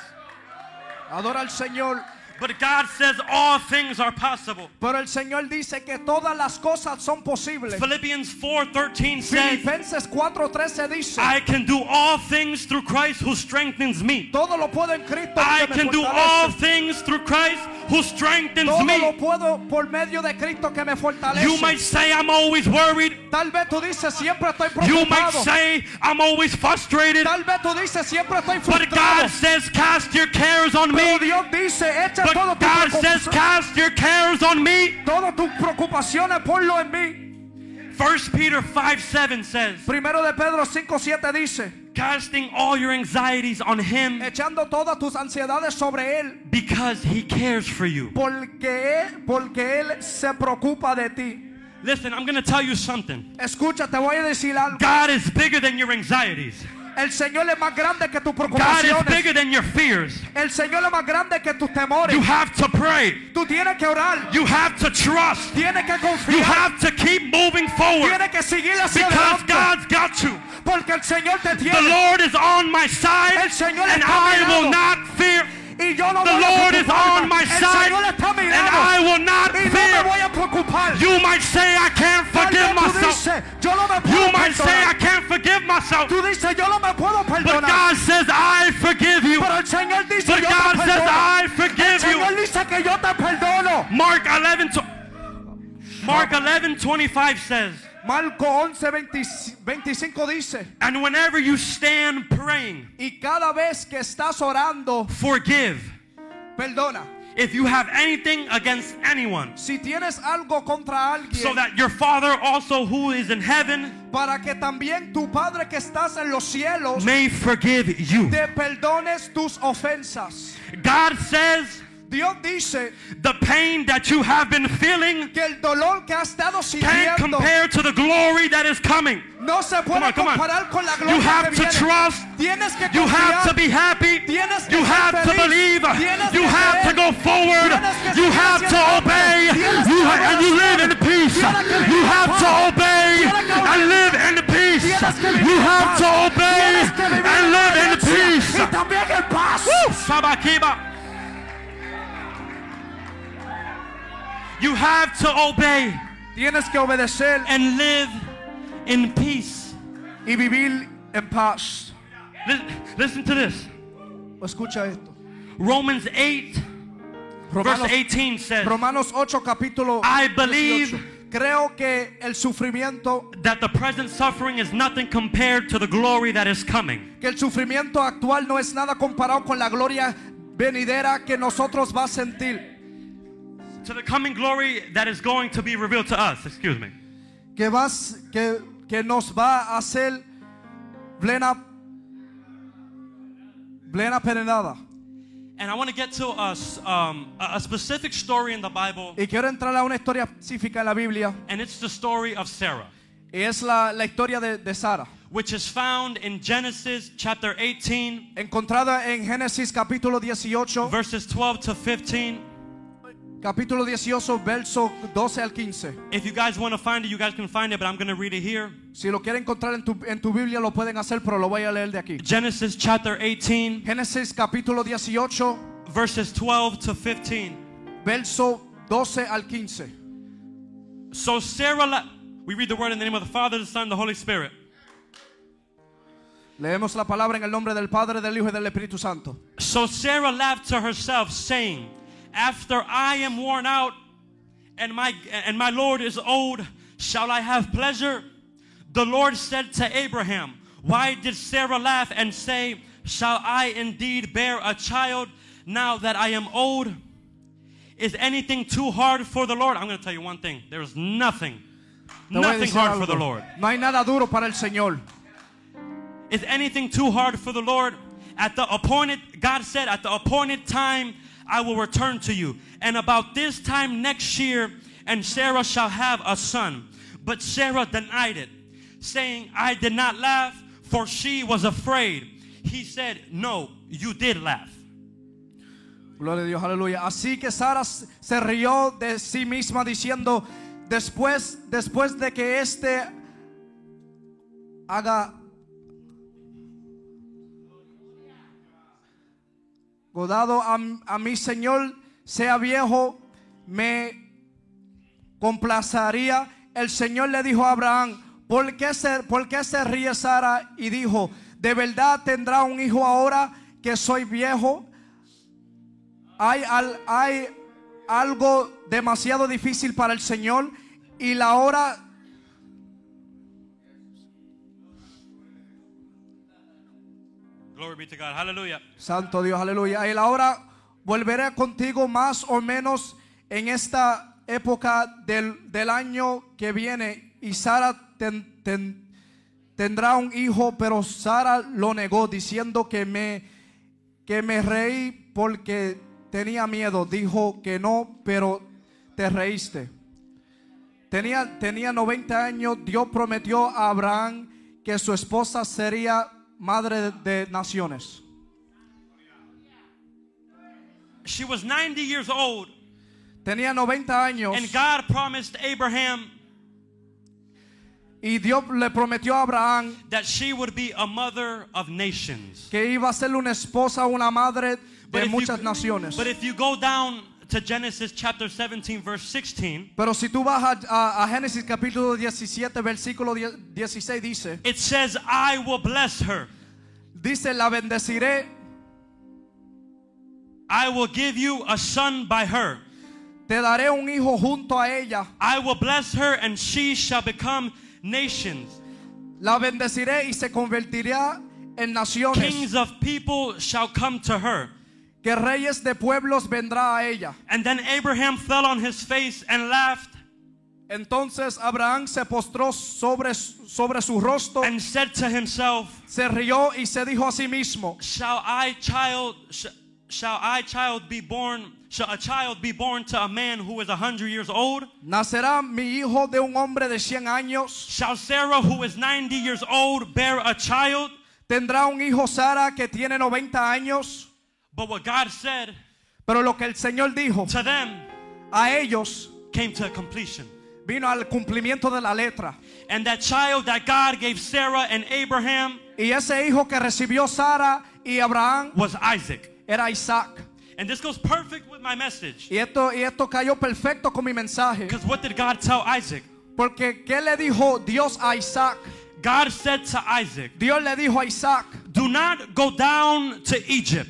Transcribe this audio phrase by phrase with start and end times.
[1.12, 2.04] adora al Señor.
[2.38, 4.70] But God says all things are possible.
[4.82, 7.76] Pero el Señor dice que todas las cosas son posibles.
[7.80, 14.04] Philippians 4:13 says, Filipenses 4:13 dice, I can do all things through Christ who strengthens
[14.04, 14.30] me.
[14.34, 18.80] todo lo puedo en Cristo I can do all things through Christ who strengthens Todo
[18.80, 19.18] lo me.
[19.18, 21.42] puedo por medio de Cristo que me fortalece.
[21.42, 23.25] You might say I'm always worried.
[23.36, 27.26] Tal vez tú dices siempre estoy You might say I'm always frustrated.
[27.26, 31.26] Tal vez tú dices siempre estoy But God says cast your cares on Pero me.
[31.26, 35.04] Dios dice, echa todo But tu God says cast your cares on me.
[35.06, 37.26] todas tus preocupaciones ponlo en mí.
[37.98, 43.80] 1 Peter 5 7 says, Primero de Pedro 5:7 dice, casting all your anxieties on
[43.80, 48.12] him echando todas tus ansiedades sobre él, because he cares for you.
[48.14, 51.55] porque él se preocupa de ti.
[51.84, 53.36] Listen, I'm going to tell you something.
[53.38, 54.80] Escucha, te voy a decir algo.
[54.80, 56.64] God is bigger than your anxieties.
[56.98, 60.18] El Señor es más grande que tus God is bigger than your fears.
[60.34, 62.14] El Señor es más grande que tus temores.
[62.14, 63.12] You have to pray.
[63.34, 64.34] Tú tienes que orar.
[64.34, 65.54] You have to trust.
[65.54, 69.48] Tienes que You have to keep moving forward Tienes que seguir hacia because adelante.
[69.48, 70.42] God's got you.
[70.64, 71.82] Porque el Señor te The.
[71.82, 75.46] Lord is on my side El Señor and está a mi I will not fear.
[76.24, 80.04] The Lord is on my side, and I will not fear.
[81.02, 83.16] You might say, I can't forgive myself.
[84.08, 86.10] You might say, I can't forgive myself.
[87.44, 89.40] But God says, I forgive you.
[90.28, 92.20] But God says, I forgive you.
[93.92, 94.70] Mark 11,
[96.06, 97.74] Mark eleven twenty-five says,
[98.06, 99.24] Marco 11, 20
[99.66, 105.80] 25 dice, And whenever you stand praying, y cada vez que estás orando, forgive.
[106.58, 107.02] perdona.
[107.38, 112.32] If you have anything against anyone, Si tienes algo contra alguien, so that your Father
[112.42, 117.04] also who is in heaven para que también tu Padre que estás en los cielos
[117.04, 118.30] may forgive you.
[118.30, 120.56] te perdones tus ofensas.
[120.82, 121.82] God says
[122.16, 126.62] Dios dice the pain that you have been feeling que el dolor que has estado
[126.80, 129.22] can't compare to the glory that is coming.
[129.42, 130.38] no se Come puede on, come on.
[130.40, 131.72] comparar con la You have que to viene.
[131.76, 132.24] trust.
[132.38, 134.22] Tienes que You have to be happy.
[134.26, 135.82] Tienes que You have to believe.
[135.84, 137.72] Tienes You have to go forward.
[138.16, 139.52] You have to obey.
[139.86, 141.36] You ha- and you live in peace.
[141.36, 144.84] You have to obey and live in peace.
[144.88, 148.56] Tienes que vivir You have to obey Tienes que vivir and live in peace.
[148.56, 148.64] Y
[154.66, 155.94] You have to obey
[156.36, 158.10] Tienes que obedecer and live
[158.88, 159.76] in peace.
[160.26, 161.92] y vivir en paz.
[162.48, 162.62] Li-
[162.98, 163.68] Listen to this.
[164.42, 165.14] Escucha esto.
[165.60, 166.64] Romans 8, verse
[167.54, 171.30] Romanos, 18 says, Romanos 8 capítulo I believe 18.
[171.30, 176.48] creo que el sufrimiento, that the present suffering is nothing compared to the glory that
[176.48, 177.16] is coming.
[177.22, 180.14] que el sufrimiento actual no es nada comparado con la gloria
[180.58, 182.75] venidera que nosotros va a sentir.
[183.86, 186.46] To the coming glory that is going to be revealed to us.
[186.46, 186.90] Excuse me.
[187.56, 188.60] Que, vas, que,
[188.90, 190.24] que nos va a hacer
[191.22, 191.56] plena,
[193.92, 194.78] plena perenada.
[195.58, 196.56] And I want to get to a,
[196.86, 200.80] um, a a specific story in the Bible, Y quiero entrar a una historia específica
[200.82, 201.34] en la Biblia.
[201.48, 202.88] and it's the story of Sarah,
[203.34, 205.08] Y es la, la historia de, de Sara.
[205.30, 211.74] which is found in Genesis chapter 18, Encontrada en Génesis capítulo 18, verses 12 to
[211.76, 212.40] 15.
[213.42, 216.10] Capítulo 18, verso 12 al 15.
[216.12, 218.08] If you guys want to find it, you guys can find it, but I'm going
[218.08, 218.72] to read it here.
[218.94, 221.64] Si lo quieren encontrar en tu, en tu Biblia, lo pueden hacer, pero lo voy
[221.64, 222.20] a leer de aquí.
[222.24, 225.58] Genesis chapter 18, Génesis capítulo 18,
[225.90, 227.66] verses 12 to 15.
[228.06, 231.12] verso 12 al 15.
[231.12, 232.10] So Sarah,
[232.46, 234.14] we read the word in the name of the Father, the Son, and the Holy
[234.14, 234.52] Spirit.
[236.62, 239.36] Leemos la palabra en el nombre del Padre, del Hijo y del Espíritu Santo.
[239.60, 241.90] So Sarah laughed to herself, saying,
[242.36, 243.94] After I am worn out
[244.78, 246.66] and my, and my Lord is old,
[246.98, 248.24] shall I have pleasure?
[248.92, 254.60] The Lord said to Abraham, Why did Sarah laugh and say, Shall I indeed bear
[254.64, 255.30] a child
[255.66, 256.94] now that I am old?
[257.98, 259.78] Is anything too hard for the Lord?
[259.78, 260.64] I'm going to tell you one thing.
[260.70, 261.62] There is nothing,
[262.30, 263.44] Te nothing hard for the Lord.
[263.58, 265.00] No hay nada duro para el Señor.
[266.30, 267.96] Is anything too hard for the Lord?
[268.38, 271.14] At the appointed, God said, at the appointed time,
[271.48, 272.58] I will return to you.
[272.82, 274.72] And about this time next year,
[275.06, 276.88] and Sarah shall have a son.
[277.24, 278.50] But Sarah denied it,
[279.00, 282.28] saying, I did not laugh, for she was afraid.
[282.64, 284.72] He said, No, you did laugh.
[286.18, 287.02] Gloria a Dios, aleluya.
[287.02, 290.46] Así que Sara se rió de sí misma diciendo,
[290.88, 293.04] después, después de que éste
[294.88, 295.34] haga
[300.16, 301.94] godado a, a mi Señor,
[302.24, 303.20] sea viejo,
[303.68, 304.32] me
[305.40, 306.70] complacería.
[306.74, 310.72] El Señor le dijo a Abraham, ¿por qué se, por qué se ríe Sara?
[310.78, 313.52] Y dijo, ¿de verdad tendrá un hijo ahora
[313.84, 314.90] que soy viejo?
[316.38, 317.48] hay, al- hay
[318.08, 320.72] algo demasiado difícil para el Señor
[321.20, 322.05] y la hora
[327.76, 328.34] Glory be to God.
[328.36, 328.80] Hallelujah.
[328.98, 330.08] Santo Dios, aleluya.
[330.08, 330.58] Y la hora
[331.04, 333.16] volveré contigo más o menos
[333.50, 339.10] en esta época del, del año que viene y Sara ten- ten-
[339.76, 343.54] tendrá un hijo, pero Sara lo negó diciendo que me
[344.26, 346.00] que me reí porque
[346.32, 347.06] tenía miedo.
[347.06, 348.60] Dijo que no, pero
[349.16, 349.90] te reíste.
[351.10, 352.78] Tenía, tenía 90 años.
[352.84, 354.50] Dios prometió a Abraham
[354.84, 356.28] que su esposa sería
[356.60, 358.22] madre de, naciones.
[361.26, 362.68] She was 90 years old,
[363.44, 366.32] Tenía 90 años and God promised Abraham
[368.22, 372.68] y Dios le prometió a Abraham that she would be a mother of nations.
[372.72, 374.78] que iba a ser una esposa, una madre
[375.12, 376.16] de muchas you- naciones.
[376.18, 380.64] But if you go down to Genesis chapter 17, verse 16, Pero si tú vas
[380.64, 386.20] a, a- a Génesis capítulo 17, versículo 10 16 dice, it says, I will bless
[386.22, 386.48] her.
[387.22, 388.46] dice, la bendeciré,
[390.70, 392.80] I will give you a son by her.
[393.48, 397.72] te daré un hijo junto a ella, I will bless her, and she shall become
[398.02, 398.82] nations.
[399.40, 401.42] la bendeciré y se convertirá
[401.78, 404.70] en naciones, Kings of people shall come to her.
[405.26, 407.34] Que reyes de pueblos vendrá a ella.
[407.50, 410.16] And then Abraham fell on his face and laughed
[410.88, 416.86] Entonces Abraham se postró sobre, sobre su rostro, and said to himself, se rió y
[416.86, 419.66] se dijo a sí mismo, Shall I child sh-
[420.10, 423.90] shall I child be born shall a child be born to a man who is
[423.90, 424.84] a hundred years old?
[425.04, 427.90] nacerá mi hijo de un hombre de 100 años.
[427.90, 431.10] Shall Sarah, who is 90 years old, bear a child?
[431.50, 434.28] Tendrá un hijo Sara que tiene 90 años.
[434.76, 435.74] But what God said
[436.28, 438.02] Pero lo que el Señor dijo to them
[438.52, 440.48] a ellos came to completion.
[440.86, 442.56] vino al cumplimiento de la letra.
[442.90, 447.84] And that child that God gave Sarah and Abraham Y ese hijo que recibió Sara
[448.06, 449.50] y Abraham was Isaac.
[449.68, 450.30] era Isaac.
[450.78, 452.50] And this goes perfect with my message.
[452.52, 454.80] Y esto, y esto cayó perfecto con mi mensaje.
[454.80, 456.22] Because what did God tell Isaac?
[456.58, 458.78] Porque ¿qué le dijo Dios a Isaac?
[459.22, 464.10] God said to Isaac, Dios le dijo a Isaac, Do not go down to Egypt.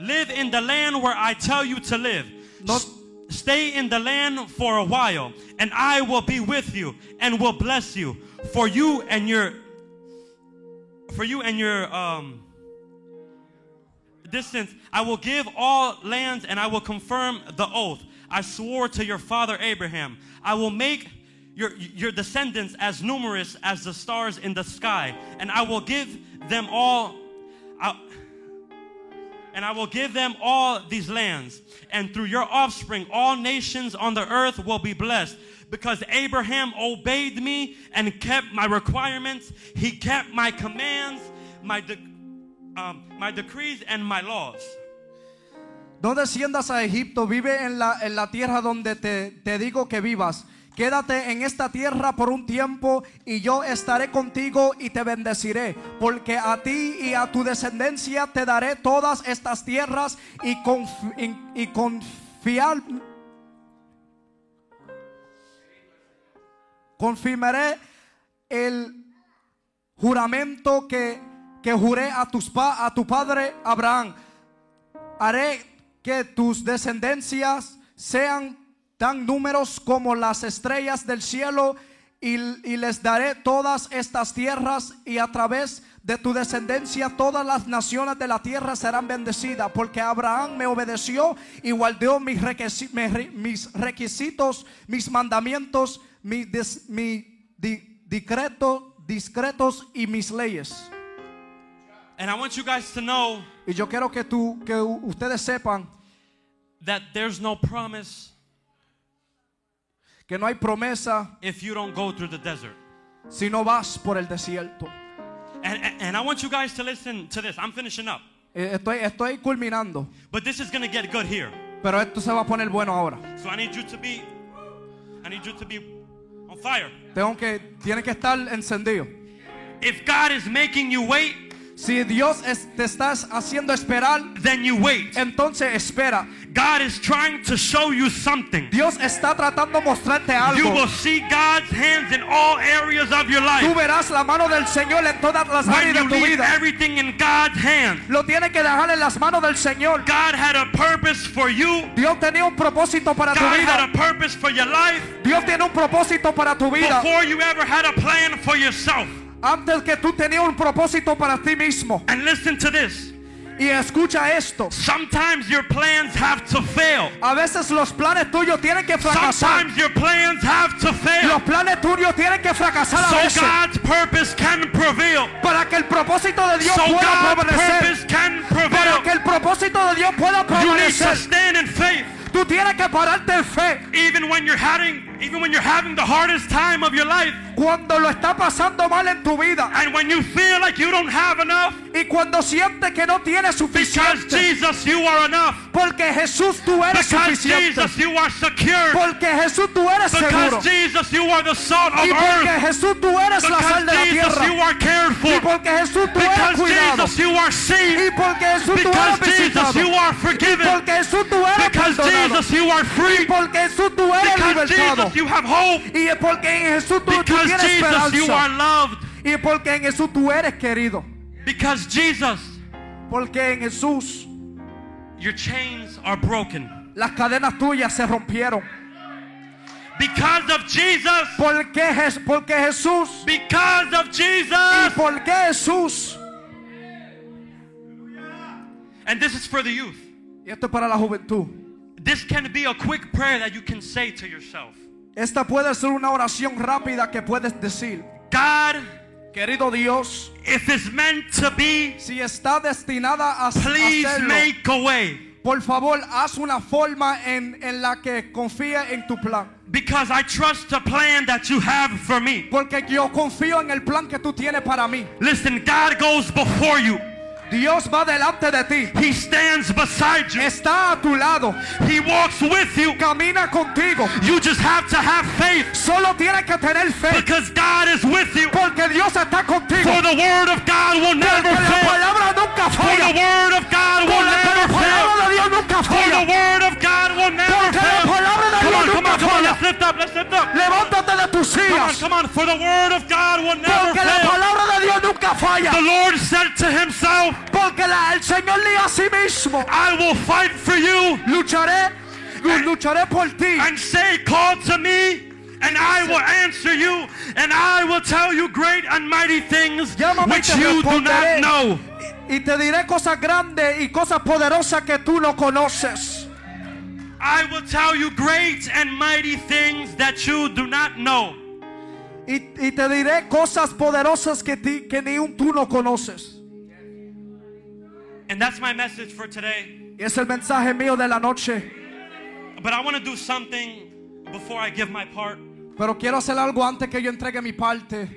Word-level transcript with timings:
Live 0.00 0.30
in 0.30 0.50
the 0.50 0.60
land 0.60 1.02
where 1.02 1.14
I 1.16 1.34
tell 1.34 1.64
you 1.64 1.78
to 1.80 1.98
live. 1.98 2.26
Stay 3.28 3.74
in 3.74 3.88
the 3.88 3.98
land 3.98 4.50
for 4.50 4.78
a 4.78 4.84
while, 4.84 5.32
and 5.58 5.70
I 5.72 6.00
will 6.00 6.22
be 6.22 6.40
with 6.40 6.74
you 6.74 6.96
and 7.20 7.40
will 7.40 7.52
bless 7.52 7.96
you. 7.96 8.16
For 8.52 8.66
you 8.66 9.02
and 9.02 9.28
your 9.28 9.52
for 11.14 11.24
you 11.24 11.42
and 11.42 11.58
your 11.58 11.92
um 11.94 12.42
distance, 14.30 14.72
I 14.92 15.02
will 15.02 15.16
give 15.16 15.46
all 15.56 15.98
lands 16.02 16.44
and 16.44 16.58
I 16.58 16.66
will 16.66 16.80
confirm 16.80 17.40
the 17.56 17.68
oath. 17.72 18.02
I 18.30 18.40
swore 18.42 18.88
to 18.88 19.04
your 19.04 19.18
father 19.18 19.58
Abraham. 19.60 20.18
I 20.42 20.54
will 20.54 20.70
make 20.70 21.08
your, 21.54 21.76
your 21.76 22.12
descendants 22.12 22.76
as 22.78 23.02
numerous 23.02 23.56
as 23.62 23.84
the 23.84 23.92
stars 23.92 24.38
in 24.38 24.54
the 24.54 24.62
sky, 24.62 25.14
and 25.38 25.50
I 25.50 25.62
will 25.62 25.80
give 25.80 26.18
them 26.48 26.68
all. 26.70 27.14
I, 27.80 27.98
and 29.54 29.64
I 29.64 29.72
will 29.72 29.86
give 29.86 30.12
them 30.12 30.34
all 30.42 30.80
these 30.88 31.08
lands, 31.08 31.60
and 31.90 32.12
through 32.12 32.26
your 32.26 32.44
offspring, 32.44 33.06
all 33.12 33.36
nations 33.36 33.94
on 33.94 34.14
the 34.14 34.26
earth 34.28 34.64
will 34.64 34.78
be 34.78 34.92
blessed. 34.92 35.36
Because 35.70 36.02
Abraham 36.08 36.72
obeyed 36.80 37.40
me 37.40 37.76
and 37.92 38.20
kept 38.20 38.52
my 38.52 38.64
requirements, 38.64 39.52
he 39.76 39.92
kept 39.92 40.30
my 40.30 40.50
commands, 40.50 41.22
my, 41.62 41.80
de- 41.80 41.98
um, 42.76 43.04
my 43.18 43.30
decrees, 43.30 43.82
and 43.86 44.04
my 44.04 44.20
laws. 44.20 44.60
No 46.02 46.14
desciendas 46.14 46.70
a 46.70 46.82
Egipto, 46.82 47.26
vive 47.26 47.56
en 47.60 47.78
la, 47.78 47.94
en 48.02 48.16
la 48.16 48.26
tierra 48.30 48.62
donde 48.62 48.96
te, 48.96 49.30
te 49.44 49.58
digo 49.58 49.88
que 49.88 50.00
vivas. 50.00 50.44
Quédate 50.84 51.30
en 51.30 51.42
esta 51.42 51.68
tierra 51.70 52.16
por 52.16 52.30
un 52.30 52.46
tiempo 52.46 53.04
y 53.26 53.42
yo 53.42 53.62
estaré 53.62 54.10
contigo 54.10 54.70
y 54.78 54.88
te 54.88 55.02
bendeciré, 55.04 55.74
porque 56.00 56.38
a 56.38 56.62
ti 56.62 56.96
y 57.02 57.12
a 57.12 57.30
tu 57.30 57.44
descendencia 57.44 58.26
te 58.28 58.46
daré 58.46 58.76
todas 58.76 59.22
estas 59.28 59.62
tierras 59.62 60.16
y, 60.42 60.54
conf- 60.62 61.12
y- 61.18 61.60
y 61.64 61.66
confiar, 61.66 62.78
confirmaré 66.96 67.78
el 68.48 69.04
juramento 69.96 70.88
que, 70.88 71.20
que 71.62 71.74
juré 71.74 72.10
a, 72.10 72.24
tus 72.24 72.48
pa- 72.48 72.86
a 72.86 72.94
tu 72.94 73.06
padre 73.06 73.54
Abraham. 73.64 74.14
Haré 75.18 75.60
que 76.02 76.24
tus 76.24 76.64
descendencias 76.64 77.78
sean 77.94 78.56
tan 79.00 79.24
números 79.24 79.80
como 79.80 80.14
las 80.14 80.44
estrellas 80.44 81.06
del 81.06 81.22
cielo 81.22 81.74
y, 82.20 82.34
y 82.34 82.76
les 82.76 83.02
daré 83.02 83.34
todas 83.34 83.88
estas 83.90 84.34
tierras 84.34 84.92
y 85.06 85.16
a 85.16 85.26
través 85.28 85.82
de 86.02 86.18
tu 86.18 86.34
descendencia 86.34 87.08
todas 87.16 87.46
las 87.46 87.66
naciones 87.66 88.18
de 88.18 88.28
la 88.28 88.42
tierra 88.42 88.76
serán 88.76 89.08
bendecidas 89.08 89.70
porque 89.72 90.02
Abraham 90.02 90.58
me 90.58 90.66
obedeció 90.66 91.34
y 91.62 91.70
guardó 91.70 92.20
mis, 92.20 92.42
requisi- 92.42 92.90
mis 93.32 93.72
requisitos, 93.72 94.66
mis 94.86 95.10
mandamientos, 95.10 96.02
mis 96.22 96.46
mi 96.90 97.54
di- 97.56 98.02
decreto- 98.06 98.96
discretos 99.06 99.86
y 99.94 100.06
mis 100.06 100.30
leyes. 100.30 100.90
And 102.18 102.28
I 102.30 102.34
want 102.38 102.52
you 102.54 102.62
guys 102.64 102.92
to 102.92 103.00
know 103.00 103.42
Y 103.66 103.72
yo 103.72 103.88
quiero 103.88 104.10
que, 104.10 104.24
tú, 104.24 104.58
que 104.66 104.74
ustedes 104.78 105.40
sepan 105.40 105.88
that 106.84 107.00
there's 107.14 107.40
no 107.40 107.56
promise 107.58 108.32
que 110.30 110.38
no 110.38 110.46
hay 110.46 110.54
promesa 110.54 111.36
if 111.42 111.60
you 111.60 111.74
don't 111.74 111.92
go 111.92 112.12
through 112.12 112.30
the 112.30 112.38
desert. 112.38 112.76
si 113.28 113.50
no 113.50 113.64
vas 113.64 113.98
por 113.98 114.16
el 114.16 114.26
desierto. 114.26 114.86
And, 115.64 115.82
and, 115.82 116.00
and 116.00 116.16
I 116.16 116.20
want 116.20 116.40
you 116.44 116.48
guys 116.48 116.72
to 116.74 116.84
listen 116.84 117.26
to 117.30 117.42
this. 117.42 117.58
I'm 117.58 117.72
finishing 117.72 118.06
up. 118.06 118.20
Eh, 118.54 118.78
Estoy, 118.78 119.00
estoy 119.02 119.38
culminando, 119.38 120.06
But 120.30 120.44
this 120.44 120.60
is 120.60 120.70
going 120.70 120.82
to 120.82 120.88
get 120.88 121.10
good 121.10 121.26
here. 121.26 121.50
pero 121.82 121.98
esto 121.98 122.20
se 122.20 122.30
va 122.30 122.42
a 122.42 122.44
poner 122.44 122.68
bueno 122.70 122.92
ahora. 122.92 123.18
So 123.42 123.48
I 123.48 123.56
need 123.56 123.74
you 123.74 123.82
to 123.82 123.98
be 123.98 124.22
I 125.24 125.28
need 125.28 125.44
you 125.44 125.52
to 125.52 125.66
be 125.66 125.78
on 126.48 126.56
fire. 126.58 126.90
Tengo 127.12 127.36
que, 127.36 127.58
tiene 127.82 128.00
que 128.04 128.12
estar 128.12 128.38
encendido. 128.52 129.08
If 129.82 130.04
God 130.04 130.30
is 130.30 130.46
making 130.46 130.92
you 130.92 131.02
wait, 131.02 131.49
Si 131.80 132.04
Dios 132.04 132.42
es- 132.46 132.66
te 132.76 132.84
estás 132.84 133.26
haciendo 133.30 133.72
esperar, 133.72 134.20
then 134.42 134.62
you 134.64 134.76
wait. 134.76 135.16
entonces 135.16 135.74
espera. 135.74 136.26
God 136.52 136.82
is 136.82 136.98
trying 137.00 137.42
to 137.44 137.56
show 137.56 137.90
you 137.92 138.10
something. 138.10 138.68
Dios 138.70 138.96
está 138.98 139.34
tratando 139.36 139.80
mostrarte 139.80 140.28
You 140.56 140.66
algo. 140.66 140.74
will 140.74 140.88
see 140.88 141.20
God's 141.20 141.70
hands 141.70 142.12
in 142.12 142.22
all 142.24 142.58
areas 142.58 143.10
of 143.12 143.30
your 143.30 143.40
Tú 143.40 143.68
life. 143.68 143.74
verás 143.74 144.10
la 144.10 144.24
mano 144.24 144.48
del 144.48 144.66
Señor 144.66 145.06
en 145.06 145.16
todas 145.20 145.46
las 145.48 145.66
áreas 145.68 145.94
you 145.94 146.02
de 146.02 146.08
tu 146.08 146.14
leave 146.16 146.36
vida. 146.36 146.54
everything 146.54 146.98
in 146.98 147.12
God's 147.16 147.56
hands. 147.56 148.00
Lo 148.08 148.24
tiene 148.24 148.50
que 148.50 148.62
dejar 148.62 148.90
en 148.90 148.98
las 148.98 149.18
manos 149.18 149.40
del 149.42 149.56
Señor. 149.56 150.04
God 150.04 150.34
had 150.34 150.56
a 150.56 150.66
purpose 150.72 151.24
for 151.26 151.48
you. 151.48 151.88
Dios 151.94 152.18
tenía 152.20 152.44
un 152.44 152.56
propósito 152.56 153.14
para 153.16 153.32
tu 153.32 153.40
God 153.40 153.52
had 153.60 153.60
vida. 153.60 153.84
a 153.84 153.88
purpose 153.96 154.34
for 154.34 154.50
your 154.50 154.66
life 154.66 155.02
Dios 155.22 155.44
tiene 155.44 155.62
un 155.62 155.70
propósito 155.70 156.34
para 156.34 156.56
tu 156.58 156.68
vida. 156.70 157.00
before 157.00 157.24
you 157.24 157.40
ever 157.40 157.64
had 157.64 157.84
a 157.86 157.92
plan 157.92 158.36
for 158.42 158.56
yourself. 158.56 159.06
Antes 159.42 159.82
que 159.82 159.96
tú 159.96 160.12
tenías 160.12 160.46
un 160.46 160.54
propósito 160.54 161.16
para 161.16 161.38
ti 161.38 161.56
mismo. 161.56 162.02
And 162.08 162.24
listen 162.24 162.58
to 162.58 162.70
this. 162.70 163.12
Y 163.60 163.68
escucha 163.68 164.32
esto. 164.34 164.70
Sometimes 164.70 165.46
your 165.50 165.62
plans 165.64 166.14
have 166.14 166.46
to 166.48 166.62
fail. 166.62 167.10
A 167.20 167.34
veces 167.34 167.70
los 167.70 167.92
planes 167.92 168.30
tuyos 168.30 168.58
tienen 168.58 168.86
que 168.86 168.96
fracasar. 168.96 169.34
Sometimes 169.34 169.76
your 169.76 169.90
plans 169.90 170.42
have 170.42 170.78
to 170.80 170.94
fail. 170.94 171.28
Los 171.28 171.42
planes 171.42 171.78
tuyos 171.82 172.14
tienen 172.16 172.40
que 172.40 172.54
fracasar 172.54 173.04
a 173.04 173.08
So 173.10 173.16
veces. 173.16 173.42
God's 173.42 173.78
purpose 173.78 174.34
can 174.34 174.70
prevail. 174.72 175.28
Para 175.42 175.66
que 175.68 175.76
el 175.76 175.84
propósito 175.84 176.40
de 176.52 176.64
Dios 176.64 176.74
So 176.74 176.86
pueda 176.86 177.00
God's 177.00 177.44
permanecer. 177.44 178.70
Para 178.70 179.02
que 179.02 179.10
el 179.10 179.20
propósito 179.20 179.88
de 179.90 179.94
Dios 179.94 180.14
pueda 180.16 180.40
You 180.62 180.74
need 180.74 180.94
to 180.96 181.04
permanecer. 181.04 181.16
stand 181.16 181.56
in 181.58 181.66
faith. 181.66 182.06
Tú 182.32 182.46
tienes 182.46 182.74
que 182.76 182.88
pararte 182.88 183.30
en 183.30 183.44
fe. 183.44 183.80
Even 183.92 184.30
when 184.30 184.46
you're 184.46 184.56
even 185.22 185.40
when 185.40 185.52
you're 185.52 185.60
having 185.60 185.94
the 185.94 186.04
hardest 186.04 186.48
time 186.50 186.82
of 186.82 186.94
your 186.94 187.06
life. 187.06 187.32
Cuando 187.56 187.98
lo 187.98 188.08
está 188.08 188.34
pasando 188.36 188.88
mal 188.88 189.06
en 189.06 189.22
tu 189.22 189.36
vida. 189.36 189.70
And 189.74 189.92
when 189.92 190.08
you 190.08 190.22
feel 190.22 190.60
like 190.60 190.78
you 190.78 190.90
don't 190.90 191.08
have 191.08 191.40
enough. 191.40 191.74
Y 191.94 192.04
cuando 192.04 192.38
sientes 192.40 192.94
que 192.94 193.04
no 193.06 193.18
tienes 193.18 193.56
Because. 193.60 194.30
Jesus, 194.30 194.86
you 194.86 195.00
are 195.06 195.26
enough. 195.26 195.54
Porque 195.72 196.04
Jesús 196.14 196.60
tú 196.64 196.82
eres 196.82 197.06
Because 197.08 197.36
suficiente. 197.36 197.74
Jesus, 197.74 197.96
you 197.98 198.16
are 198.16 198.30
secure. 198.30 198.92
Porque 198.92 199.26
Jesús 199.26 199.68
tú 199.74 199.88
eres 199.90 200.10
seguro. 200.12 200.30
Because 200.30 200.64
Jesus, 200.64 201.12
you 201.12 201.24
are 201.28 201.42
the 201.42 201.54
salt 201.54 201.92
of 201.94 202.00
Y 202.00 202.08
porque 202.12 202.48
earth. 202.48 202.60
Jesús 202.62 203.00
tú 203.00 203.18
eres 203.18 203.42
la 203.50 203.60
sal 203.60 203.84
Because 203.84 203.86
de 203.86 203.94
la 203.94 204.04
Jesus, 204.24 204.46
you 204.46 204.60
are 204.60 204.74
cared 204.74 205.10
Y 205.10 205.14
for. 205.14 205.40
porque 205.40 205.68
Jesús 205.70 206.12
tú 206.14 206.20
eres 206.20 206.30
Because 206.38 206.56
cuidado. 206.56 207.06
Jesus, 207.06 207.18
you 207.18 207.30
are 207.36 207.52
seen. 207.52 207.98
Y 207.98 208.10
porque 208.16 208.44
Jesús 208.46 208.82
tú 208.82 208.90
eres 208.90 209.18
Because 209.18 209.36
Jesus, 209.36 209.74
you 209.74 209.94
are 209.94 210.10
Y 210.12 210.14
forgiven. 210.14 210.66
porque 210.66 210.92
Jesús 210.92 211.28
tú 211.28 211.44
eres 211.44 211.68
Because 211.68 211.96
perdonado. 211.96 212.36
Jesus, 212.40 212.50
you 212.52 212.70
are 212.70 212.80
Y 212.80 212.86
free. 212.86 213.26
porque 213.26 213.58
Jesús 213.68 213.90
tú 213.96 214.14
eres 214.14 214.34
Because 214.34 214.54
libertado. 214.70 214.96
Jesus, 215.09 215.09
you 215.14 215.26
have 215.26 215.44
hope. 215.44 215.82
Y 215.94 216.08
es 216.08 216.16
porque 216.18 216.46
en 216.46 216.80
Jesús 216.80 217.04
tú, 217.04 217.12
tú 217.24 217.34
tienes 217.34 217.60
Jesus, 217.60 218.12
you 218.12 218.32
are 218.32 218.48
loved. 218.48 218.98
Y 219.24 219.36
porque 219.36 219.68
en 219.68 219.82
Jesús 219.82 220.10
tú 220.12 220.30
eres 220.30 220.54
querido. 220.54 221.04
Because 221.44 221.86
Jesus, 221.86 222.40
Porque 223.10 223.36
en 223.52 223.60
Jesús 223.60 224.26
your 225.18 225.32
chains 225.34 225.98
are 226.04 226.16
broken. 226.16 226.92
las 226.94 227.10
cadenas 227.12 227.58
tuyas 227.58 227.92
se 227.94 228.06
rompieron. 228.06 228.62
Because 229.98 230.50
of 230.50 230.66
Jesus, 230.66 231.28
Porque, 231.36 231.92
porque 232.24 232.54
Jesús. 232.54 233.24
because 233.26 233.92
of 233.92 234.10
Jesus. 234.10 234.94
por 234.94 235.12
qué 235.24 235.48
Jesús? 235.48 236.16
And 239.06 239.20
this 239.20 239.34
is 239.34 239.46
for 239.46 239.62
the 239.62 239.70
youth. 239.72 239.96
Y 240.46 240.52
esto 240.52 240.66
es 240.66 240.70
para 240.72 240.88
la 240.88 240.96
juventud. 240.96 241.48
This 242.02 242.24
can 242.24 242.50
be 242.52 242.64
a 242.64 242.74
quick 242.74 243.12
prayer 243.12 243.40
that 243.40 243.52
you 243.54 243.60
can 243.60 243.82
say 243.82 244.10
to 244.12 244.26
yourself. 244.26 244.74
Esta 245.20 245.46
puede 245.46 245.74
ser 245.74 245.90
una 245.90 246.10
oración 246.10 246.58
rápida 246.58 247.10
que 247.10 247.20
puedes 247.20 247.52
decir. 247.60 248.02
God, 248.32 248.76
Querido 249.34 249.70
Dios, 249.70 250.32
if 250.46 250.66
it's 250.70 250.90
meant 250.90 251.30
to 251.34 251.50
be, 251.50 251.94
si 251.98 252.20
está 252.20 252.58
destinada 252.58 253.46
a 253.46 253.50
please 253.52 254.06
hacerlo, 254.06 254.28
make 254.28 254.66
a 254.66 254.82
way. 254.82 255.36
por 255.44 255.60
favor, 255.60 256.00
haz 256.10 256.38
una 256.38 256.58
forma 256.58 257.20
en, 257.26 257.62
en 257.62 257.82
la 257.82 257.96
que 257.96 258.32
confíe 258.32 258.94
en 258.94 259.06
tu 259.06 259.18
plan. 259.18 259.46
Because 259.70 260.10
I 260.10 260.22
trust 260.22 260.70
the 260.70 260.80
plan 260.80 261.26
that 261.26 261.50
you 261.50 261.60
have 261.60 261.90
for 262.00 262.18
me. 262.18 262.48
Porque 262.50 262.82
yo 262.88 263.10
confío 263.10 263.60
en 263.60 263.70
el 263.70 263.82
plan 263.82 264.08
que 264.08 264.18
tú 264.18 264.32
tienes 264.32 264.62
para 264.62 264.88
mí. 264.88 265.06
Listen, 265.20 265.62
God 265.66 265.98
goes 265.98 266.30
before 266.30 266.80
you. 266.80 266.98
Dios 267.50 267.86
va 267.88 268.04
delante 268.04 268.50
de 268.50 268.62
ti. 268.64 268.86
He 269.00 269.12
stands 269.12 269.72
beside 269.72 270.32
you. 270.34 270.42
Está 270.42 270.92
a 270.92 270.96
tu 271.02 271.16
lado. 271.16 271.52
He 271.86 272.00
walks 272.00 272.40
with 272.40 272.76
you. 272.76 272.94
Camina 272.94 273.48
contigo. 273.48 274.08
You 274.22 274.40
just 274.40 274.60
have 274.60 274.88
to 274.90 274.96
have 274.96 275.26
faith 275.38 275.66
Solo 275.74 276.14
tienes 276.14 276.44
que 276.44 276.56
tener 276.58 276.90
fe. 276.92 277.10
because 277.20 277.50
God 277.50 277.88
is 277.88 278.04
with 278.04 278.34
you. 278.36 278.48
Porque 278.50 278.88
Dios 278.88 279.12
está 279.14 279.44
contigo. 279.44 279.82
For 279.92 280.02
the 280.02 280.16
word 280.16 280.48
of 280.48 280.64
God 280.64 280.96
will 281.02 281.14
never 281.16 281.49
up. 289.90 289.96
Let's 289.98 290.14
lift 290.14 290.32
up. 290.32 290.48
Levántate 290.54 291.16
de 291.16 291.28
tus 291.32 291.54
Come 291.54 291.72
on, 291.72 291.88
sillas. 291.90 292.00
come 292.00 292.12
on. 292.12 292.28
For 292.28 292.46
the 292.46 292.56
word 292.56 292.92
of 292.96 293.08
God 293.08 293.40
will 293.40 293.56
never 293.56 293.92
Porque 293.92 294.04
la 294.04 294.18
fail. 294.18 294.30
palabra 294.30 294.78
de 294.78 294.86
Dios 294.86 295.02
nunca 295.02 295.34
falla. 295.34 295.70
The 295.72 295.82
Lord 295.82 296.16
said 296.18 296.48
to 296.58 296.66
himself, 296.70 297.34
Porque 297.52 297.86
la- 297.86 298.12
el 298.14 298.20
Señor 298.20 298.58
dijo 298.64 298.84
a 298.84 298.88
sí 298.88 299.08
mismo, 299.10 299.64
I 299.68 299.96
will 299.98 300.14
fight 300.14 300.52
for 300.52 300.76
you 300.76 301.18
lucharé 301.26 301.90
lucharé 302.64 303.08
por 303.10 303.28
ti. 303.30 303.58
and 303.60 303.78
say, 303.78 304.18
Call 304.24 304.56
to 304.66 304.78
me, 304.78 305.28
and 305.62 305.76
I 305.76 306.04
will 306.08 306.20
answer 306.44 306.72
you, 306.74 307.06
and 307.36 307.52
I 307.52 307.84
will 307.84 308.00
tell 308.00 308.32
you 308.32 308.48
great 308.48 308.84
and 308.90 309.08
mighty 309.08 309.40
things 309.40 309.94
Llámame 309.96 310.28
which 310.30 310.54
you 310.56 310.82
do 310.82 311.00
not 311.00 311.40
know. 311.40 311.78
Y 312.28 312.38
te 312.44 312.56
diré 312.56 312.86
cosas 312.86 313.20
grandes 313.20 313.80
y 313.80 313.88
cosas 313.88 314.20
poderosas 314.22 314.84
que 314.86 314.98
tú 314.98 315.20
no 315.20 315.34
conoces. 315.34 316.19
I 317.22 317.44
will 317.52 317.62
tell 317.62 317.94
you 317.94 318.10
great 318.12 318.68
and 318.74 318.90
mighty 318.96 319.36
things 319.36 319.94
that 319.96 320.26
you 320.26 320.48
do 320.48 320.66
not 320.66 320.96
know. 320.96 321.34
Y, 322.26 322.52
y 322.58 322.70
te 322.70 322.88
diré 322.88 323.28
cosas 323.28 323.72
poderosas 323.74 324.42
que, 324.44 324.56
ti- 324.56 324.86
que 324.88 325.02
ni 325.02 325.18
un 325.18 325.36
tú 325.36 325.52
no 325.54 325.66
conoces. 325.66 326.36
And 328.28 328.40
that's 328.40 328.60
my 328.60 328.72
message 328.72 329.12
for 329.12 329.26
today. 329.26 329.94
Y 329.98 330.04
es 330.04 330.16
el 330.16 330.24
mensaje 330.26 330.72
mío 330.74 330.96
de 330.96 331.08
la 331.08 331.18
noche. 331.18 331.62
But 332.62 332.72
I 332.72 332.80
want 332.82 332.96
to 332.96 333.02
do 333.02 333.16
something 333.16 334.22
before 334.32 334.58
I 334.58 334.70
give 334.70 334.90
my 334.90 335.04
part. 335.06 335.38
Pero 335.76 335.94
quiero 335.94 336.18
hacer 336.18 336.36
algo 336.38 336.62
antes 336.62 336.88
que 336.88 337.00
yo 337.02 337.10
entregue 337.10 337.42
mi 337.42 337.52
parte. 337.52 338.08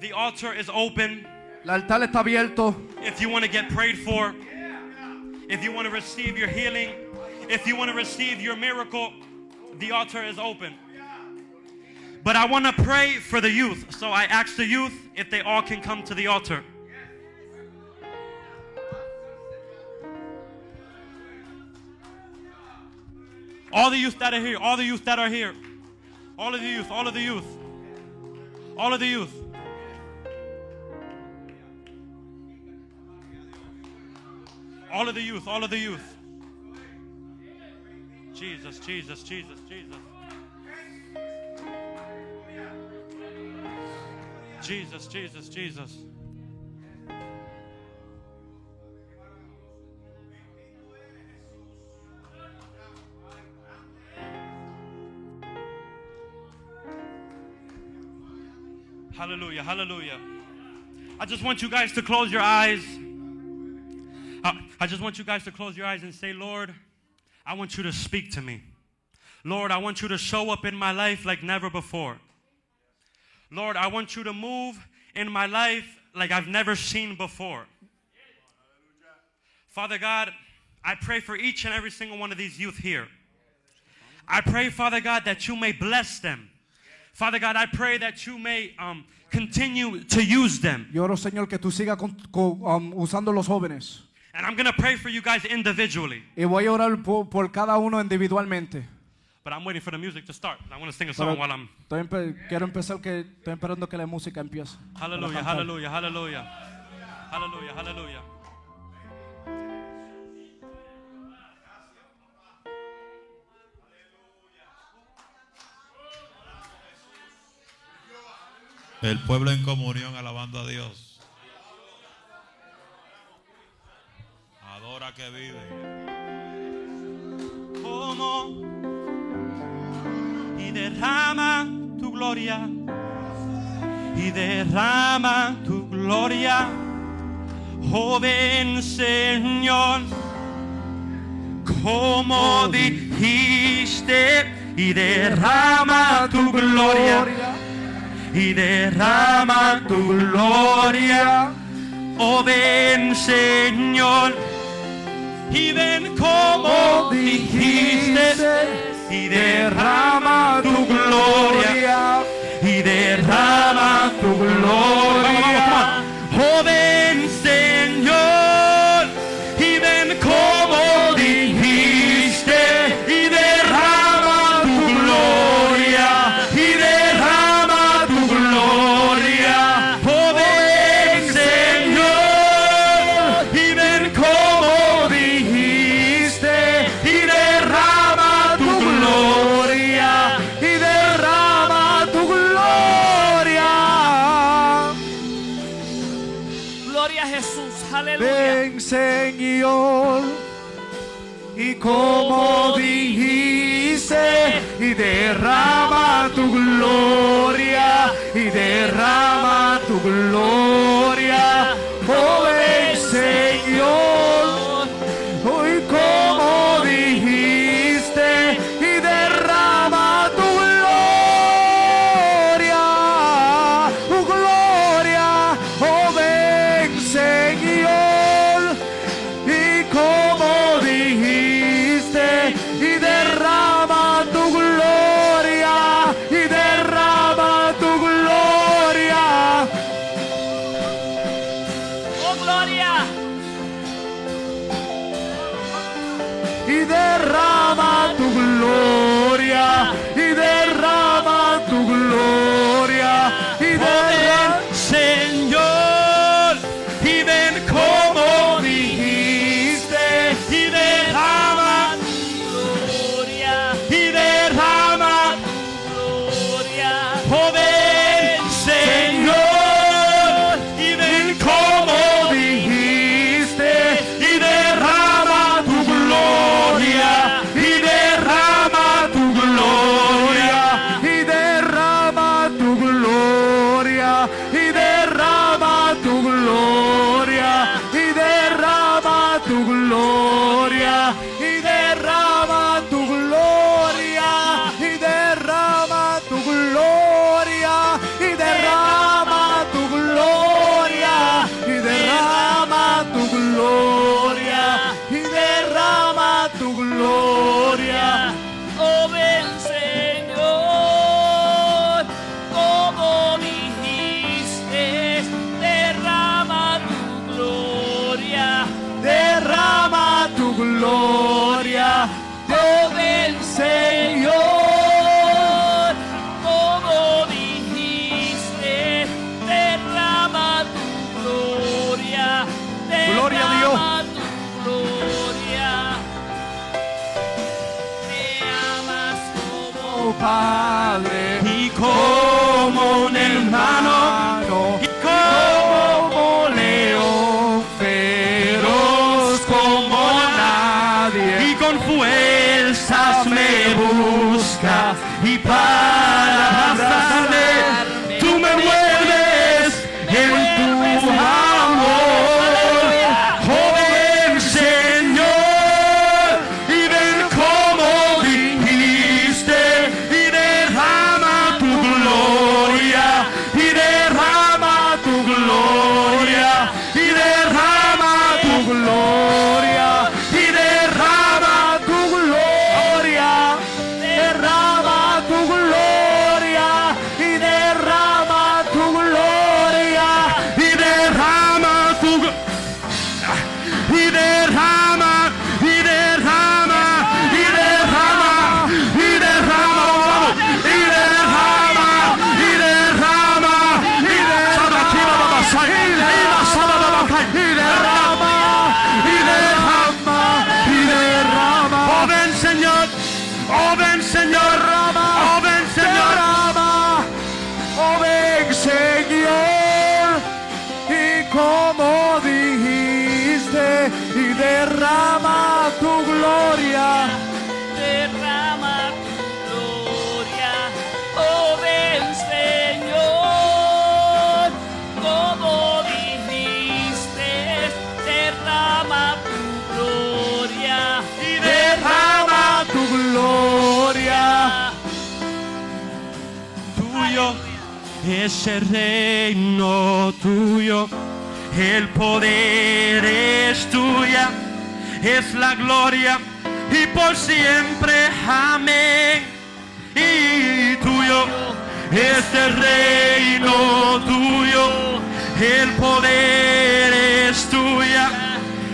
The 0.00 0.12
altar 0.12 0.54
is 0.54 0.68
open. 0.68 1.26
El 1.64 1.70
altar 1.70 2.00
está 2.02 2.20
abierto. 2.24 2.74
If 3.02 3.20
you 3.20 3.28
want 3.28 3.44
to 3.44 3.50
get 3.50 3.68
prayed 3.68 3.98
for, 3.98 4.34
if 5.52 5.62
you 5.62 5.70
want 5.70 5.86
to 5.86 5.92
receive 5.92 6.38
your 6.38 6.48
healing, 6.48 6.94
if 7.50 7.66
you 7.66 7.76
want 7.76 7.90
to 7.90 7.94
receive 7.94 8.40
your 8.40 8.56
miracle, 8.56 9.12
the 9.78 9.90
altar 9.90 10.24
is 10.24 10.38
open. 10.38 10.72
But 12.24 12.36
I 12.36 12.46
want 12.46 12.64
to 12.64 12.72
pray 12.82 13.16
for 13.16 13.38
the 13.38 13.50
youth. 13.50 13.94
So 13.94 14.08
I 14.08 14.24
ask 14.24 14.56
the 14.56 14.64
youth 14.64 14.98
if 15.14 15.28
they 15.28 15.42
all 15.42 15.60
can 15.60 15.82
come 15.82 16.04
to 16.04 16.14
the 16.14 16.28
altar. 16.28 16.64
All 23.74 23.90
the 23.90 23.98
youth 23.98 24.18
that 24.20 24.32
are 24.32 24.40
here, 24.40 24.56
all 24.56 24.78
the 24.78 24.84
youth 24.84 25.04
that 25.04 25.18
are 25.18 25.28
here, 25.28 25.54
all 26.38 26.54
of 26.54 26.62
the 26.62 26.66
youth, 26.66 26.90
all 26.90 27.06
of 27.06 27.12
the 27.12 27.20
youth, 27.20 27.58
all 28.78 28.94
of 28.94 29.00
the 29.00 29.06
youth. 29.06 29.41
All 34.92 35.08
of 35.08 35.14
the 35.14 35.22
youth, 35.22 35.48
all 35.48 35.64
of 35.64 35.70
the 35.70 35.78
youth. 35.78 36.16
Jesus, 38.34 38.78
Jesus, 38.78 39.22
Jesus, 39.22 39.58
Jesus. 39.66 39.96
Jesus, 44.60 45.06
Jesus, 45.06 45.48
Jesus. 45.48 45.96
Hallelujah, 59.14 59.62
hallelujah. 59.62 60.20
I 61.18 61.24
just 61.24 61.42
want 61.42 61.62
you 61.62 61.70
guys 61.70 61.92
to 61.92 62.02
close 62.02 62.30
your 62.30 62.42
eyes. 62.42 62.84
I, 64.44 64.60
I 64.80 64.86
just 64.86 65.02
want 65.02 65.18
you 65.18 65.24
guys 65.24 65.44
to 65.44 65.52
close 65.52 65.76
your 65.76 65.86
eyes 65.86 66.02
and 66.02 66.14
say, 66.14 66.32
Lord, 66.32 66.74
I 67.46 67.54
want 67.54 67.76
you 67.76 67.82
to 67.84 67.92
speak 67.92 68.32
to 68.32 68.42
me. 68.42 68.62
Lord, 69.44 69.70
I 69.70 69.78
want 69.78 70.02
you 70.02 70.08
to 70.08 70.18
show 70.18 70.50
up 70.50 70.64
in 70.64 70.74
my 70.74 70.92
life 70.92 71.24
like 71.24 71.42
never 71.42 71.70
before. 71.70 72.18
Lord, 73.50 73.76
I 73.76 73.88
want 73.88 74.16
you 74.16 74.24
to 74.24 74.32
move 74.32 74.76
in 75.14 75.30
my 75.30 75.46
life 75.46 75.86
like 76.14 76.30
I've 76.30 76.46
never 76.46 76.76
seen 76.76 77.16
before. 77.16 77.66
Father 79.68 79.98
God, 79.98 80.32
I 80.84 80.94
pray 81.00 81.20
for 81.20 81.36
each 81.36 81.64
and 81.64 81.74
every 81.74 81.90
single 81.90 82.18
one 82.18 82.32
of 82.32 82.38
these 82.38 82.58
youth 82.58 82.76
here. 82.76 83.08
I 84.28 84.40
pray, 84.40 84.70
Father 84.70 85.00
God, 85.00 85.24
that 85.24 85.48
you 85.48 85.56
may 85.56 85.72
bless 85.72 86.20
them. 86.20 86.48
Father 87.12 87.38
God, 87.38 87.56
I 87.56 87.66
pray 87.66 87.98
that 87.98 88.26
you 88.26 88.38
may 88.38 88.74
um, 88.78 89.04
continue 89.30 90.04
to 90.04 90.24
use 90.24 90.60
them. 90.60 90.88
Yo 90.92 91.02
oro, 91.02 91.14
Señor, 91.14 91.48
que 91.48 91.58
tú 91.58 91.70
sigas 91.70 92.00
um, 92.00 92.92
usando 92.94 93.34
los 93.34 93.48
jóvenes. 93.48 94.11
And 94.34 94.46
I'm 94.46 94.54
going 94.56 94.66
to 94.66 94.72
pray 94.72 94.96
for 94.96 95.10
you 95.10 95.20
guys 95.20 95.44
individually. 95.44 96.22
Y 96.36 96.44
voy 96.44 96.66
a 96.66 96.72
orar 96.72 97.02
por, 97.02 97.28
por 97.28 97.50
cada 97.52 97.76
uno 97.78 98.00
individualmente. 98.00 98.82
But 99.44 99.52
I'm 99.52 99.64
waiting 99.64 99.82
for 99.82 99.90
the 99.90 99.98
music 99.98 100.24
to 100.26 100.32
start. 100.32 100.58
I 100.70 100.78
want 100.78 100.90
to 100.90 100.96
sing 100.96 101.08
a 101.08 101.12
Pero 101.12 101.30
song 101.30 101.38
while 101.38 101.50
I'm. 101.50 101.68
estoy 101.82 102.00
empe- 102.00 102.48
quiero 102.48 102.64
empezar 102.64 103.00
que 103.02 103.20
estoy 103.20 103.54
esperando 103.54 103.88
que 103.88 103.96
la 103.98 104.06
música 104.06 104.40
empiece. 104.40 104.76
Hallelujah, 104.98 105.42
hallelujah, 105.42 105.90
hallelujah. 105.90 106.44
Hallelujah, 107.30 107.72
hallelujah. 107.74 108.20
El 119.02 119.18
pueblo 119.24 119.50
en 119.50 119.62
comunión 119.64 120.14
alabando 120.14 120.60
a 120.60 120.66
Dios. 120.68 121.11
Que 125.16 125.28
vive. 125.28 125.60
Como 127.82 128.62
y 130.58 130.70
derrama 130.70 131.66
tu 132.00 132.10
gloria. 132.12 132.68
Y 134.16 134.30
derrama 134.30 135.56
tu 135.66 135.88
gloria, 135.90 136.66
joven 137.90 138.82
Señor, 138.82 140.00
como 141.82 142.68
dijiste 142.68 144.46
y 144.76 144.94
derrama 144.94 146.28
tu 146.30 146.52
gloria. 146.52 147.26
Y 148.32 148.54
derrama 148.54 149.82
tu 149.86 150.08
gloria, 150.08 151.50
oh 152.18 152.42
ven 152.42 153.14
Señor, 153.14 154.51
y 155.50 155.72
ven 155.72 156.16
como 156.16 157.10
dijiste 157.10 158.34
y 159.10 159.28
derrama 159.28 160.60
tu 160.62 160.86
gloria 160.86 162.22
y 162.62 162.82
derrama 162.82 164.12
tu 164.20 164.38
gloria, 164.38 165.71
como 201.82 202.74
dijiste, 202.76 204.16
y 204.78 204.94
derrama 204.94 206.30
tu 206.32 206.52
gloria, 206.52 208.12
y 208.34 208.44
derrama 208.44 209.61
ese 448.42 448.58
reino 448.58 450.12
tuyo. 450.20 450.88
El 451.56 451.88
poder 451.90 453.04
es 453.04 453.70
tuya, 453.70 454.30
es 455.00 455.32
la 455.34 455.54
gloria 455.54 456.18
y 456.72 456.86
por 456.88 457.14
siempre. 457.14 458.08
Amén. 458.26 459.22
Y 459.94 460.74
tuyo 460.76 461.26
es 461.92 462.24
el 462.34 462.52
reino 462.56 464.00
tuyo. 464.06 465.00
El 465.40 465.70
poder 465.74 466.92
es 467.28 467.48
tuya, 467.48 468.10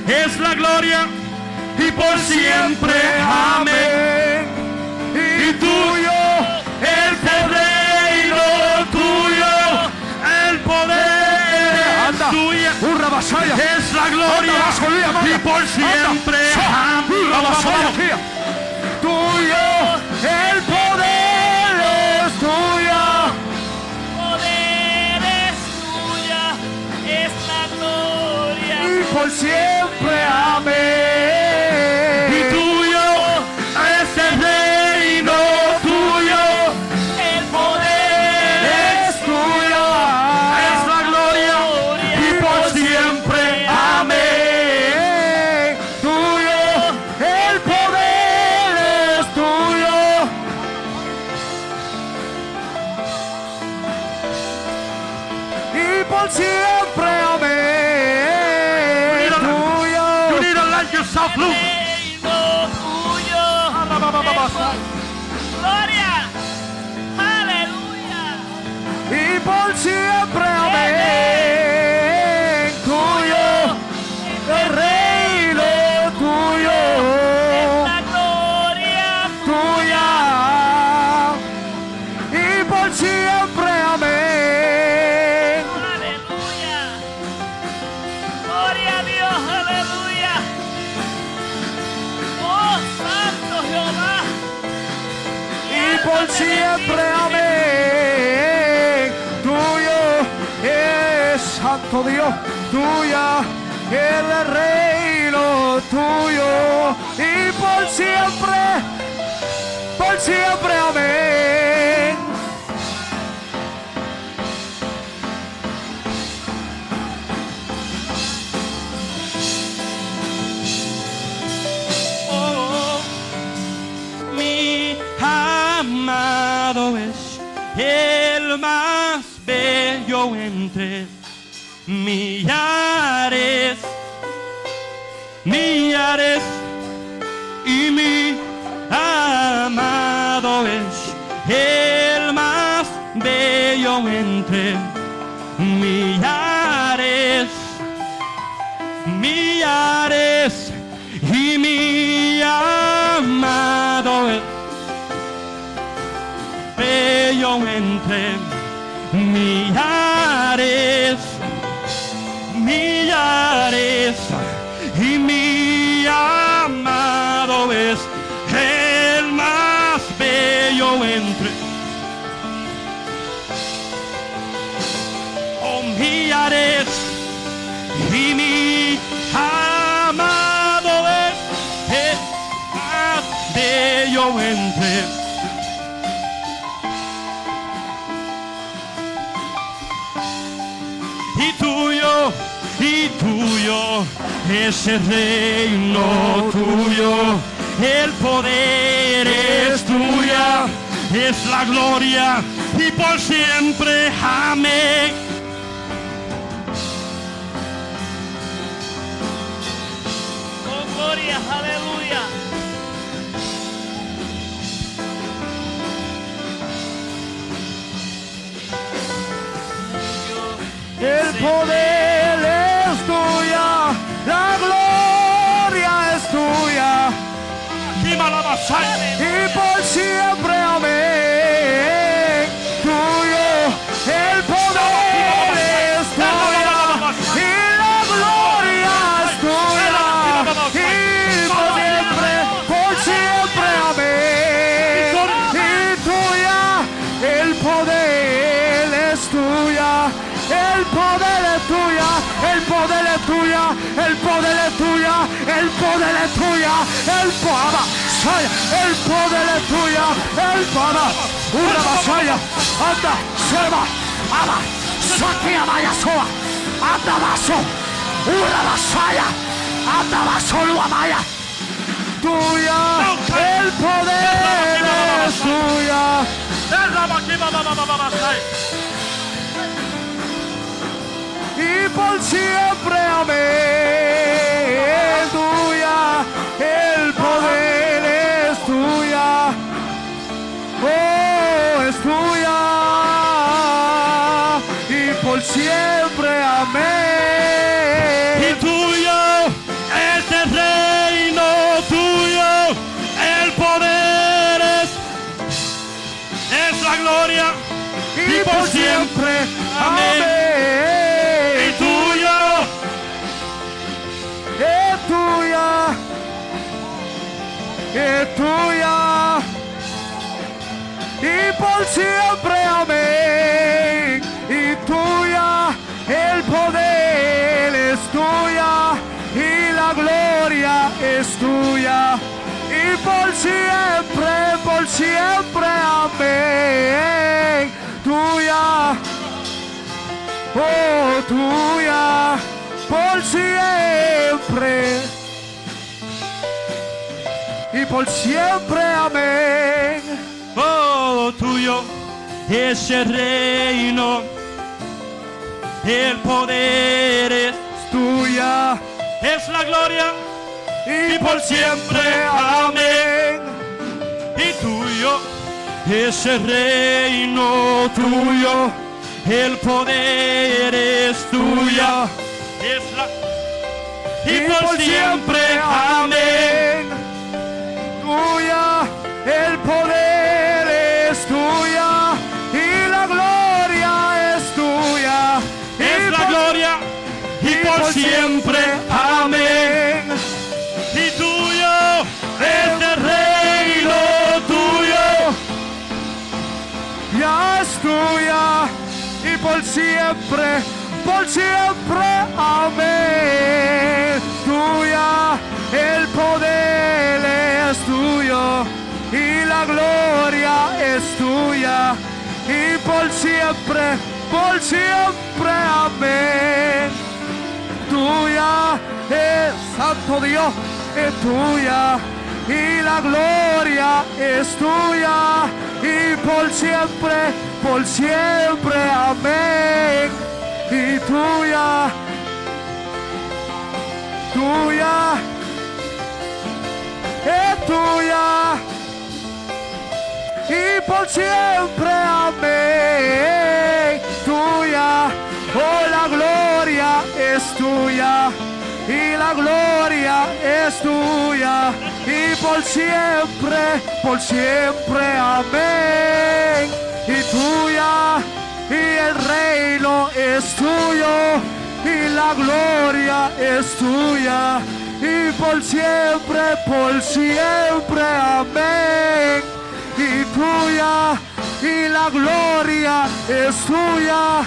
es 0.07 0.41
la 0.41 0.55
gloria 0.55 1.07
y 1.79 1.91
por 1.93 2.19
siempre. 2.21 2.95
Amén. 3.21 4.47
Y 5.15 5.53
tuyo. 5.55 6.08
es 13.17 13.93
la 13.95 14.09
gloria 14.11 14.53
y 15.25 15.39
por 15.39 15.67
siempre 15.67 16.39
Tuyo 19.01 19.69
el 20.23 20.63
poder 20.63 21.75
es 22.27 22.33
tuyo. 22.39 23.05
Poder 24.17 25.23
es 25.47 25.59
tuya, 25.95 26.45
es 27.07 27.33
la 27.47 27.63
gloria. 27.77 28.77
Y 28.85 29.15
por 29.15 29.31
siempre 29.31 30.25
amén. 30.25 30.98
y 137.65 137.91
mi 137.93 138.37
amado 138.91 140.67
es 140.67 141.15
el 141.49 142.33
más 142.33 142.89
bello 143.15 143.99
entre 144.09 144.75
millares, 145.59 147.47
millares 149.21 150.73
y 151.23 151.57
mi 151.57 152.43
amado 152.43 154.29
es 154.29 154.43
bello 156.77 157.59
entre 157.69 158.37
millares, 159.13 159.59
millares. 162.57 164.38
Y 191.37 191.53
tuyo, 191.59 192.33
y 192.81 193.09
tuyo 193.21 194.05
es 194.51 194.87
el 194.87 195.07
reino 195.07 196.51
tuyo, 196.53 197.15
el 197.83 198.11
poder 198.15 199.27
es 199.27 199.85
tuya, 199.85 200.67
es 201.15 201.47
la 201.47 201.65
gloria 201.65 202.43
y 202.77 202.91
por 202.93 203.19
siempre, 203.19 204.11
amén. 204.23 205.29
Gloria. 210.97 211.68
Poder 221.41 222.39
es 222.45 222.99
tuya, 223.07 223.93
la 224.27 224.57
gloria 224.65 226.17
es 226.17 226.31
tuya. 226.31 227.11
Y 229.19 229.49
por 229.55 229.83
siempre, 229.83 230.55
amén. 230.57 230.98
El 258.37 258.95
poder 259.09 259.49
es 259.57 259.63
tuya, 259.69 260.07
el 260.55 260.65
poder, 260.67 261.13
una 261.53 261.81
vasalla, 261.89 262.37
anda, 262.89 263.15
seba, 263.49 263.83
ama, 264.41 264.59
saquea 265.19 265.65
vaya 265.65 265.93
soa, 266.03 266.27
anda 266.93 267.19
vaso, 267.19 267.59
una 268.27 268.61
vasalla, 268.71 269.27
anda 269.99 270.25
vaso, 270.25 270.65
lo 270.67 270.83
amaya, 270.83 271.19
tuya, 272.23 272.81
el 273.63 273.73
poder 273.73 274.85
es 275.27 275.35
tuya. 275.41 276.27
y 281.57 281.89
por 281.89 282.23
siempre, 282.23 282.99
amén. 282.99 284.48
Amén. 296.69 298.51
Y 298.51 298.55
tuyo 298.61 299.47
es 299.47 300.33
el 300.33 300.49
reino 300.51 301.49
tuyo, 301.89 302.51
el 303.43 303.53
poder 303.53 304.61
es, 304.83 304.91
es 306.53 306.83
la 306.83 306.97
gloria 306.97 307.47
Y 308.17 308.45
por 308.45 308.69
siempre, 308.69 309.33
amén. 309.81 310.23
y 311.65 311.73
tuyo 311.79 312.39
Es 314.61 314.99
tuya, 315.09 315.69
es 317.95 318.35
tuya, 318.37 319.39
y 321.23 321.53
por 321.61 321.85
siempre, 321.87 322.65
amén. 322.65 322.88
Es 331.19 331.37
tuya, 331.39 332.17
y 332.71 332.97
por 332.99 333.35
siempre, 333.35 334.57
por 334.65 334.87
siempre, 334.87 335.67
amén. 336.05 337.73
Tuya, 338.05 338.95
oh 340.55 341.23
tuya, 341.27 342.37
por 342.89 343.23
siempre 343.23 345.01
y 347.73 347.85
por 347.87 348.09
siempre, 348.09 348.81
amén. 348.81 350.03
Oh, 350.57 351.33
tuyo 351.37 351.83
es 352.49 352.91
el 352.91 353.13
reino, 353.13 354.23
el 355.85 356.17
poder 356.19 357.33
es, 357.33 357.55
Tuya 357.91 358.79
es 359.23 359.49
la 359.49 359.65
gloria 359.65 360.28
y, 360.89 361.19
por 361.19 361.41
siempre, 361.41 362.01
amén. 362.27 363.41
Y 364.37 364.53
tuyo 364.63 365.21
es 365.91 366.27
el 366.27 366.47
reino 366.47 367.91
tuyo, 367.95 368.71
el 369.27 369.57
poder 369.59 370.75
es 370.75 371.17
tuya, 371.31 372.07
es 372.63 372.83
la 372.97 373.07
y 374.31 374.41
por 374.49 374.77
siempre, 374.79 375.41
amén. 375.63 376.89
Tuya, 378.03 378.83
el 379.27 379.59
poder 379.59 380.69
es 381.11 381.19
tuya 381.27 382.15
y 382.53 382.91
la 382.91 383.07
gloria 383.07 384.37
es 384.37 384.55
tuya. 384.55 385.41
Es 385.79 386.09
y 386.09 386.11
la 386.11 386.19
por- 386.19 386.29
gloria 386.29 386.79
y 387.43 387.55
por 387.67 387.93
siempre, 387.93 388.59
por 399.49 399.65
siempre, 399.65 400.49
por 401.05 401.27
siempre, 401.27 402.07
amén. 402.37 404.21
Tuya, 404.45 405.39
el 405.73 406.07
poder 406.09 407.21
es 407.71 407.79
tuyo 407.87 408.65
y 409.11 409.45
la 409.47 409.65
gloria 409.65 410.55
es 410.95 411.03
tuya 411.17 411.95
y 412.47 412.77
por 412.87 413.11
siempre, 413.11 413.85
por 414.31 414.61
siempre, 414.61 415.53
amén. 415.87 416.91
Tuya 417.89 418.79
es 419.11 419.55
Santo 419.77 420.21
Dios, 420.21 420.53
es 420.95 421.15
tuya 421.23 421.99
y 422.49 422.83
la 422.83 423.01
gloria 423.01 424.05
es 424.19 424.49
tuya 424.57 425.49
y 425.89 426.17
por 426.17 426.51
siempre, 426.53 427.17
por 427.63 427.85
siempre, 427.87 428.79
amén. 428.91 430.11
Y 430.71 430.99
tuya, 431.01 431.91
tuya, 434.35 435.15
es 437.25 437.67
tuya 437.67 438.57
y 440.49 440.81
por 440.89 441.09
siempre, 441.09 441.93
amén. 442.27 444.03
Tuya, 444.25 445.09
oh 445.55 445.83
la 445.91 446.09
gloria 446.09 446.91
es 447.35 447.43
tuya 447.55 448.48
y 448.89 449.17
la 449.17 449.35
gloria 449.35 450.27
es 450.43 450.81
tuya 450.81 451.73
y 452.07 452.35
por 452.43 452.63
siempre, 452.63 453.83
por 454.03 454.21
siempre, 454.21 455.05
amén. 455.17 456.71
Y 457.07 457.23
tuya 457.31 458.19
y 458.71 458.83
el 459.09 459.15
reino 459.15 460.11
es 460.11 460.45
tuyo 460.57 461.37
y 461.85 462.09
la 462.09 462.35
gloria 462.35 463.31
es 463.39 463.77
tuya 463.77 464.61
y 465.01 465.33
por 465.33 465.63
siempre, 465.63 466.41
por 466.67 467.01
siempre, 467.03 468.03
amén 468.03 469.59
y 469.99 470.25
tuya, 470.27 471.19
y 471.61 471.89
la 471.89 472.09
gloria 472.11 473.07
es 473.29 473.57
tuya, 473.67 474.43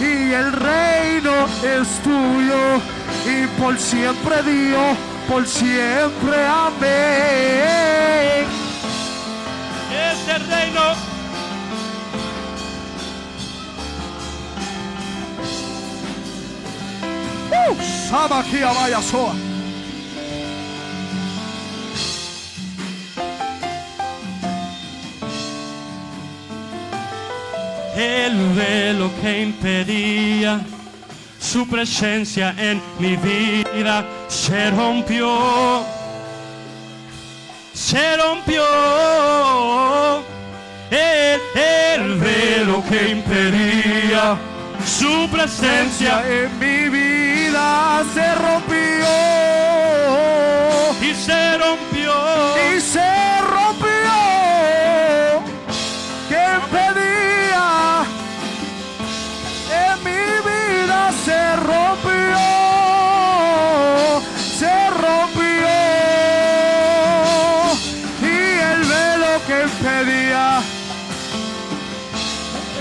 y 0.00 0.32
el 0.32 0.52
reino 0.52 1.46
es 1.62 1.88
tuyo, 2.02 2.80
y 3.26 3.46
por 3.60 3.78
siempre 3.78 4.42
Dios, 4.42 4.96
por 5.28 5.46
siempre 5.46 6.46
amén. 6.46 6.86
este 9.90 10.38
reino. 10.38 10.94
Uh, 17.50 18.08
Saba 18.08 18.40
aquí 18.40 18.60
vaya 18.60 19.02
soa. 19.02 19.34
El 27.96 28.50
velo 28.54 29.10
que 29.22 29.42
impedía 29.42 30.60
su 31.46 31.66
presencia 31.68 32.52
en 32.58 32.82
mi 32.98 33.16
vida 33.16 34.04
se 34.26 34.70
rompió. 34.72 35.84
Se 37.72 38.16
rompió. 38.16 38.64
El, 40.90 41.40
el 41.54 42.14
velo 42.18 42.82
que 42.88 43.10
impedía 43.10 44.36
su 44.84 45.28
presencia 45.30 46.24
en 46.26 46.58
mi 46.58 46.88
vida 46.88 48.02
se 48.12 48.34
rompió 48.34 49.06
y 51.00 51.14
se 51.14 51.58
rompió. 51.58 52.12
y 52.74 52.80
se 52.80 53.40
rompió. 53.42 54.25
Se 61.56 61.62
rompió, 61.62 62.38
se 64.58 64.90
rompió. 64.90 65.68
Y 68.20 68.38
el 68.72 68.80
velo 68.84 69.32
que 69.46 69.56
impedía 69.62 70.60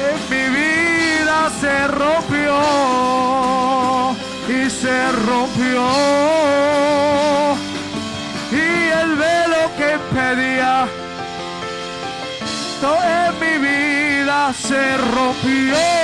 en 0.08 0.18
mi 0.30 0.46
vida 0.58 1.38
se 1.62 1.88
rompió. 1.88 2.56
Y 4.48 4.70
se 4.70 5.12
rompió. 5.28 5.84
Y 8.52 8.54
el 9.02 9.16
velo 9.16 9.62
que 9.78 9.94
impedía 9.94 10.88
todo 12.82 13.04
en 13.04 13.34
mi 13.40 13.54
vida 13.68 14.54
se 14.54 14.98
rompió 14.98 15.95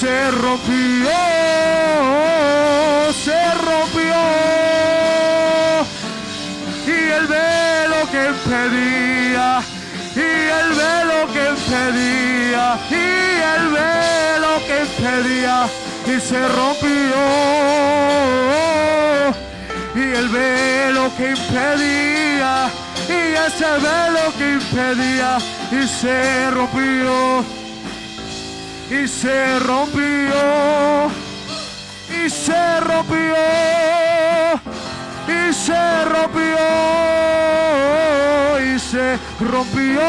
se 0.00 0.30
rompió, 0.30 1.10
se 3.24 3.54
rompió. 3.66 4.20
Y 6.86 6.98
el 7.18 7.26
velo 7.26 8.00
que 8.12 8.28
impedía 8.28 9.60
y 10.14 10.30
el 10.60 10.68
velo 10.82 11.18
que 11.32 11.42
impedía 11.50 12.78
y 12.90 12.94
el 13.56 13.64
velo 13.78 14.52
que 14.68 14.76
impedía 14.86 15.66
y 16.06 16.20
se 16.20 16.48
rompió. 16.48 17.18
Y 19.96 20.14
el 20.14 20.28
velo 20.28 21.10
que 21.16 21.30
impedía 21.30 22.70
y 23.08 23.34
ese 23.46 23.70
velo 23.88 24.32
que 24.38 24.52
impedía 24.52 25.38
y 25.72 25.88
se 25.88 26.50
rompió 26.50 27.57
y 28.90 29.06
se 29.06 29.58
rompió, 29.60 31.10
y 32.08 32.30
se 32.30 32.80
rompió, 32.80 33.36
y 35.28 35.52
se 35.52 36.04
rompió, 36.06 36.56
y 38.64 38.78
se 38.78 39.18
rompió, 39.40 40.00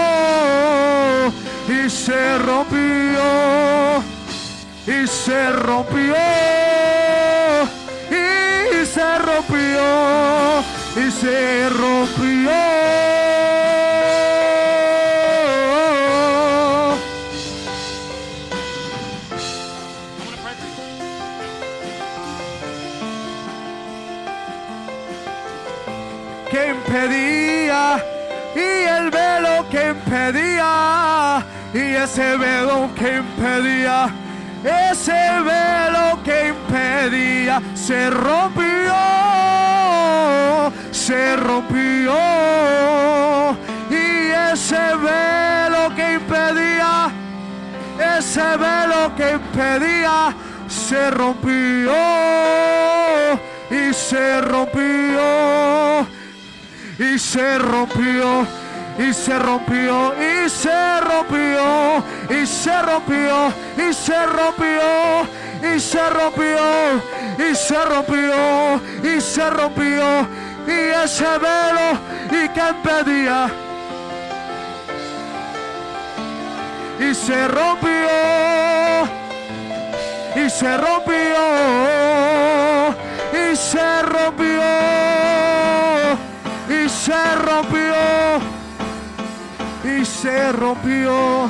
y 1.67 1.89
se 1.89 2.38
rompió, 2.39 4.03
y 4.88 5.07
se 5.07 5.51
rompió, 5.51 6.15
y 8.11 8.86
se 8.86 9.19
rompió, 9.19 10.63
y 10.95 11.11
se 11.11 11.69
rompió. 11.69 13.09
Impedía 26.89 28.03
y 28.55 28.83
el 28.87 29.11
velo 29.11 29.66
que 29.70 29.89
impedía 29.89 31.45
y 31.71 31.95
ese 31.95 32.36
velo 32.37 32.89
que 32.95 33.17
impedía 33.17 34.09
ese 34.63 35.11
velo 35.11 36.20
que 36.24 36.47
impedía 36.49 37.61
se 37.75 38.09
rompió 38.09 38.95
se 40.91 41.36
rompió 41.36 42.17
y 43.91 44.32
ese 44.51 44.95
velo 44.95 45.95
que 45.95 46.13
impedía 46.13 47.11
ese 48.17 48.57
velo 48.57 49.16
que 49.16 49.33
impedía 49.33 50.33
se 50.67 51.11
rompió 51.11 51.93
y 53.70 53.93
se 53.93 54.41
rompió 54.41 56.18
y 57.00 57.17
se 57.17 57.58
rompió 57.58 58.46
y 58.97 59.13
se 59.13 59.39
rompió 59.39 60.13
y 60.20 60.50
se 60.50 61.00
rompió 61.00 62.04
y 62.30 62.46
se 62.46 62.82
rompió 62.82 63.54
y 63.78 63.93
se 63.93 64.26
rompió 64.26 65.28
y 65.63 65.80
se 65.80 66.09
rompió 66.09 67.01
y 67.38 67.55
se 67.55 67.86
rompió 67.86 68.82
y 69.01 69.21
se 69.21 69.50
rompió 69.50 70.28
y 70.67 70.71
ese 71.04 71.38
velo 71.38 71.97
y 72.32 72.50
que 72.50 72.70
impedía 72.70 73.50
y 77.00 77.16
se 77.16 77.47
rompió 77.47 78.09
y 80.36 80.50
se 80.50 80.78
rompió 80.78 81.38
y 83.32 83.55
se 83.55 84.01
rompió 84.01 85.08
se 87.00 87.36
rompió 87.36 87.93
y 89.86 90.04
se 90.04 90.51
rompió 90.51 91.50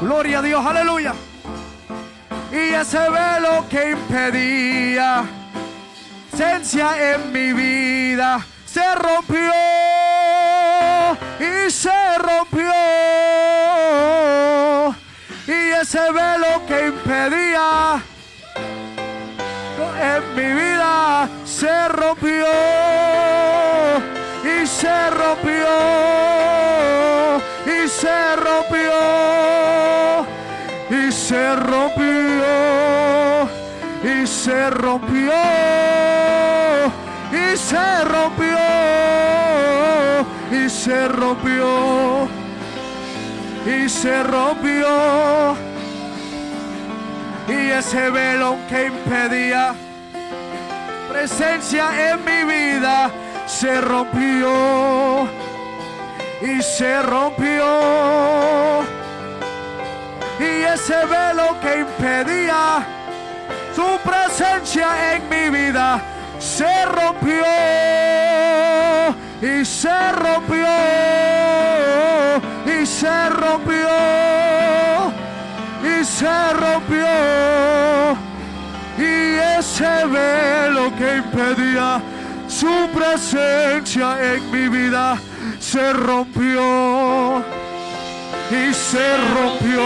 Gloria 0.00 0.40
a 0.40 0.42
Dios, 0.42 0.66
aleluya. 0.66 1.14
Y 2.50 2.74
ese 2.74 2.98
velo 2.98 3.64
que 3.70 3.92
impedía 3.92 5.24
esencia 6.32 7.14
en 7.14 7.32
mi 7.32 7.52
vida 7.52 8.44
se 8.66 8.94
rompió 8.96 9.52
y 11.38 11.70
se 11.70 12.18
rompió 12.18 12.72
ese 15.82 16.12
velo 16.12 16.64
que 16.68 16.86
impedía. 16.86 18.00
En 20.00 20.22
mi 20.36 20.48
vida 20.54 21.28
se 21.44 21.88
rompió 21.88 22.46
y 24.44 24.66
se 24.66 25.10
rompió 25.10 25.74
y 27.66 27.88
se 27.88 28.36
rompió 28.36 28.92
y 30.88 31.10
se 31.10 31.56
rompió 31.56 32.44
y 34.04 34.26
se 34.26 34.70
rompió 34.70 35.32
y 37.32 37.56
se 37.56 38.04
rompió 38.04 38.58
y 40.52 40.70
se 40.70 41.08
rompió 41.08 42.28
y 43.66 43.88
se 43.88 44.22
rompió 44.22 45.71
ese 47.72 48.10
velo 48.10 48.56
que 48.68 48.86
impedía 48.86 49.74
presencia 51.10 52.10
en 52.10 52.24
mi 52.24 52.44
vida 52.44 53.10
se 53.46 53.80
rompió 53.80 55.26
y 56.42 56.62
se 56.62 57.02
rompió. 57.02 58.82
Y 60.38 60.64
ese 60.64 61.06
velo 61.06 61.56
que 61.60 61.80
impedía 61.80 62.84
su 63.74 63.98
presencia 64.04 65.14
en 65.14 65.28
mi 65.28 65.50
vida 65.56 66.00
se 66.38 66.84
rompió 66.86 67.44
y 69.40 69.64
se 69.64 70.12
rompió 70.12 70.66
y 72.66 72.86
se 72.86 73.28
rompió 73.30 74.51
se 76.22 76.52
rompió 76.52 78.16
y 78.96 79.58
ese 79.58 80.06
velo 80.06 80.94
que 80.96 81.16
impedía 81.16 82.00
su 82.46 82.88
presencia 82.94 84.34
en 84.34 84.50
mi 84.52 84.68
vida 84.68 85.18
se 85.58 85.92
rompió 85.92 87.42
y 88.50 88.72
se 88.72 89.16
rompió 89.34 89.82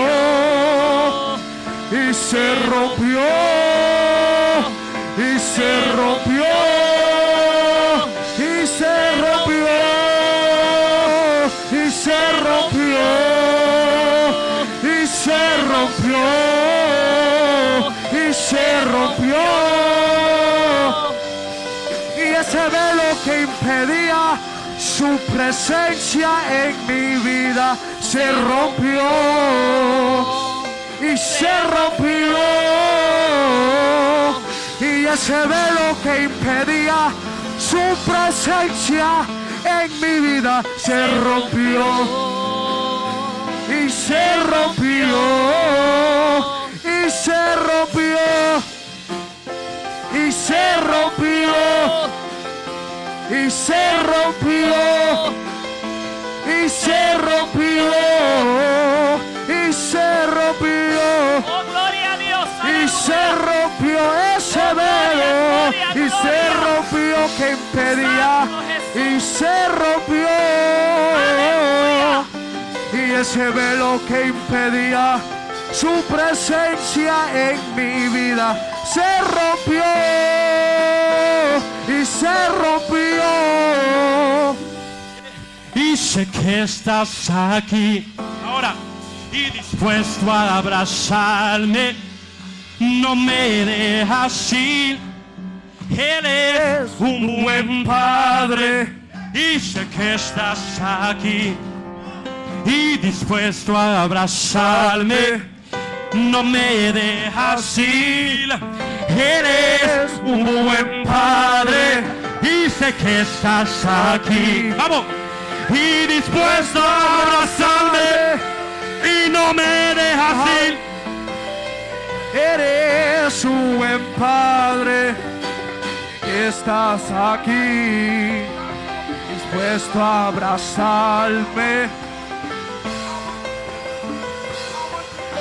y 1.91 2.13
se 2.13 2.55
rompió 2.67 3.21
y 5.17 5.39
se 5.39 5.69
rompió. 5.97 6.45
y 6.83 6.86
rompió. 18.87 19.37
Y 22.17 22.35
ese 22.35 22.59
velo 22.59 23.09
que 23.25 23.43
impedía 23.43 24.39
su 24.79 25.19
presencia 25.33 26.31
en 26.51 26.87
mi 26.87 27.17
vida 27.23 27.77
se 28.01 28.33
rompió. 28.33 29.03
Y 31.01 31.17
se 31.17 31.61
rompió. 31.75 32.39
Y 34.81 35.07
ese 35.07 35.33
velo 35.33 35.97
que 36.03 36.25
impedía 36.25 37.13
su 37.59 37.83
presencia 38.11 39.27
en 39.65 40.01
mi 40.01 40.21
vida 40.29 40.63
se 40.77 41.07
rompió. 41.19 41.85
Y 43.69 43.91
se 43.91 44.37
rompió. 44.45 45.17
Y 46.85 47.11
se 47.11 47.57
rompió 47.57 48.76
se 50.47 50.77
rompió. 50.77 51.55
Y 53.31 53.51
se 53.51 53.83
rompió. 54.11 55.35
Y 56.47 56.69
se 56.69 57.19
rompió. 57.19 57.93
Y 59.49 59.73
se 59.73 60.27
rompió. 60.27 61.01
Oh, 61.49 61.65
gloria 61.71 62.13
a 62.13 62.19
Dios. 62.19 62.49
y 62.63 62.89
se 62.89 63.33
rompió 63.47 63.99
ese 64.37 64.67
velo. 64.75 65.71
y 65.95 66.09
se 66.23 66.39
rompió 66.63 67.17
que 67.37 67.47
impedía 67.53 68.47
y 68.95 69.21
se 69.21 69.69
rompió. 69.69 70.29
Y 72.93 73.13
ese 73.13 73.51
velo 73.51 74.01
que 74.07 74.27
impedía 74.27 75.19
su 75.81 76.03
presencia 76.09 77.15
en 77.35 77.59
mi 77.77 78.09
vida 78.09 78.59
se 78.91 79.21
rompió 79.21 79.85
y 81.87 82.05
se 82.07 82.49
rompió 82.49 83.23
Y 85.75 85.97
sé 85.97 86.27
que 86.29 86.63
estás 86.63 87.29
aquí 87.29 88.11
ahora 88.43 88.75
y 89.31 89.51
dispuesto 89.51 90.33
a 90.33 90.57
abrazarme. 90.57 91.95
No 92.81 93.15
me 93.15 93.67
dejas 93.67 94.53
ir. 94.55 94.99
Eres 95.91 96.91
un 96.99 97.43
buen 97.43 97.85
padre. 97.85 98.95
Y 99.35 99.61
sé 99.61 99.87
que 99.89 100.15
estás 100.15 100.81
aquí 100.81 101.55
y 102.65 102.97
dispuesto 102.97 103.77
a 103.77 104.03
abrazarme. 104.03 105.56
No 106.13 106.43
me 106.43 106.93
dejas 106.93 107.79
ir. 107.79 108.53
Eres 109.09 110.13
un 110.25 110.45
buen 110.45 111.05
padre. 111.05 112.05
Y 112.43 112.71
sé 112.71 112.95
que 112.95 113.21
estás 113.21 113.85
aquí. 113.85 114.73
Vamos. 114.77 115.05
Y 115.71 116.07
dispuesto 116.07 116.81
a 116.81 117.23
abrazarme. 117.23 118.41
Y 119.05 119.31
no 119.31 119.53
me 119.53 119.95
dejas 119.95 120.49
ir. 120.69 120.87
Eres 122.37 123.45
un 123.47 123.79
buen 123.79 124.05
padre, 124.19 125.15
estás 126.47 127.01
aquí, 127.11 128.43
dispuesto 129.33 130.03
a 130.03 130.29
abrazarme. 130.29 131.89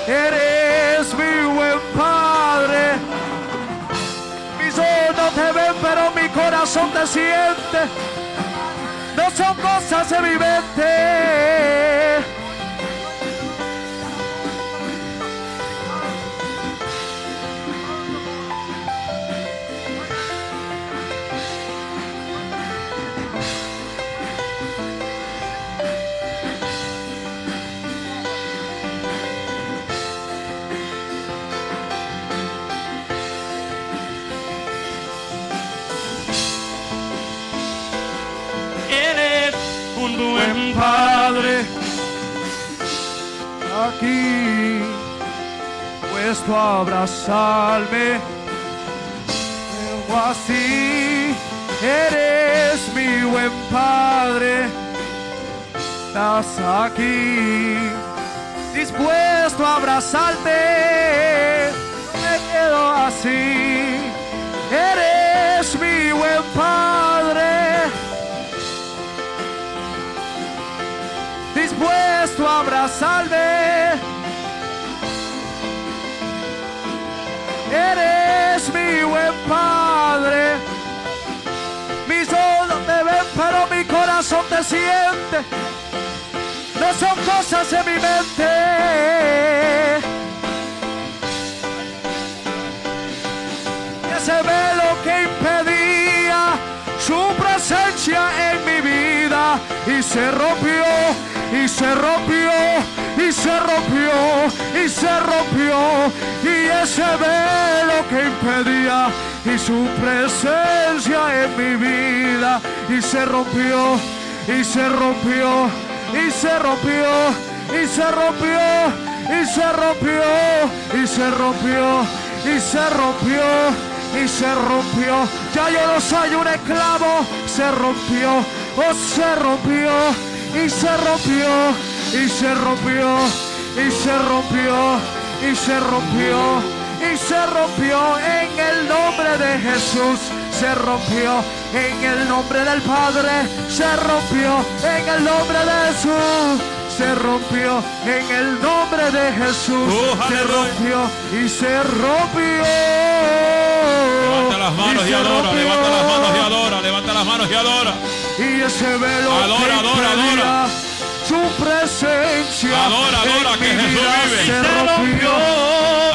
Eres 0.07 1.14
mi 1.15 1.45
buen 1.56 1.80
padre, 1.98 2.94
mis 4.60 4.77
ojos 4.77 5.15
no 5.18 5.30
te 5.30 5.52
ven, 5.52 5.73
pero 5.82 6.11
mi 6.11 6.30
corazón 6.30 6.91
te 6.91 7.07
siente. 7.07 7.80
No 9.15 9.32
son 9.32 9.56
cosas 9.56 10.10
de 10.10 11.26
aquí 43.87 44.81
puesto 46.11 46.55
a 46.55 46.81
abrazarme. 46.81 48.19
Pero 50.07 50.19
así 50.19 51.35
eres 51.81 52.93
mi 52.95 53.23
buen 53.23 53.51
padre. 53.71 54.67
Estás 56.07 56.47
aquí 56.83 57.77
dispuesto 58.73 59.65
a 59.65 59.75
abrazarte. 59.75 60.59
No 62.13 62.21
me 62.21 62.37
quedo 62.51 62.91
así 62.91 63.99
eres 64.71 65.79
mi 65.79 66.11
buen 66.11 66.43
padre 66.55 67.74
dispuesto 72.26 72.47
a 72.47 72.60
abrazarme. 72.61 74.02
Eres 77.72 78.73
mi 78.73 79.03
buen 79.03 79.34
padre. 79.47 80.56
Mis 82.07 82.27
ojos 82.30 82.85
te 82.85 83.03
ven, 83.03 83.26
pero 83.35 83.68
mi 83.68 83.85
corazón 83.85 84.43
te 84.49 84.64
siente. 84.64 85.38
No 86.80 86.93
son 86.93 87.15
cosas 87.26 87.72
en 87.73 87.85
mi 87.85 88.02
mente. 88.02 88.49
Ese 94.18 94.31
velo 94.31 94.88
que 95.03 95.23
impedía 95.23 96.56
su 96.99 97.35
presencia 97.38 98.52
en 98.52 98.65
mi 98.65 98.81
vida 98.81 99.60
y 99.85 100.02
se 100.02 100.31
rompió 100.31 100.85
y 101.51 101.67
se 101.67 101.95
rompió 101.95 102.51
y 103.17 103.31
se 103.31 103.59
rompió 103.59 104.84
y 104.84 104.89
se 104.89 105.19
rompió 105.19 106.11
y 106.43 106.67
ese 106.84 107.03
velo 107.03 108.07
que 108.09 108.26
impedía 108.26 109.07
y 109.45 109.57
su 109.57 109.88
presencia 110.01 111.43
en 111.43 111.57
mi 111.57 111.76
vida 111.76 112.61
y 112.89 113.01
se 113.01 113.26
rompió 113.26 113.99
y 114.47 114.63
se 114.63 114.89
rompió 114.89 115.69
y 116.13 116.31
se 116.31 116.59
rompió 116.59 117.34
y 117.81 117.88
se 117.88 118.11
rompió 118.11 118.95
y 119.39 119.47
se 119.47 119.72
rompió 119.72 120.23
y 120.93 121.07
se 121.07 121.30
rompió 121.30 122.05
y 122.45 122.59
se 122.59 122.89
rompió 122.89 123.95
y 124.23 124.27
se 124.27 124.55
rompió. 124.55 125.27
Ya 125.53 125.69
yo 125.69 125.88
no 125.93 125.99
soy 125.99 126.35
un 126.35 126.47
esclavo, 126.47 127.26
se 127.47 127.69
rompió, 127.72 128.38
oh 128.77 128.93
se 128.93 129.35
rompió 129.35 129.91
y 130.56 130.69
se 130.69 130.98
rompió 130.98 131.76
y 132.14 132.30
se 132.30 132.56
rompió 132.56 133.18
y 133.76 133.91
se 133.91 134.18
rompió 134.19 134.99
y 135.41 135.56
se 135.56 135.80
rompió 135.80 136.64
y 137.02 137.18
se 137.18 137.45
rompió 137.48 138.18
en 138.19 138.60
el 138.60 138.88
nombre 138.88 139.38
de 139.38 139.60
Jesús. 139.60 140.19
Se 140.52 140.73
rompió 140.73 141.44
en 141.73 142.03
el 142.03 142.30
nombre 142.30 142.64
del 142.64 142.82
Padre, 142.84 143.30
se 143.68 143.95
rompió 143.98 144.65
en 144.84 145.10
el 145.10 145.23
nombre 145.23 145.60
de 145.60 145.94
Jesús 145.94 146.76
se 146.95 147.14
rompió 147.15 147.84
en 148.06 148.32
el 148.32 148.61
nombre 148.61 149.11
de 149.11 149.34
Jesús. 149.34 149.91
Oh, 149.91 150.27
se 150.30 150.44
rompió 150.44 151.10
y 151.34 151.49
se 151.49 151.84
rompió. 151.84 152.64
Levanta 154.22 154.57
las 154.57 154.73
manos 154.73 155.06
y 155.06 155.14
adora, 155.14 155.52
levanta 155.52 155.90
las 155.90 156.06
manos 156.06 156.30
y 156.34 156.40
adora, 156.40 156.82
levanta 156.82 157.14
las 157.14 157.26
manos 157.26 157.52
y 157.52 157.53
adora. 157.53 157.94
Y 158.37 158.61
ese 158.61 158.97
velo 158.97 159.31
Adora, 159.31 159.65
que 159.65 159.71
adora, 159.71 160.11
adora. 160.11 160.67
su 161.27 161.41
presencia. 161.63 162.85
Adora, 162.85 163.21
adora, 163.21 163.53
en 163.53 163.59
que 163.59 163.73
mi 163.73 163.81
Jesús 163.81 164.01
vida 164.01 164.15
vive. 164.25 164.45
Se 164.45 164.63
rompió. 164.63 165.31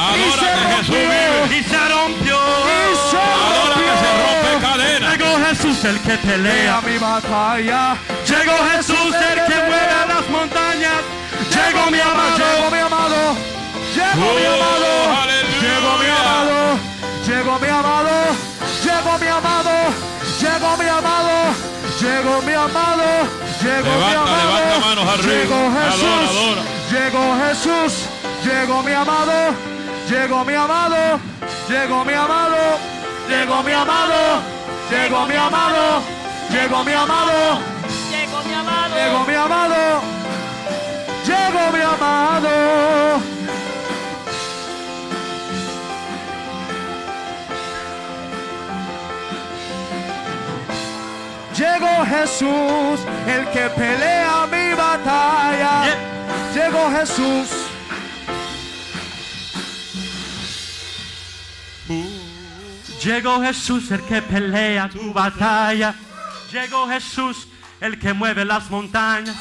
Adora 0.01 0.39
se 0.39 0.45
que 0.45 0.75
Jesús 0.75 0.95
vive. 0.95 1.57
Y 1.57 1.63
se 1.63 1.79
rompió. 1.89 2.37
Y 2.37 2.95
se 3.09 3.17
Adora 3.17 3.75
que 3.75 3.93
se 4.01 4.11
rompe 4.21 4.65
cadena. 4.67 5.11
Llegó 5.11 5.31
Jesús 5.47 5.83
el 5.85 5.99
que 6.01 6.17
Pelea 6.17 6.81
mi 6.81 6.97
batalla. 6.99 7.97
Llegó 8.27 8.57
Jesús 8.75 9.15
el 9.15 9.45
que 9.47 9.55
mueve 9.55 10.05
las 10.07 10.29
montañas. 10.29 11.01
Llegó 11.49 11.85
mi 11.91 11.97
Llegó 11.97 12.11
amado. 12.11 12.71
mi 12.71 12.79
amado. 12.79 13.35
Llegó 13.95 14.27
mi 14.37 14.45
amado. 14.45 14.91
Llegó 15.59 15.97
mi 15.97 16.05
amado. 16.05 16.79
Llegó 17.25 17.59
mi 17.59 17.67
amado. 17.67 18.11
Llegó 18.85 19.17
mi 19.17 19.27
amado. 19.27 19.71
Llegó 20.41 20.75
mi 20.77 20.87
amado. 20.87 21.53
Llegó 22.01 22.41
mi 22.41 22.53
amado. 22.53 23.03
Llegó 23.61 23.91
mi 24.07 24.13
amado. 24.15 24.37
levanta 24.41 24.79
manos 24.87 25.07
arriba. 25.13 25.33
Llegó 25.33 25.71
Jesús. 25.77 26.03
Adora, 26.03 26.29
adora. 26.29 26.61
Llegó 26.91 27.23
Jesús. 27.45 27.93
Llegó 28.43 28.81
mi 28.81 28.93
amado. 28.93 29.53
Llegó 30.09 30.43
mi 30.43 30.53
amado. 30.55 31.19
Llegó 31.69 32.05
mi 32.05 32.13
amado. 32.13 32.57
Llegó 33.29 33.63
mi 33.63 33.71
amado. 33.71 34.41
Llegó 34.89 35.25
mi 35.27 35.35
amado. 35.35 36.01
Llegó 36.49 36.83
mi 36.83 36.93
amado. 36.93 37.59
Llegó 38.11 38.43
mi 38.43 38.53
amado. 38.53 38.95
Llegó 38.95 39.25
mi 39.25 39.35
amado. 39.35 40.01
Llegó 41.23 41.71
mi 41.71 41.81
amado. 41.81 43.30
Llegó 51.71 52.05
Jesús, 52.05 52.99
el 53.27 53.49
que 53.49 53.69
pelea 53.69 54.45
mi 54.47 54.75
batalla. 54.75 55.97
Llegó 56.53 56.91
Jesús. 56.91 57.47
Llegó 63.03 63.41
Jesús 63.41 63.89
el 63.91 64.01
que 64.03 64.21
pelea 64.21 64.89
tu 64.89 65.13
batalla. 65.13 65.95
Llegó 66.51 66.87
Jesús 66.87 67.47
el 67.79 67.97
que 67.97 68.13
mueve 68.13 68.43
las 68.43 68.69
montañas. 68.69 69.35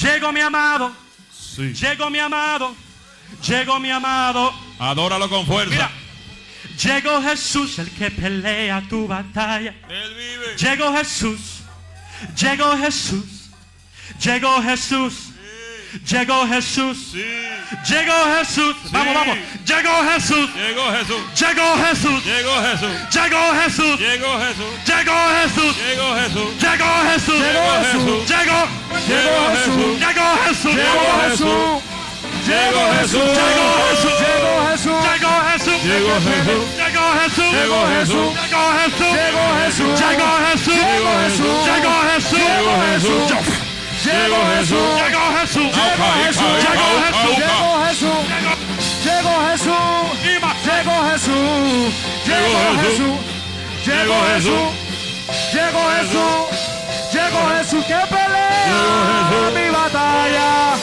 Llegó 0.00 0.32
mi 0.32 0.40
amado. 0.40 0.92
Sí. 1.32 1.74
Llegó 1.74 2.08
mi 2.08 2.20
amado. 2.20 2.74
Llegó 3.46 3.80
mi 3.80 3.90
amado. 3.90 4.54
Adóralo 4.78 5.28
con 5.28 5.44
fuerza. 5.44 5.70
Mira. 5.70 5.90
Llegó 6.82 7.20
Jesús 7.22 7.78
el 7.78 7.90
que 7.90 8.10
pelea 8.10 8.82
tu 8.88 9.06
batalla. 9.08 9.74
Él 9.88 10.14
vive. 10.14 10.56
Llegó 10.56 10.96
Jesús. 10.96 11.63
Llegó 12.36 12.76
Jesús. 12.76 13.24
Llegó 14.20 14.62
Jesús. 14.62 15.14
Llegó 16.08 16.46
Jesús. 16.46 17.12
Llegó 17.88 18.14
Jesús. 18.38 18.76
Vamos, 18.90 19.14
vamos. 19.14 19.38
Llegó 19.64 20.10
Jesús. 20.10 20.50
Llegó 20.54 20.90
Jesús. 20.90 21.22
Llegó 21.34 21.76
Jesús. 21.76 22.24
Llegó 22.24 22.60
Jesús. 22.62 23.10
Llegó 23.12 23.54
Jesús. 23.54 24.00
Llegó 24.00 24.38
Jesús. 24.40 24.80
Llegó 24.86 25.34
Jesús. 25.34 25.76
Llegó 25.78 26.14
Jesús. 26.14 26.50
Llegó 26.60 27.02
Jesús. 27.04 27.40
Llegó 27.40 27.64
Jesús. 27.84 28.28
Llegó. 28.28 28.60
Llegó 29.08 29.42
Jesús. 29.54 29.98
Llegó 30.00 30.26
Jesús. 30.44 30.74
Llegó 30.74 31.04
Jesús. 31.28 31.94
Llegó 32.44 32.92
Jesús. 33.00 33.22
Llegó 33.24 33.68
Jesús. 33.88 34.12
Llegó 34.20 34.68
Jesús. 34.68 35.84
Llegó 35.84 36.12
Jesús. 36.28 36.64
Llegó 36.84 37.16
Jesús. 37.24 37.52
Llegó 37.54 37.80
Jesús. 37.96 38.34
Llegó 39.14 39.42
Jesús. 39.64 39.94
Llegó 39.94 40.28
Jesús. 40.34 40.80
Llegó 40.84 41.12
Jesús. 41.24 41.64
Llegó 41.64 41.92
Jesús. 42.04 42.42
Llegó 42.44 42.74
Jesús. 42.74 43.14
Llegó 43.14 43.24
Jesús. 43.24 43.30
Llegó 44.04 44.22
Jesús. 44.24 44.24
Llegó 44.24 44.40
Jesús. 44.44 44.90
Llegó 44.94 45.32
Jesús. 45.38 45.70
Auca, 45.74 46.08
Jesús. 46.24 46.52
Llegó 47.34 47.70
Jesús. 47.84 48.20
Llegó 49.04 49.32
Jesús. 49.48 49.54
Llegó 49.54 49.54
Jesús. 49.54 50.12
Llegó 50.64 50.94
Jesús. 51.08 51.94
Llegó 52.26 52.60
Jesús. 52.82 53.18
Llegó 53.86 54.16
Jesús. 54.34 54.84
Llegó 55.52 55.82
Jesús. 55.96 56.64
Llegó 57.14 57.40
Jesús 57.56 57.84
que 57.86 57.94
pelea 58.10 59.30
Llegó 59.30 59.50
mi 59.52 59.70
batalla. 59.70 60.73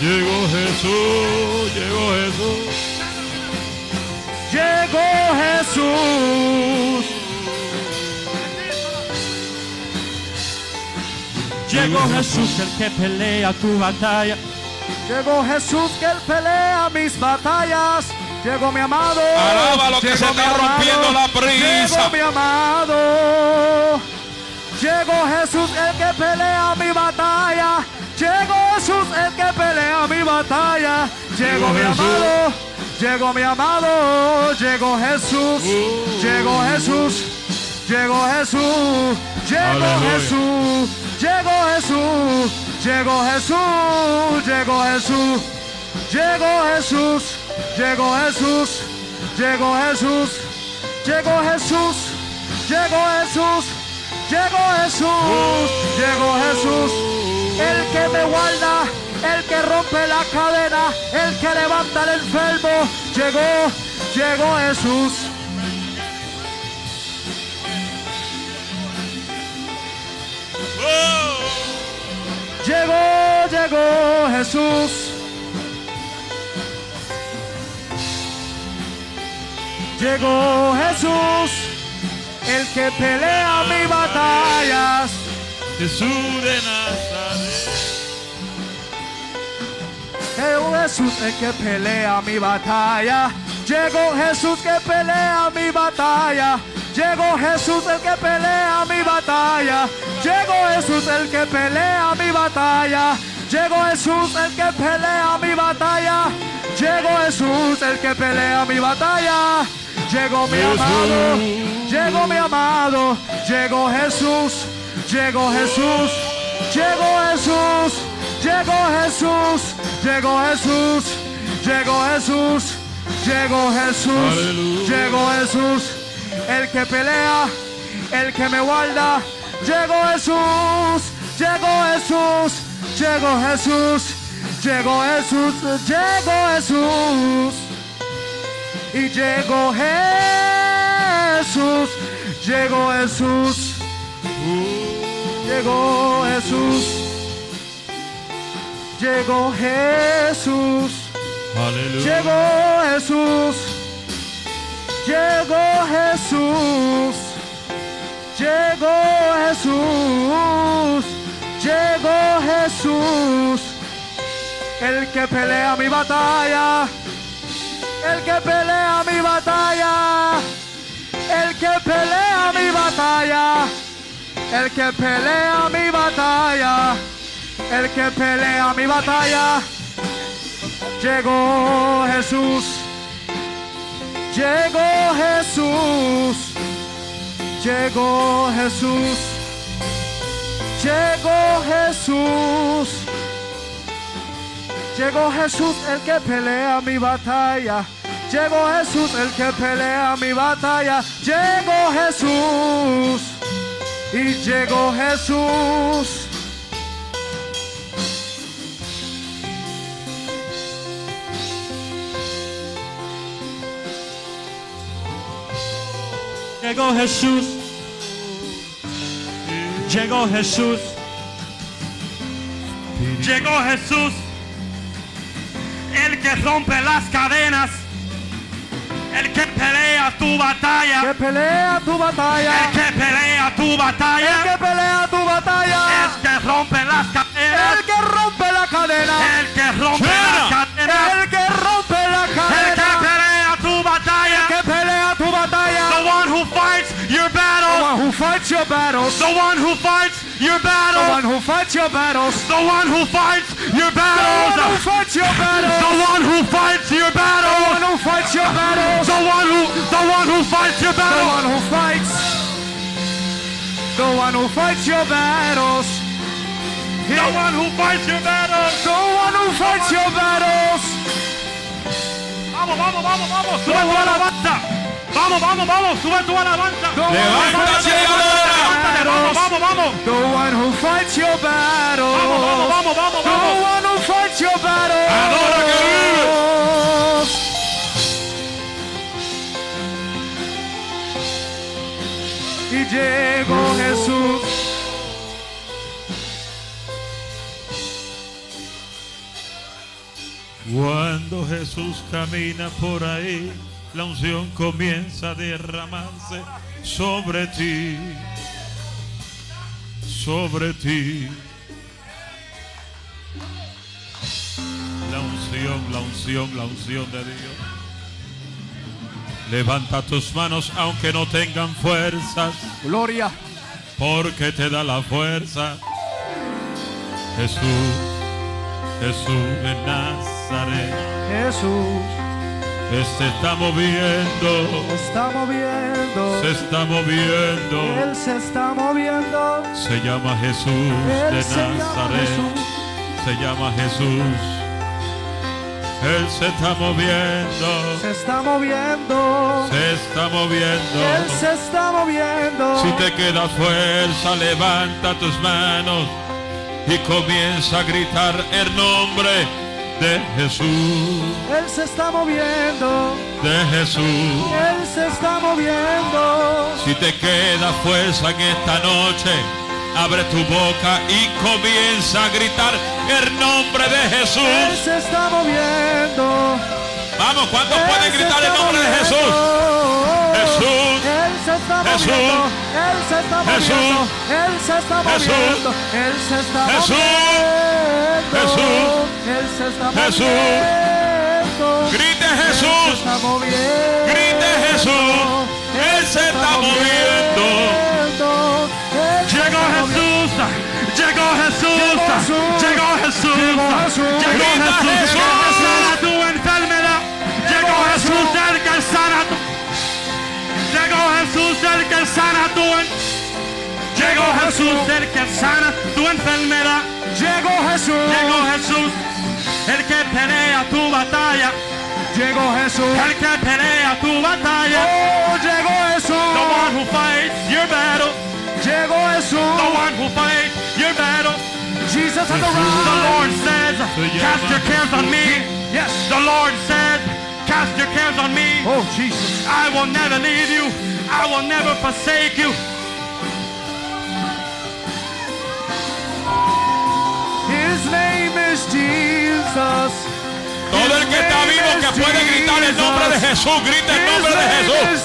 Llegó 0.00 0.48
Jesús. 0.48 1.74
Llegó 1.74 2.12
Jesús. 2.14 2.98
Llegó 4.52 5.08
Jesús. 5.42 7.04
Llegó 11.70 12.00
Jesús 12.14 12.60
el 12.60 12.70
que 12.78 12.90
pelea 12.90 13.52
tu 13.54 13.78
batalla. 13.78 14.36
Llegó 15.08 15.44
Jesús 15.44 15.90
que 15.98 16.06
él 16.06 16.18
pelea 16.26 16.88
mis 16.94 17.18
batallas. 17.18 18.06
Llegó 18.44 18.70
mi 18.70 18.80
amado. 18.80 19.20
Alaba 19.20 19.90
lo 19.90 20.00
que 20.00 20.16
se 20.16 20.24
está 20.24 20.28
amado. 20.28 20.58
rompiendo 20.58 21.12
la 21.12 21.28
prisa. 21.28 21.96
Llegó 21.96 22.10
mi 22.10 22.20
amado. 22.20 24.00
Llegó 24.80 25.26
Jesús 25.26 25.70
el 25.76 25.96
que 25.96 26.14
pelea 26.18 26.74
mi 26.76 26.92
batalla. 26.92 27.84
Llegó 28.16 28.54
Jesús 28.74 29.06
el 29.16 29.34
que 29.34 29.52
pelea 29.52 30.06
mi 30.08 30.22
batalla. 30.22 31.08
Llegó 31.36 31.68
mi 31.70 31.80
amado. 31.80 32.52
Llegó 33.00 33.34
mi 33.34 33.42
amado. 33.42 34.52
Llegó 34.52 34.98
Jesús. 34.98 35.62
Uh. 35.64 36.20
Llegó 36.22 36.62
Jesús. 36.70 37.24
Llegó 37.88 38.26
Jesús. 38.28 39.18
Llegó. 39.48 40.00
Jesús. 40.12 40.90
Llegó 41.20 41.50
Jesús. 41.74 42.52
Llegó 42.84 43.24
Jesús. 43.24 44.44
Llegó 44.44 44.82
Jesús. 44.84 45.42
Llegó 46.12 46.54
Jesús. 46.64 47.22
Llegó 47.76 48.14
Jesús. 48.14 48.82
Llegó 49.36 49.74
Jesús. 49.74 50.30
Llegó 51.04 51.42
Jesús. 51.42 51.96
Llegó 52.68 53.00
Jesús. 53.18 53.77
Llegó 54.30 54.62
Jesús. 54.82 55.70
Llegó 55.98 56.28
Jesús. 56.44 56.92
El 57.58 57.78
que 57.92 58.08
me 58.08 58.24
guarda. 58.24 58.84
El 59.22 59.44
que 59.44 59.62
rompe 59.62 60.06
la 60.06 60.22
cadena. 60.32 60.92
El 61.12 61.38
que 61.38 61.54
levanta 61.54 62.02
al 62.02 62.20
enfermo. 62.20 62.88
Llegó. 63.14 63.72
Llegó 64.14 64.56
Jesús. 64.58 65.12
Llegó, 72.66 73.46
llegó 73.50 74.28
Jesús. 74.36 75.18
Llegó 79.98 80.74
Jesús, 80.76 81.50
el 82.48 82.66
que 82.68 82.90
pelea 82.98 83.64
mis 83.68 83.88
batallas. 83.88 85.10
Jesús 85.78 86.42
de 86.42 86.56
Nazaret. 86.56 87.88
Jesús, 90.82 91.20
el 91.20 91.34
que 91.34 91.52
pelea 91.62 92.22
mi 92.22 92.38
batalla. 92.38 93.30
Llegó 93.66 94.14
Jesús 94.16 94.58
que 94.60 94.80
pelea 94.86 95.50
mi 95.54 95.70
batalla. 95.70 96.58
Llegó 96.94 97.36
Jesús 97.36 97.84
el 97.86 98.00
que 98.00 98.16
pelea 98.16 98.84
mi 98.88 99.02
batalla. 99.02 99.86
Llegó 100.22 100.54
Jesús 100.74 101.06
el 101.06 101.28
que 101.28 101.46
pelea 101.46 102.14
mi 102.18 102.30
batalla. 102.30 103.16
Llegó 103.50 103.84
Jesús 103.84 104.34
el 104.34 104.54
que 104.56 104.72
pelea 104.72 105.38
mi 105.42 105.54
batalla. 105.54 106.28
Llegó 106.78 107.08
Jesús 107.24 107.82
el 107.82 107.98
que 107.98 108.14
pelea 108.14 108.64
mi 108.64 108.78
batalla. 108.78 109.66
Llegó 110.10 110.46
mi 110.48 110.60
amado. 110.60 111.36
Llegó 111.90 112.26
mi 112.26 112.36
amado. 112.36 113.16
Llegó 113.48 113.90
Jesús. 113.90 114.66
Llegó 115.10 115.52
Jesús. 115.52 116.10
Llegó 116.74 117.10
Jesús. 117.30 117.92
Llegó 118.42 118.78
Jesús. 119.00 119.74
Llegó 120.04 120.40
Jesús. 120.44 121.04
Llegó 121.64 122.04
Jesús. 122.12 122.78
Llegó 123.24 123.70
Jesús, 123.72 124.88
llegó 124.88 125.30
Jesús, 125.30 125.82
el 126.48 126.68
que 126.70 126.86
pelea, 126.86 127.46
el 128.12 128.32
que 128.32 128.48
me 128.48 128.60
guarda. 128.60 129.20
Llegó 129.66 129.94
Jesús, 130.12 131.02
llegó 131.38 131.84
Jesús, 131.92 132.52
llegó 132.98 133.40
Jesús, 133.40 134.02
llegó 134.62 135.02
Jesús, 135.02 135.54
llegó 135.86 136.48
Jesús. 136.54 137.67
Y 138.98 139.08
llegó 139.10 139.72
Jesús, 141.38 141.88
llegó 142.44 142.92
Jesús, 142.92 143.56
llegó 145.46 146.24
Jesús, 146.24 146.84
llegó 149.00 149.52
Jesús. 149.52 151.08
Llegó 152.04 152.40
Jesús, 152.92 153.56
llegó 155.06 155.86
Jesús, 155.90 157.16
llegó 158.38 158.96
Jesús, 159.46 161.04
llegó 161.60 162.18
Jesús, 162.48 163.60
el 164.80 165.08
que 165.08 165.26
pelea 165.26 165.74
mi 165.76 165.88
batalla, 165.88 166.86
el 168.04 168.22
que 168.22 168.40
pelea 168.40 169.04
mi 169.04 169.20
batalla, 169.20 170.40
el 171.42 171.56
que 171.56 171.72
pelea 171.84 172.52
mi 172.54 172.70
batalla, 172.70 173.66
el 174.52 174.70
que 174.70 174.92
pelea 174.92 175.68
mi 175.70 175.90
batalla, 175.90 176.96
el 177.72 177.90
que 177.90 178.10
pelea 178.10 178.74
mi 178.74 178.86
batalla. 178.86 179.60
Llegó 181.02 182.06
Jesús, 182.12 182.64
llegó 184.34 185.14
Jesús, 185.14 186.36
llegó 187.62 188.50
Jesús, 188.52 189.18
llegó 190.82 191.62
Jesús, 191.70 192.88
llegó 194.98 195.30
Jesús 195.30 195.76
el 195.88 196.00
que 196.00 196.20
pelea 196.20 196.80
mi 196.80 196.98
batalla, 196.98 197.84
llegó 198.32 198.68
Jesús 198.72 199.14
el 199.14 199.30
que 199.30 199.52
pelea 199.52 200.16
mi 200.16 200.32
batalla, 200.32 201.02
llegó 201.22 201.92
Jesús 201.92 203.22
y 204.12 204.34
llegó 204.44 204.92
Jesús. 204.92 206.24
Llegó 216.60 216.92
Jesús. 216.92 217.44
Llegó 219.88 220.28
Jesús. 220.28 220.80
Llegó 223.22 223.58
Jesús. 223.62 224.27
El 225.94 226.18
que 226.20 226.34
rompe 226.36 226.80
las 226.82 227.04
cadenas. 227.10 227.70
El 229.14 229.32
que 229.32 229.46
pelea 229.46 230.12
tu 230.18 230.36
batalla. 230.38 231.00
Que 231.00 231.14
pelea 231.14 231.80
tu 231.84 231.98
batalla. 231.98 232.52
El 232.66 232.72
que 232.72 232.92
pelea 232.92 233.54
tu 233.56 233.62
El 233.72 233.78
batalla. 233.78 234.42
que 234.42 234.58
pelea 234.58 235.08
tu 235.10 235.24
batalla. 235.24 235.80
El 236.04 236.22
que 236.22 236.38
rompe 236.46 236.84
las 236.84 237.06
cadenas. 237.08 237.78
El 237.78 237.84
que 237.84 238.00
rompe 238.02 238.52
la 238.52 238.66
cadena. 238.66 239.40
El 239.40 239.46
que 239.54 239.72
rompe 239.72 240.06
las 240.06 240.50
cadenas. 240.50 241.12
El 241.12 241.30
que 241.30 241.46
rompe 241.48 241.94
la 241.94 242.24
El 242.24 242.30
que 242.30 242.36
cadena. 242.36 242.98
pelea 243.00 243.56
tu 243.62 243.82
batalla. 243.82 244.46
Que 244.48 244.62
pelea 244.70 245.14
tu 245.16 245.24
The 245.24 245.30
batalla. 245.30 245.84
one 246.04 246.28
who 246.28 246.44
fights 246.46 246.90
your 247.08 247.28
The 247.30 247.34
battle. 247.38 247.82
one 247.82 248.00
who 248.02 248.12
fights 248.12 248.50
your 248.50 248.64
battles. 248.66 249.18
The 249.18 249.24
one 249.34 249.58
who 249.58 249.74
fights 249.76 250.17
your 250.40 250.58
battles. 250.60 251.06
The 251.06 251.10
one 251.10 251.24
who 251.24 251.40
fights 251.40 251.74
your 251.74 251.90
battles. 251.90 252.34
The 252.46 252.60
one 252.62 252.86
who 252.86 253.04
fights 253.06 253.50
your 253.74 253.90
battles. 253.90 254.54
The 254.54 254.62
one 254.62 254.70
who 254.70 254.78
fights 254.82 255.14
your 255.14 255.32
battles. 255.34 255.78
The 255.78 255.94
one 255.98 256.22
who 256.22 256.38
fights 256.46 256.90
your 256.90 257.10
battles. 257.12 257.58
The 257.58 257.66
one 257.68 257.82
who 257.82 257.94
fights 257.98 258.34
your 258.34 258.50
battles. 258.54 259.06
The 259.06 259.18
one 259.18 259.48
who, 259.50 259.60
the 259.90 260.02
one 260.06 260.28
who 260.30 260.38
fights 260.46 260.78
your 260.82 260.94
battles. 260.94 261.18
The 261.18 261.32
one 261.34 261.46
who 261.50 261.58
fights. 261.66 262.12
The 263.98 264.08
one 264.14 264.34
who 264.34 264.46
fights 264.48 264.86
your 264.86 265.04
battles. 265.10 265.86
The 267.08 267.26
one 267.34 267.54
who 267.58 267.66
fights 267.74 268.06
your 268.06 268.20
battles. 268.22 268.74
The 268.84 268.94
one 268.94 269.34
who 269.34 269.46
fights 269.58 269.90
your 269.90 270.10
battles. 270.14 270.82
Vamos, 272.54 272.76
vamos, 272.78 273.02
vamos, 273.02 273.28
vamos. 273.28 273.56
Sube 273.64 273.80
tu 273.80 273.96
alabanza. 273.96 274.54
Vamos, 275.14 275.40
vamos, 275.40 275.66
vamos. 275.66 275.98
Sube 275.98 276.20
tu 276.26 276.36
alabanza. 276.36 276.88
The 276.94 277.00
one 277.00 277.10
who 277.10 277.18
Levántate 277.18 277.90
y 277.90 278.02
your 278.06 278.57
Levántate, 279.08 279.34
Vamos, 279.34 279.34
battles. 279.34 279.60
vamos, 279.60 279.76
vamos. 279.76 280.04
The 280.04 280.10
one 280.12 280.54
who 280.58 280.72
fights 280.72 281.16
your 281.16 281.36
battles. 281.42 282.16
Vamos, 282.18 282.40
vamos, 282.44 282.68
vamos, 282.68 282.96
vamos, 282.96 283.22
The 283.24 283.62
one 283.72 283.84
who 283.88 283.96
fights 284.10 284.40
your 284.40 284.58
battles. 284.62 285.08
Adora 285.08 285.60
que 285.66 285.78
Y 292.70 292.84
llegó 292.84 293.74
Jesús. 293.76 294.42
Cuando 300.74 301.46
Jesús 301.46 302.04
camina 302.10 302.68
por 302.80 303.02
ahí, 303.02 303.50
la 303.94 304.04
unción 304.04 304.50
comienza 304.50 305.30
a 305.30 305.34
derramarse 305.34 306.42
sobre 306.82 307.46
ti, 307.48 307.96
sobre 310.24 310.72
ti. 310.74 311.28
La 315.10 315.20
unción, 315.20 315.92
la 315.92 316.00
unción, 316.00 316.56
la 316.56 316.64
unción 316.64 317.10
de 317.12 317.24
Dios. 317.24 317.56
Levanta 319.50 320.02
tus 320.02 320.34
manos 320.34 320.72
aunque 320.76 321.12
no 321.12 321.26
tengan 321.26 321.74
fuerzas, 321.76 322.54
Gloria. 322.82 323.30
porque 323.98 324.52
te 324.52 324.68
da 324.68 324.84
la 324.84 325.00
fuerza. 325.02 325.78
Jesús, 327.36 327.60
Jesús 329.00 329.62
de 329.62 329.74
Nazaret. 329.86 330.94
Jesús 331.30 332.27
se 332.90 333.28
está 333.28 333.54
moviendo, 333.54 334.86
se 334.88 334.94
está 334.94 335.30
moviendo. 335.30 336.40
se 336.40 336.50
está 336.52 336.84
moviendo. 336.86 337.82
Él 338.02 338.16
se 338.16 338.36
está 338.36 338.72
moviendo. 338.74 339.62
Se 339.74 340.00
llama 340.00 340.36
Jesús 340.38 340.66
Él 340.66 341.34
de 341.34 341.42
se 341.42 341.56
llama 341.56 341.74
Nazaret. 341.78 342.20
Jesús. 342.20 343.24
Se 343.24 343.34
llama 343.34 343.72
Jesús. 343.72 344.58
Él 346.02 346.26
se 346.30 346.46
está 346.46 346.74
moviendo. 346.74 348.00
Se 348.00 348.10
está 348.10 348.42
moviendo. 348.42 349.68
Se 349.70 349.92
está 349.92 350.26
Él 350.26 350.32
moviendo. 350.32 351.34
se 351.38 351.52
está 351.52 351.92
moviendo. 351.92 352.82
Si 352.82 352.90
te 352.92 353.12
queda 353.12 353.48
fuerza, 353.48 354.36
levanta 354.36 355.14
tus 355.18 355.38
manos 355.40 356.08
y 356.86 356.96
comienza 356.98 357.80
a 357.80 357.82
gritar 357.82 358.34
el 358.52 358.74
nombre 358.74 359.67
de 360.00 360.20
Jesús. 360.36 360.66
Él 361.50 361.68
se 361.68 361.84
está 361.84 362.10
moviendo. 362.10 363.16
De 363.42 363.64
Jesús. 363.76 364.04
Él 364.04 364.86
se 364.94 365.06
está 365.08 365.38
moviendo. 365.40 366.72
Si 366.84 366.94
te 366.94 367.14
queda 367.14 367.72
fuerza 367.82 368.30
en 368.30 368.40
esta 368.40 368.78
noche, 368.80 369.30
abre 369.96 370.24
tu 370.24 370.38
boca 370.44 371.00
y 371.08 371.26
comienza 371.42 372.24
a 372.24 372.28
gritar 372.28 372.74
el 373.20 373.38
nombre 373.38 373.88
de 373.88 374.02
Él 374.04 374.10
Jesús. 374.10 374.78
se 374.84 374.98
está 374.98 375.28
moviendo. 375.30 376.56
Vamos, 377.18 377.48
¿cuántos 377.50 377.76
Él 377.78 377.84
pueden 377.88 378.12
gritar 378.12 378.44
el 378.44 378.52
nombre 378.52 378.78
de. 378.78 378.96
Jesús. 378.98 379.34
Está 381.68 381.84
Jesús. 381.92 382.08
moviendo. 382.08 382.48
Él 382.88 382.98
se 383.08 383.18
está 383.18 383.38
Jesús. 383.44 383.76
moviendo. 383.76 384.00
Él 384.32 384.52
se 384.66 384.74
está 384.78 384.96
Jesús. 385.04 385.28
moviendo. 385.28 385.70
Él 385.92 386.14
se 386.28 386.36
está 386.40 386.62
Jesús. 386.72 386.96
moviendo. 388.48 389.04
Él 389.28 389.46
se 389.58 389.64
está 389.68 389.86
Jesús. 390.00 390.26
moviendo. 390.28 391.68
Grite 391.92 392.28
Jesús. 392.42 392.94
está 392.98 393.14
moviendo. 393.18 394.06
Grite 394.08 394.50
Jesús. 394.72 395.48
Él 395.76 396.06
se 396.06 396.22
está 396.28 396.50
moviendo. 396.56 397.46
Llegó 399.28 399.62
Jesús, 399.76 400.30
llegó 400.96 401.26
Jesús, 401.44 401.80
llegó 402.62 402.88
Jesús, 403.04 403.36
Llegó 403.36 403.68
Jesús. 403.84 404.08
llegó 404.24 404.48
Jesús, 404.66 405.37
llegó 414.18 414.40
Jesús 414.44 414.88
el 414.96 415.08
que 415.10 415.34
sana 415.34 415.72
tu 415.94 416.06
enfermedad, 416.06 416.82
Llegó 417.18 417.70
Jesús. 417.70 417.94
llegó 417.94 418.38
Jesús 418.52 418.92
el 419.68 419.84
que 419.84 420.04
pelea 420.14 420.64
tu 420.70 420.90
batalla, 420.90 421.52
Llegó 422.16 422.40
Jesús. 422.56 422.98
El 423.06 423.14
que 423.14 423.46
pelea 423.46 423.98
tu 424.00 424.22
batalla. 424.22 424.80
Oh, 424.82 425.36
llegó 425.36 425.68
The 426.02 426.44
one 426.58 426.74
who 426.74 426.84
fights 426.86 427.50
your 427.50 427.66
battle. 427.68 428.10
Llegó 428.64 428.98
The 429.30 429.68
one 429.76 429.94
who 429.94 430.08
fights 430.16 430.56
your 430.78 430.94
battle. 430.94 431.34
Jesus 431.92 432.26
has 432.26 432.42
arrived. 432.42 432.48
The 432.48 432.90
arrived. 432.90 433.12
Lord 433.12 433.32
says, 433.46 433.76
cast 434.18 434.50
your 434.50 434.60
cares 434.66 434.92
on 434.94 435.10
me. 435.10 435.26
Yes. 435.70 435.92
The 436.08 436.20
Lord 436.20 436.54
said, 436.66 436.98
cast 437.46 437.76
your 437.76 437.86
cares 437.94 438.18
on 438.18 438.34
me. 438.34 438.64
Oh, 438.66 438.82
Jesus. 438.96 439.46
I 439.46 439.68
will 439.70 439.86
never 439.86 440.18
leave 440.18 440.50
you. 440.50 440.66
I 441.10 441.26
will 441.30 441.46
never 441.46 441.74
forsake 441.76 442.36
you. 442.36 442.50
Todo 450.70 450.96
el 450.98 451.08
que 451.08 451.14
está 451.14 451.44
vivo 451.44 451.70
que 451.80 452.00
puede 452.00 452.24
gritar 452.24 452.62
el 452.62 452.76
nombre 452.76 453.08
de 453.08 453.20
Jesús, 453.20 453.62
grita 453.64 453.94
el 453.94 454.04
nombre 454.04 454.34
de 454.34 454.48
Jesús. 454.56 455.00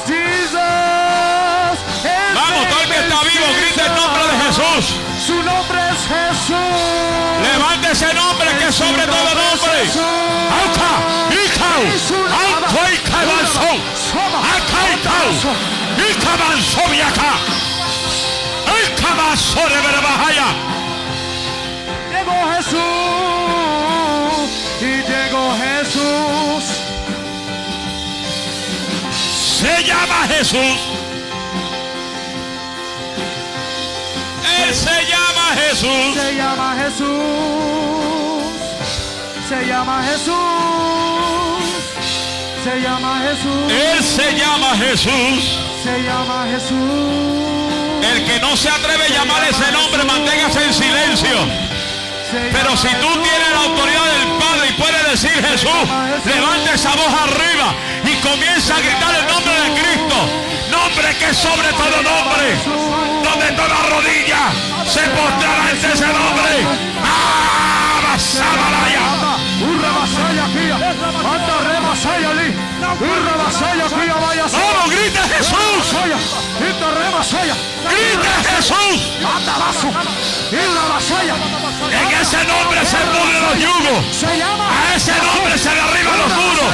Vamos, 2.33 2.67
todo 2.67 2.81
el 2.81 2.87
que 2.89 2.99
está 2.99 3.19
vivo, 3.23 3.45
grita 3.61 3.85
el 3.85 3.95
nombre 3.95 4.23
de 4.23 4.35
Jesús. 4.43 4.95
Su 5.25 5.43
nombre 5.43 5.79
es 5.91 6.01
Jesús. 6.07 6.57
Levante 7.43 7.91
ese 7.91 8.13
nombre 8.13 8.47
que 8.57 8.67
es 8.69 8.75
sobre 8.75 9.05
todo 9.05 9.29
nombre. 9.35 9.81
Alta, 10.61 10.91
Icao, 11.29 11.83
Alto 12.43 12.81
y 12.91 12.97
Cabanzo, 13.09 13.69
Acá 14.53 14.81
y 14.89 14.97
Cau, 15.05 15.29
y 16.93 17.01
acá. 17.01 17.33
El 18.81 18.95
Cabanzo 18.95 19.59
de 19.69 19.81
Berbajaya. 19.81 20.73
Jesús. 22.55 23.32
Llama 30.13 30.27
Jesús. 30.27 30.79
Él 34.59 34.75
se 34.75 35.05
llama 35.09 35.55
Jesús. 35.55 36.15
Se 36.15 36.35
llama 36.35 36.75
Jesús. 36.75 37.09
Se 39.49 39.65
llama 39.65 40.03
Jesús. 40.03 40.33
Se 42.63 42.79
llama 42.79 43.21
Jesús. 43.27 43.71
Él 43.71 44.03
se 44.03 44.35
llama 44.35 44.75
Jesús. 44.77 45.59
Se 45.83 46.03
llama 46.03 46.47
Jesús. 46.51 48.03
El 48.13 48.25
que 48.25 48.39
no 48.39 48.55
se 48.55 48.69
atreve 48.69 49.05
a 49.05 49.09
llamar 49.09 49.43
ese 49.43 49.71
nombre, 49.71 50.03
manténgase 50.03 50.63
en 50.63 50.73
silencio. 50.73 51.37
Pero 52.51 52.75
si 52.77 52.87
tú 52.87 53.07
tienes 53.21 53.49
la 53.51 53.59
autoridad 53.59 54.05
del 54.05 54.27
Padre 54.39 54.62
y 54.73 54.81
puedes 54.81 55.09
decir 55.09 55.45
Jesús, 55.45 55.69
levante 56.25 56.73
esa 56.73 56.89
voz 56.91 57.07
arriba 57.07 57.73
y 58.05 58.15
comienza 58.21 58.75
a 58.75 58.79
gritar 58.79 59.15
el 59.15 59.27
nombre 59.27 59.53
de 59.53 59.81
Cristo. 59.81 60.15
Nombre 60.71 61.15
que 61.17 61.29
es 61.29 61.37
sobre 61.37 61.69
todo 61.73 62.03
nombre. 62.03 62.55
Donde 63.23 63.51
toda 63.53 63.77
rodilla 63.89 64.51
se 64.85 65.01
postrará 65.01 65.69
ante 65.69 65.93
ese 65.93 66.07
nombre. 66.07 66.65
¡Ah! 67.03 67.23
¡Vamos, 74.51 74.91
grita 74.91 75.21
Jesús! 75.23 75.95
¡Grita 77.89 78.33
Jesús! 78.49 79.01
En 81.91 82.21
ese 82.21 82.45
nombre 82.45 82.85
se 82.85 82.97
pudren 82.97 83.41
los 83.41 83.57
yugos. 83.59 84.23
A 84.23 84.95
ese 84.95 85.11
nombre 85.11 85.57
se 85.57 85.69
derriban 85.69 86.19
los 86.19 86.33
muros. 86.33 86.65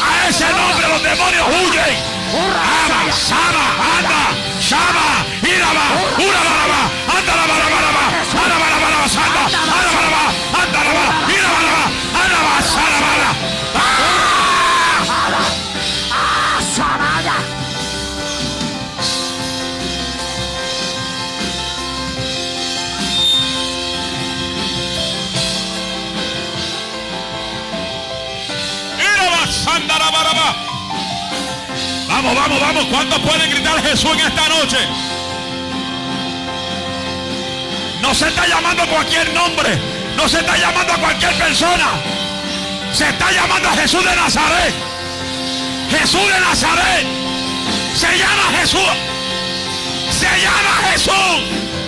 A 0.00 0.28
ese 0.28 0.46
nombre 0.52 0.88
los 0.88 1.02
demonios 1.02 1.46
huyen. 1.48 2.14
Aba, 2.34 3.12
Saba, 3.12 3.66
anda, 3.98 4.22
Shaba, 4.60 5.24
Iraba, 5.42 5.86
Urabaraba, 6.18 6.82
anda 7.16 7.32
anda 7.32 7.54
anda 8.42 8.56
baraba, 8.58 8.84
anda 10.62 11.33
Vamos, 32.24 32.42
vamos, 32.42 32.60
vamos. 32.60 32.84
¿Cuántos 32.86 33.18
pueden 33.18 33.50
gritar 33.50 33.82
Jesús 33.82 34.10
en 34.12 34.20
esta 34.20 34.48
noche? 34.48 34.78
No 38.00 38.14
se 38.14 38.28
está 38.28 38.46
llamando 38.46 38.86
cualquier 38.86 39.30
nombre. 39.34 39.78
No 40.16 40.26
se 40.26 40.38
está 40.38 40.56
llamando 40.56 40.94
a 40.94 40.96
cualquier 40.96 41.34
persona. 41.34 41.86
Se 42.94 43.10
está 43.10 43.30
llamando 43.30 43.68
a 43.68 43.72
Jesús 43.72 44.02
de 44.02 44.16
Nazaret. 44.16 44.74
Jesús 45.90 46.26
de 46.26 46.40
Nazaret. 46.40 47.06
Se 47.94 48.18
llama 48.18 48.58
Jesús. 48.58 48.90
Se 50.10 50.26
llama 50.40 50.90
Jesús. 50.90 51.83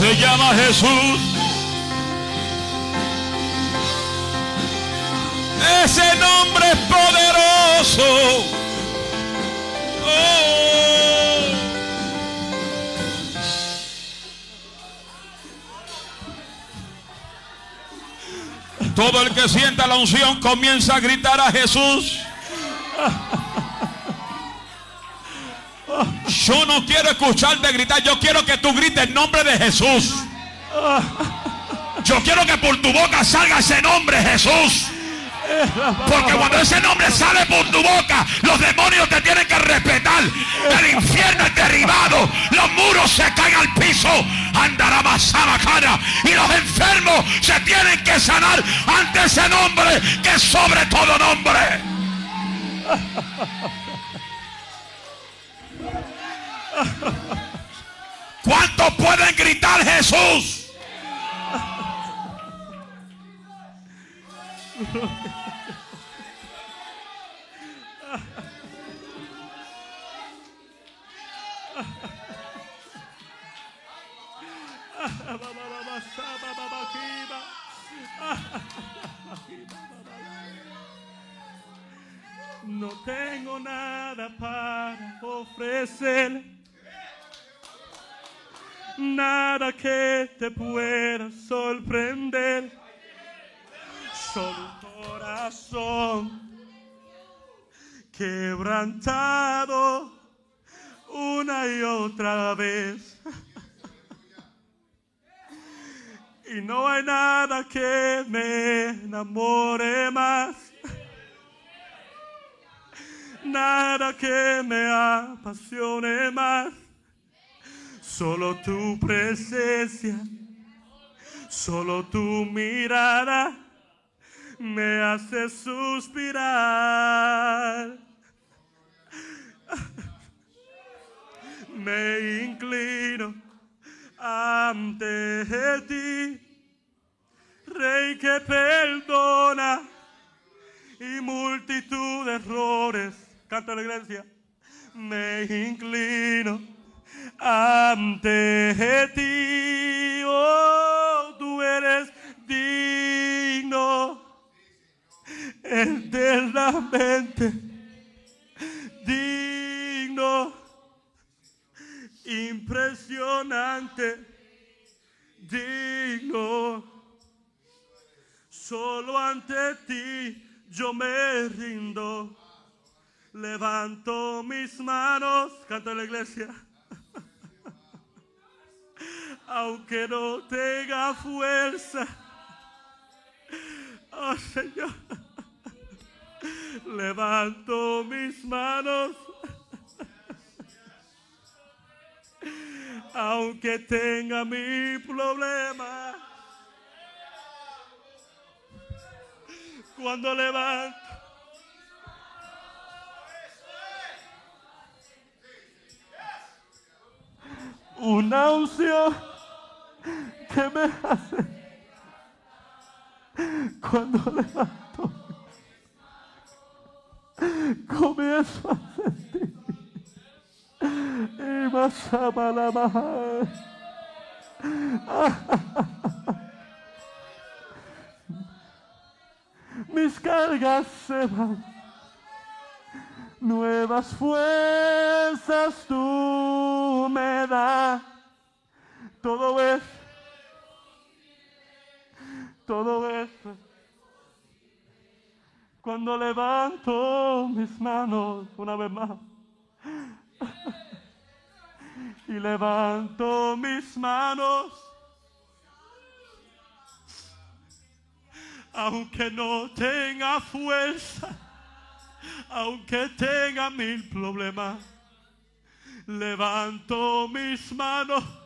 Se 0.00 0.16
llama 0.16 0.54
Jesús. 0.54 1.20
Ese 5.84 6.16
nombre 6.16 6.70
es 6.72 6.78
poderoso. 6.88 8.02
Oh. 10.06 10.30
Todo 18.96 19.20
el 19.22 19.34
que 19.34 19.48
sienta 19.50 19.86
la 19.86 19.96
unción 19.96 20.40
comienza 20.40 20.96
a 20.96 21.00
gritar 21.00 21.38
a 21.38 21.52
Jesús. 21.52 22.20
Yo 26.50 26.66
no 26.66 26.84
quiero 26.84 27.10
escucharte 27.10 27.70
gritar, 27.70 28.02
yo 28.02 28.18
quiero 28.18 28.44
que 28.44 28.58
tú 28.58 28.72
grites 28.74 29.04
el 29.04 29.14
nombre 29.14 29.44
de 29.44 29.56
Jesús. 29.56 30.16
Yo 32.02 32.20
quiero 32.24 32.44
que 32.44 32.58
por 32.58 32.76
tu 32.82 32.92
boca 32.92 33.22
salga 33.22 33.60
ese 33.60 33.80
nombre, 33.80 34.20
Jesús. 34.20 34.86
Porque 36.08 36.32
cuando 36.32 36.58
ese 36.58 36.80
nombre 36.80 37.08
sale 37.12 37.46
por 37.46 37.64
tu 37.70 37.80
boca, 37.80 38.26
los 38.42 38.58
demonios 38.58 39.08
te 39.08 39.20
tienen 39.20 39.46
que 39.46 39.58
respetar. 39.60 40.24
El 40.24 40.90
infierno 40.90 41.46
es 41.46 41.54
derribado, 41.54 42.28
los 42.50 42.72
muros 42.72 43.08
se 43.12 43.32
caen 43.34 43.54
al 43.54 43.72
piso. 43.74 44.10
Andará 44.52 45.02
más 45.04 45.32
cara 45.32 46.00
y 46.24 46.32
los 46.34 46.50
enfermos 46.50 47.24
se 47.42 47.60
tienen 47.60 48.02
que 48.02 48.18
sanar 48.18 48.60
ante 48.88 49.24
ese 49.24 49.48
nombre 49.48 50.00
que 50.20 50.34
es 50.34 50.42
sobre 50.42 50.84
todo 50.86 51.16
nombre. 51.16 51.80
¿Cuántos 58.44 58.94
pueden 58.94 59.36
gritar 59.36 59.84
Jesús? 59.84 60.56
No 82.64 82.88
tengo 83.04 83.58
nada 83.58 84.30
para 84.38 85.20
ofrecer. 85.22 86.59
Nada 89.00 89.72
que 89.72 90.30
te 90.38 90.50
pueda 90.50 91.30
sorprender. 91.32 92.70
Solo 94.12 94.58
un 94.58 94.94
corazón 94.94 96.50
quebrantado 98.12 100.12
una 101.08 101.66
y 101.66 101.82
otra 101.82 102.54
vez. 102.54 103.18
Y 106.54 106.60
no 106.60 106.86
hay 106.86 107.02
nada 107.02 107.64
que 107.64 108.22
me 108.28 108.88
enamore 108.88 110.10
más. 110.10 110.56
Nada 113.44 114.14
que 114.14 114.62
me 114.62 114.92
apasione 114.92 116.30
más. 116.32 116.79
Solo 118.20 118.52
tu 118.56 118.98
presencia, 119.00 120.14
solo 121.48 122.04
tu 122.04 122.44
mirada 122.44 123.56
me 124.58 125.00
hace 125.02 125.48
suspirar. 125.48 126.36
Me 131.74 132.42
inclino 132.44 133.34
ante 134.18 135.46
ti, 135.88 136.38
Rey 137.68 138.18
que 138.18 138.38
perdona 138.46 139.80
y 141.00 141.22
multitud 141.22 142.26
de 142.26 142.34
errores. 142.34 143.14
Canta 143.48 143.74
la 143.74 143.80
iglesia. 143.80 144.26
Me 144.92 145.44
inclino 145.44 146.79
ante 147.38 149.10
ti, 149.14 150.22
oh, 150.24 151.36
tú 151.38 151.62
eres 151.62 152.12
digno, 152.46 154.20
eternamente 155.62 157.70
digno, 159.04 160.52
impresionante, 162.24 164.26
digno. 165.38 166.84
Solo 168.48 169.16
ante 169.16 169.76
ti 169.86 170.64
yo 170.68 170.92
me 170.92 171.48
rindo. 171.48 172.36
Levanto 173.32 174.42
mis 174.42 174.78
manos, 174.80 175.52
canta 175.68 175.94
la 175.94 176.04
iglesia. 176.04 176.48
Aunque 179.52 180.06
no 180.06 180.44
tenga 180.44 181.12
fuerza. 181.12 182.06
Oh 184.12 184.36
Señor. 184.36 184.94
Levanto 186.86 188.04
mis 188.04 188.44
manos. 188.44 189.16
Aunque 193.12 193.80
tenga 193.80 194.44
mi 194.44 194.98
problema. 195.00 196.14
Cuando 199.96 200.32
levanto. 200.32 200.96
Una 207.98 208.52
unción 208.52 209.29
que 210.02 210.70
me 210.70 210.84
hace 211.02 211.60
cuando 213.80 214.18
levanto 214.30 215.12
comienzo 217.86 218.70
a 218.70 218.78
sentir 218.96 219.54
y 221.38 221.72
más 221.72 222.14
ama 222.14 222.52
la 222.52 222.70
mis 229.92 230.20
cargas 230.20 230.86
se 231.06 231.26
van. 231.26 231.64
Nuevas 233.40 234.06
fuerzas 234.08 235.74
tú 235.88 237.08
me 237.10 237.46
das 237.46 238.02
todo 239.20 239.60
es 239.60 239.82
todo 242.66 243.10
esto 243.10 243.56
cuando 245.80 246.16
levanto 246.16 247.48
mis 247.48 247.80
manos 247.80 248.46
una 248.56 248.76
vez 248.76 248.90
más 248.90 249.10
y 252.28 252.32
levanto 252.32 253.56
mis 253.56 253.96
manos 253.98 254.72
aunque 258.72 259.30
no 259.30 259.70
tenga 259.72 260.40
fuerza 260.40 261.36
aunque 262.48 263.08
tenga 263.10 263.68
mil 263.68 264.08
problemas 264.08 264.82
levanto 266.06 267.28
mis 267.28 267.72
manos 267.72 268.39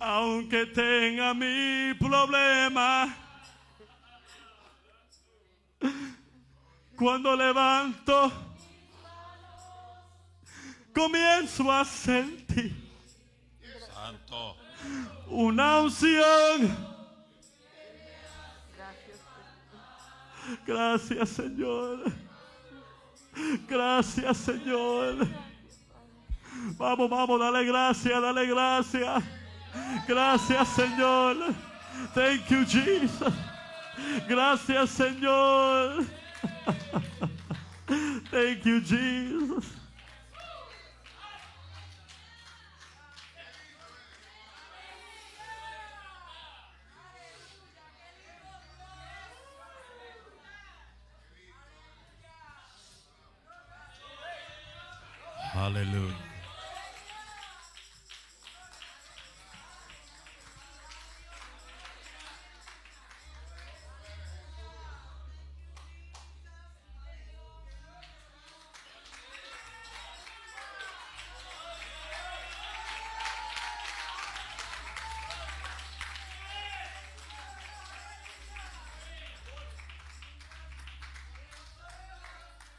aunque 0.00 0.66
tenga 0.66 1.34
mi 1.34 1.94
problema, 1.98 3.14
cuando 6.96 7.36
levanto, 7.36 8.32
comienzo 10.94 11.70
a 11.70 11.84
sentir 11.84 12.74
Santo. 13.92 14.56
una 15.28 15.80
unción. 15.80 16.94
Gracias, 20.66 21.30
Señor. 21.30 22.12
Gracias, 23.66 24.36
Señor. 24.36 25.26
Vamos, 26.76 27.10
vamos, 27.10 27.38
dale 27.38 27.64
gracias, 27.64 28.22
dale 28.22 28.46
gracias. 28.46 29.22
Gracias, 30.08 30.68
Señor. 30.68 31.36
Thank 32.14 32.48
you, 32.48 32.64
Jesus. 32.64 33.34
Gracias, 34.28 34.90
Señor. 34.90 36.04
Thank 38.30 38.64
you, 38.64 38.80
Jesus. 38.80 39.83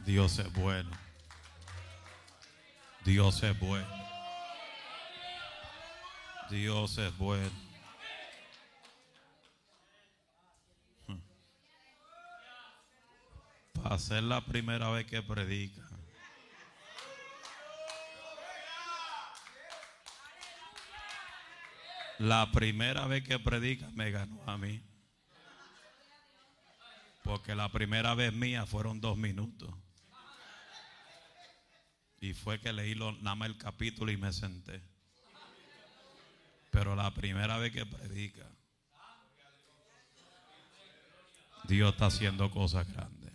Dios 0.06 0.38
es 0.38 0.54
bueno. 0.54 0.92
Dios 3.04 3.42
es 3.42 3.60
bueno. 3.60 3.88
Dios 6.52 6.98
es 7.00 7.18
bueno. 7.18 7.50
Hmm. 11.08 11.20
Para 13.82 13.98
ser 13.98 14.22
la 14.22 14.46
primera 14.46 14.90
vez 14.92 15.08
que 15.08 15.24
predica. 15.24 15.82
La 22.20 22.52
primera 22.52 23.08
vez 23.08 23.24
que 23.24 23.40
predica 23.40 23.90
me 23.96 24.12
ganó 24.12 24.40
a 24.46 24.56
mí. 24.58 24.84
Porque 27.24 27.56
la 27.56 27.70
primera 27.70 28.14
vez 28.14 28.32
mía 28.32 28.68
fueron 28.68 29.02
dos 29.02 29.18
minutos. 29.18 29.74
Y 32.26 32.34
fue 32.34 32.60
que 32.60 32.74
leí 32.74 32.96
lo, 32.96 33.12
nada 33.12 33.36
más 33.36 33.50
el 33.50 33.58
capítulo 33.58 34.12
y 34.12 34.18
me 34.18 34.34
senté. 34.34 34.82
Pero 36.72 36.96
la 36.96 37.14
primera 37.14 37.60
vez 37.60 37.72
que 37.72 37.86
predica, 37.86 38.50
Dios 41.66 41.94
está 41.94 42.08
haciendo 42.08 42.50
cosas 42.50 42.92
grandes. 42.92 43.32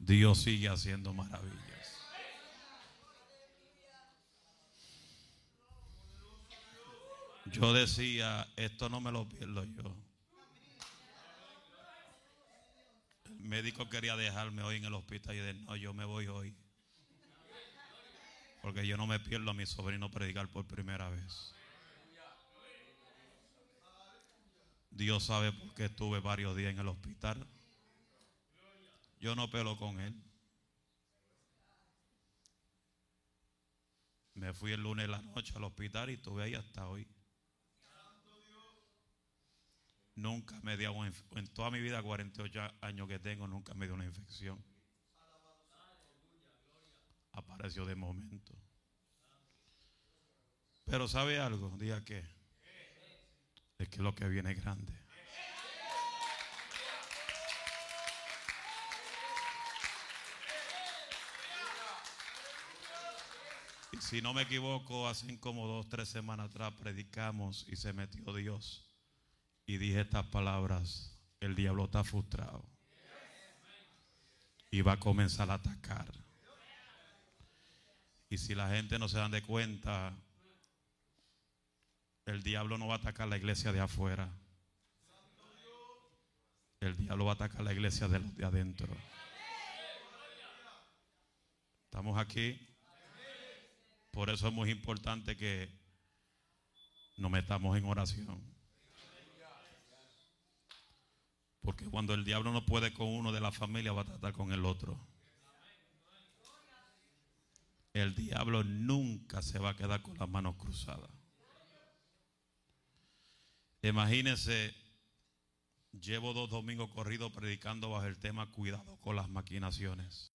Dios 0.00 0.42
sigue 0.42 0.68
haciendo 0.68 1.14
maravillas. 1.14 2.08
Yo 7.44 7.72
decía, 7.72 8.48
esto 8.56 8.88
no 8.88 9.00
me 9.00 9.12
lo 9.12 9.28
pierdo 9.28 9.62
yo. 9.62 10.07
Médico 13.48 13.88
quería 13.88 14.14
dejarme 14.14 14.62
hoy 14.62 14.76
en 14.76 14.84
el 14.84 14.94
hospital 14.94 15.34
y 15.34 15.38
de 15.38 15.54
no, 15.54 15.74
yo 15.74 15.94
me 15.94 16.04
voy 16.04 16.28
hoy. 16.28 16.54
Porque 18.60 18.86
yo 18.86 18.96
no 18.96 19.06
me 19.06 19.18
pierdo 19.18 19.50
a 19.50 19.54
mi 19.54 19.64
sobrino 19.64 20.10
predicar 20.10 20.48
por 20.48 20.66
primera 20.66 21.08
vez. 21.08 21.54
Dios 24.90 25.24
sabe 25.24 25.52
por 25.52 25.74
qué 25.74 25.86
estuve 25.86 26.20
varios 26.20 26.56
días 26.56 26.72
en 26.72 26.78
el 26.80 26.88
hospital. 26.88 27.46
Yo 29.20 29.34
no 29.34 29.50
pelo 29.50 29.76
con 29.76 29.98
él. 30.00 30.14
Me 34.34 34.52
fui 34.52 34.72
el 34.72 34.82
lunes 34.82 35.06
de 35.06 35.12
la 35.12 35.22
noche 35.22 35.54
al 35.56 35.64
hospital 35.64 36.10
y 36.10 36.14
estuve 36.14 36.44
ahí 36.44 36.54
hasta 36.54 36.86
hoy. 36.86 37.08
Nunca 40.18 40.58
me 40.62 40.76
dio 40.76 40.92
una, 40.92 41.12
en 41.36 41.46
toda 41.46 41.70
mi 41.70 41.80
vida, 41.80 42.02
48 42.02 42.60
años 42.80 43.06
que 43.06 43.20
tengo, 43.20 43.46
nunca 43.46 43.72
me 43.74 43.86
dio 43.86 43.94
una 43.94 44.04
infección. 44.04 44.60
Apareció 47.30 47.84
de 47.84 47.94
momento. 47.94 48.52
Pero 50.86 51.06
¿sabe 51.06 51.38
algo? 51.38 51.70
Diga 51.78 52.04
que 52.04 52.24
es 53.78 53.88
que 53.88 54.02
lo 54.02 54.12
que 54.12 54.26
viene 54.28 54.50
es 54.50 54.60
grande. 54.60 54.92
Y 63.92 63.98
si 63.98 64.20
no 64.20 64.34
me 64.34 64.42
equivoco, 64.42 65.06
hace 65.06 65.38
como 65.38 65.68
dos, 65.68 65.88
tres 65.88 66.08
semanas 66.08 66.50
atrás 66.50 66.74
predicamos 66.74 67.64
y 67.68 67.76
se 67.76 67.92
metió 67.92 68.34
Dios. 68.34 68.87
Y 69.68 69.76
dije 69.76 70.00
estas 70.00 70.24
palabras, 70.28 71.14
el 71.40 71.54
diablo 71.54 71.84
está 71.84 72.02
frustrado. 72.02 72.64
Y 74.70 74.80
va 74.80 74.92
a 74.92 74.98
comenzar 74.98 75.50
a 75.50 75.54
atacar. 75.54 76.10
Y 78.30 78.38
si 78.38 78.54
la 78.54 78.70
gente 78.70 78.98
no 78.98 79.10
se 79.10 79.18
dan 79.18 79.30
de 79.30 79.42
cuenta, 79.42 80.16
el 82.24 82.42
diablo 82.42 82.78
no 82.78 82.86
va 82.86 82.94
a 82.94 82.96
atacar 82.96 83.28
la 83.28 83.36
iglesia 83.36 83.70
de 83.70 83.80
afuera. 83.80 84.32
El 86.80 86.96
diablo 86.96 87.26
va 87.26 87.32
a 87.32 87.34
atacar 87.34 87.60
la 87.60 87.74
iglesia 87.74 88.08
de 88.08 88.20
los 88.20 88.36
de 88.38 88.46
adentro. 88.46 88.88
Estamos 91.84 92.18
aquí. 92.18 92.58
Por 94.12 94.30
eso 94.30 94.48
es 94.48 94.54
muy 94.54 94.70
importante 94.70 95.36
que 95.36 95.70
nos 97.18 97.30
metamos 97.30 97.76
en 97.76 97.84
oración. 97.84 98.57
Porque 101.68 101.84
cuando 101.84 102.14
el 102.14 102.24
diablo 102.24 102.50
no 102.50 102.64
puede 102.64 102.94
con 102.94 103.08
uno 103.08 103.30
de 103.30 103.42
la 103.42 103.52
familia, 103.52 103.92
va 103.92 104.00
a 104.00 104.06
tratar 104.06 104.32
con 104.32 104.52
el 104.52 104.64
otro. 104.64 104.98
El 107.92 108.14
diablo 108.14 108.64
nunca 108.64 109.42
se 109.42 109.58
va 109.58 109.68
a 109.68 109.76
quedar 109.76 110.00
con 110.00 110.16
las 110.16 110.30
manos 110.30 110.56
cruzadas. 110.56 111.10
Imagínense, 113.82 114.74
llevo 115.92 116.32
dos 116.32 116.48
domingos 116.48 116.88
corridos 116.88 117.32
predicando 117.32 117.90
bajo 117.90 118.06
el 118.06 118.16
tema 118.16 118.50
cuidado 118.50 118.96
con 119.02 119.16
las 119.16 119.28
maquinaciones. 119.28 120.26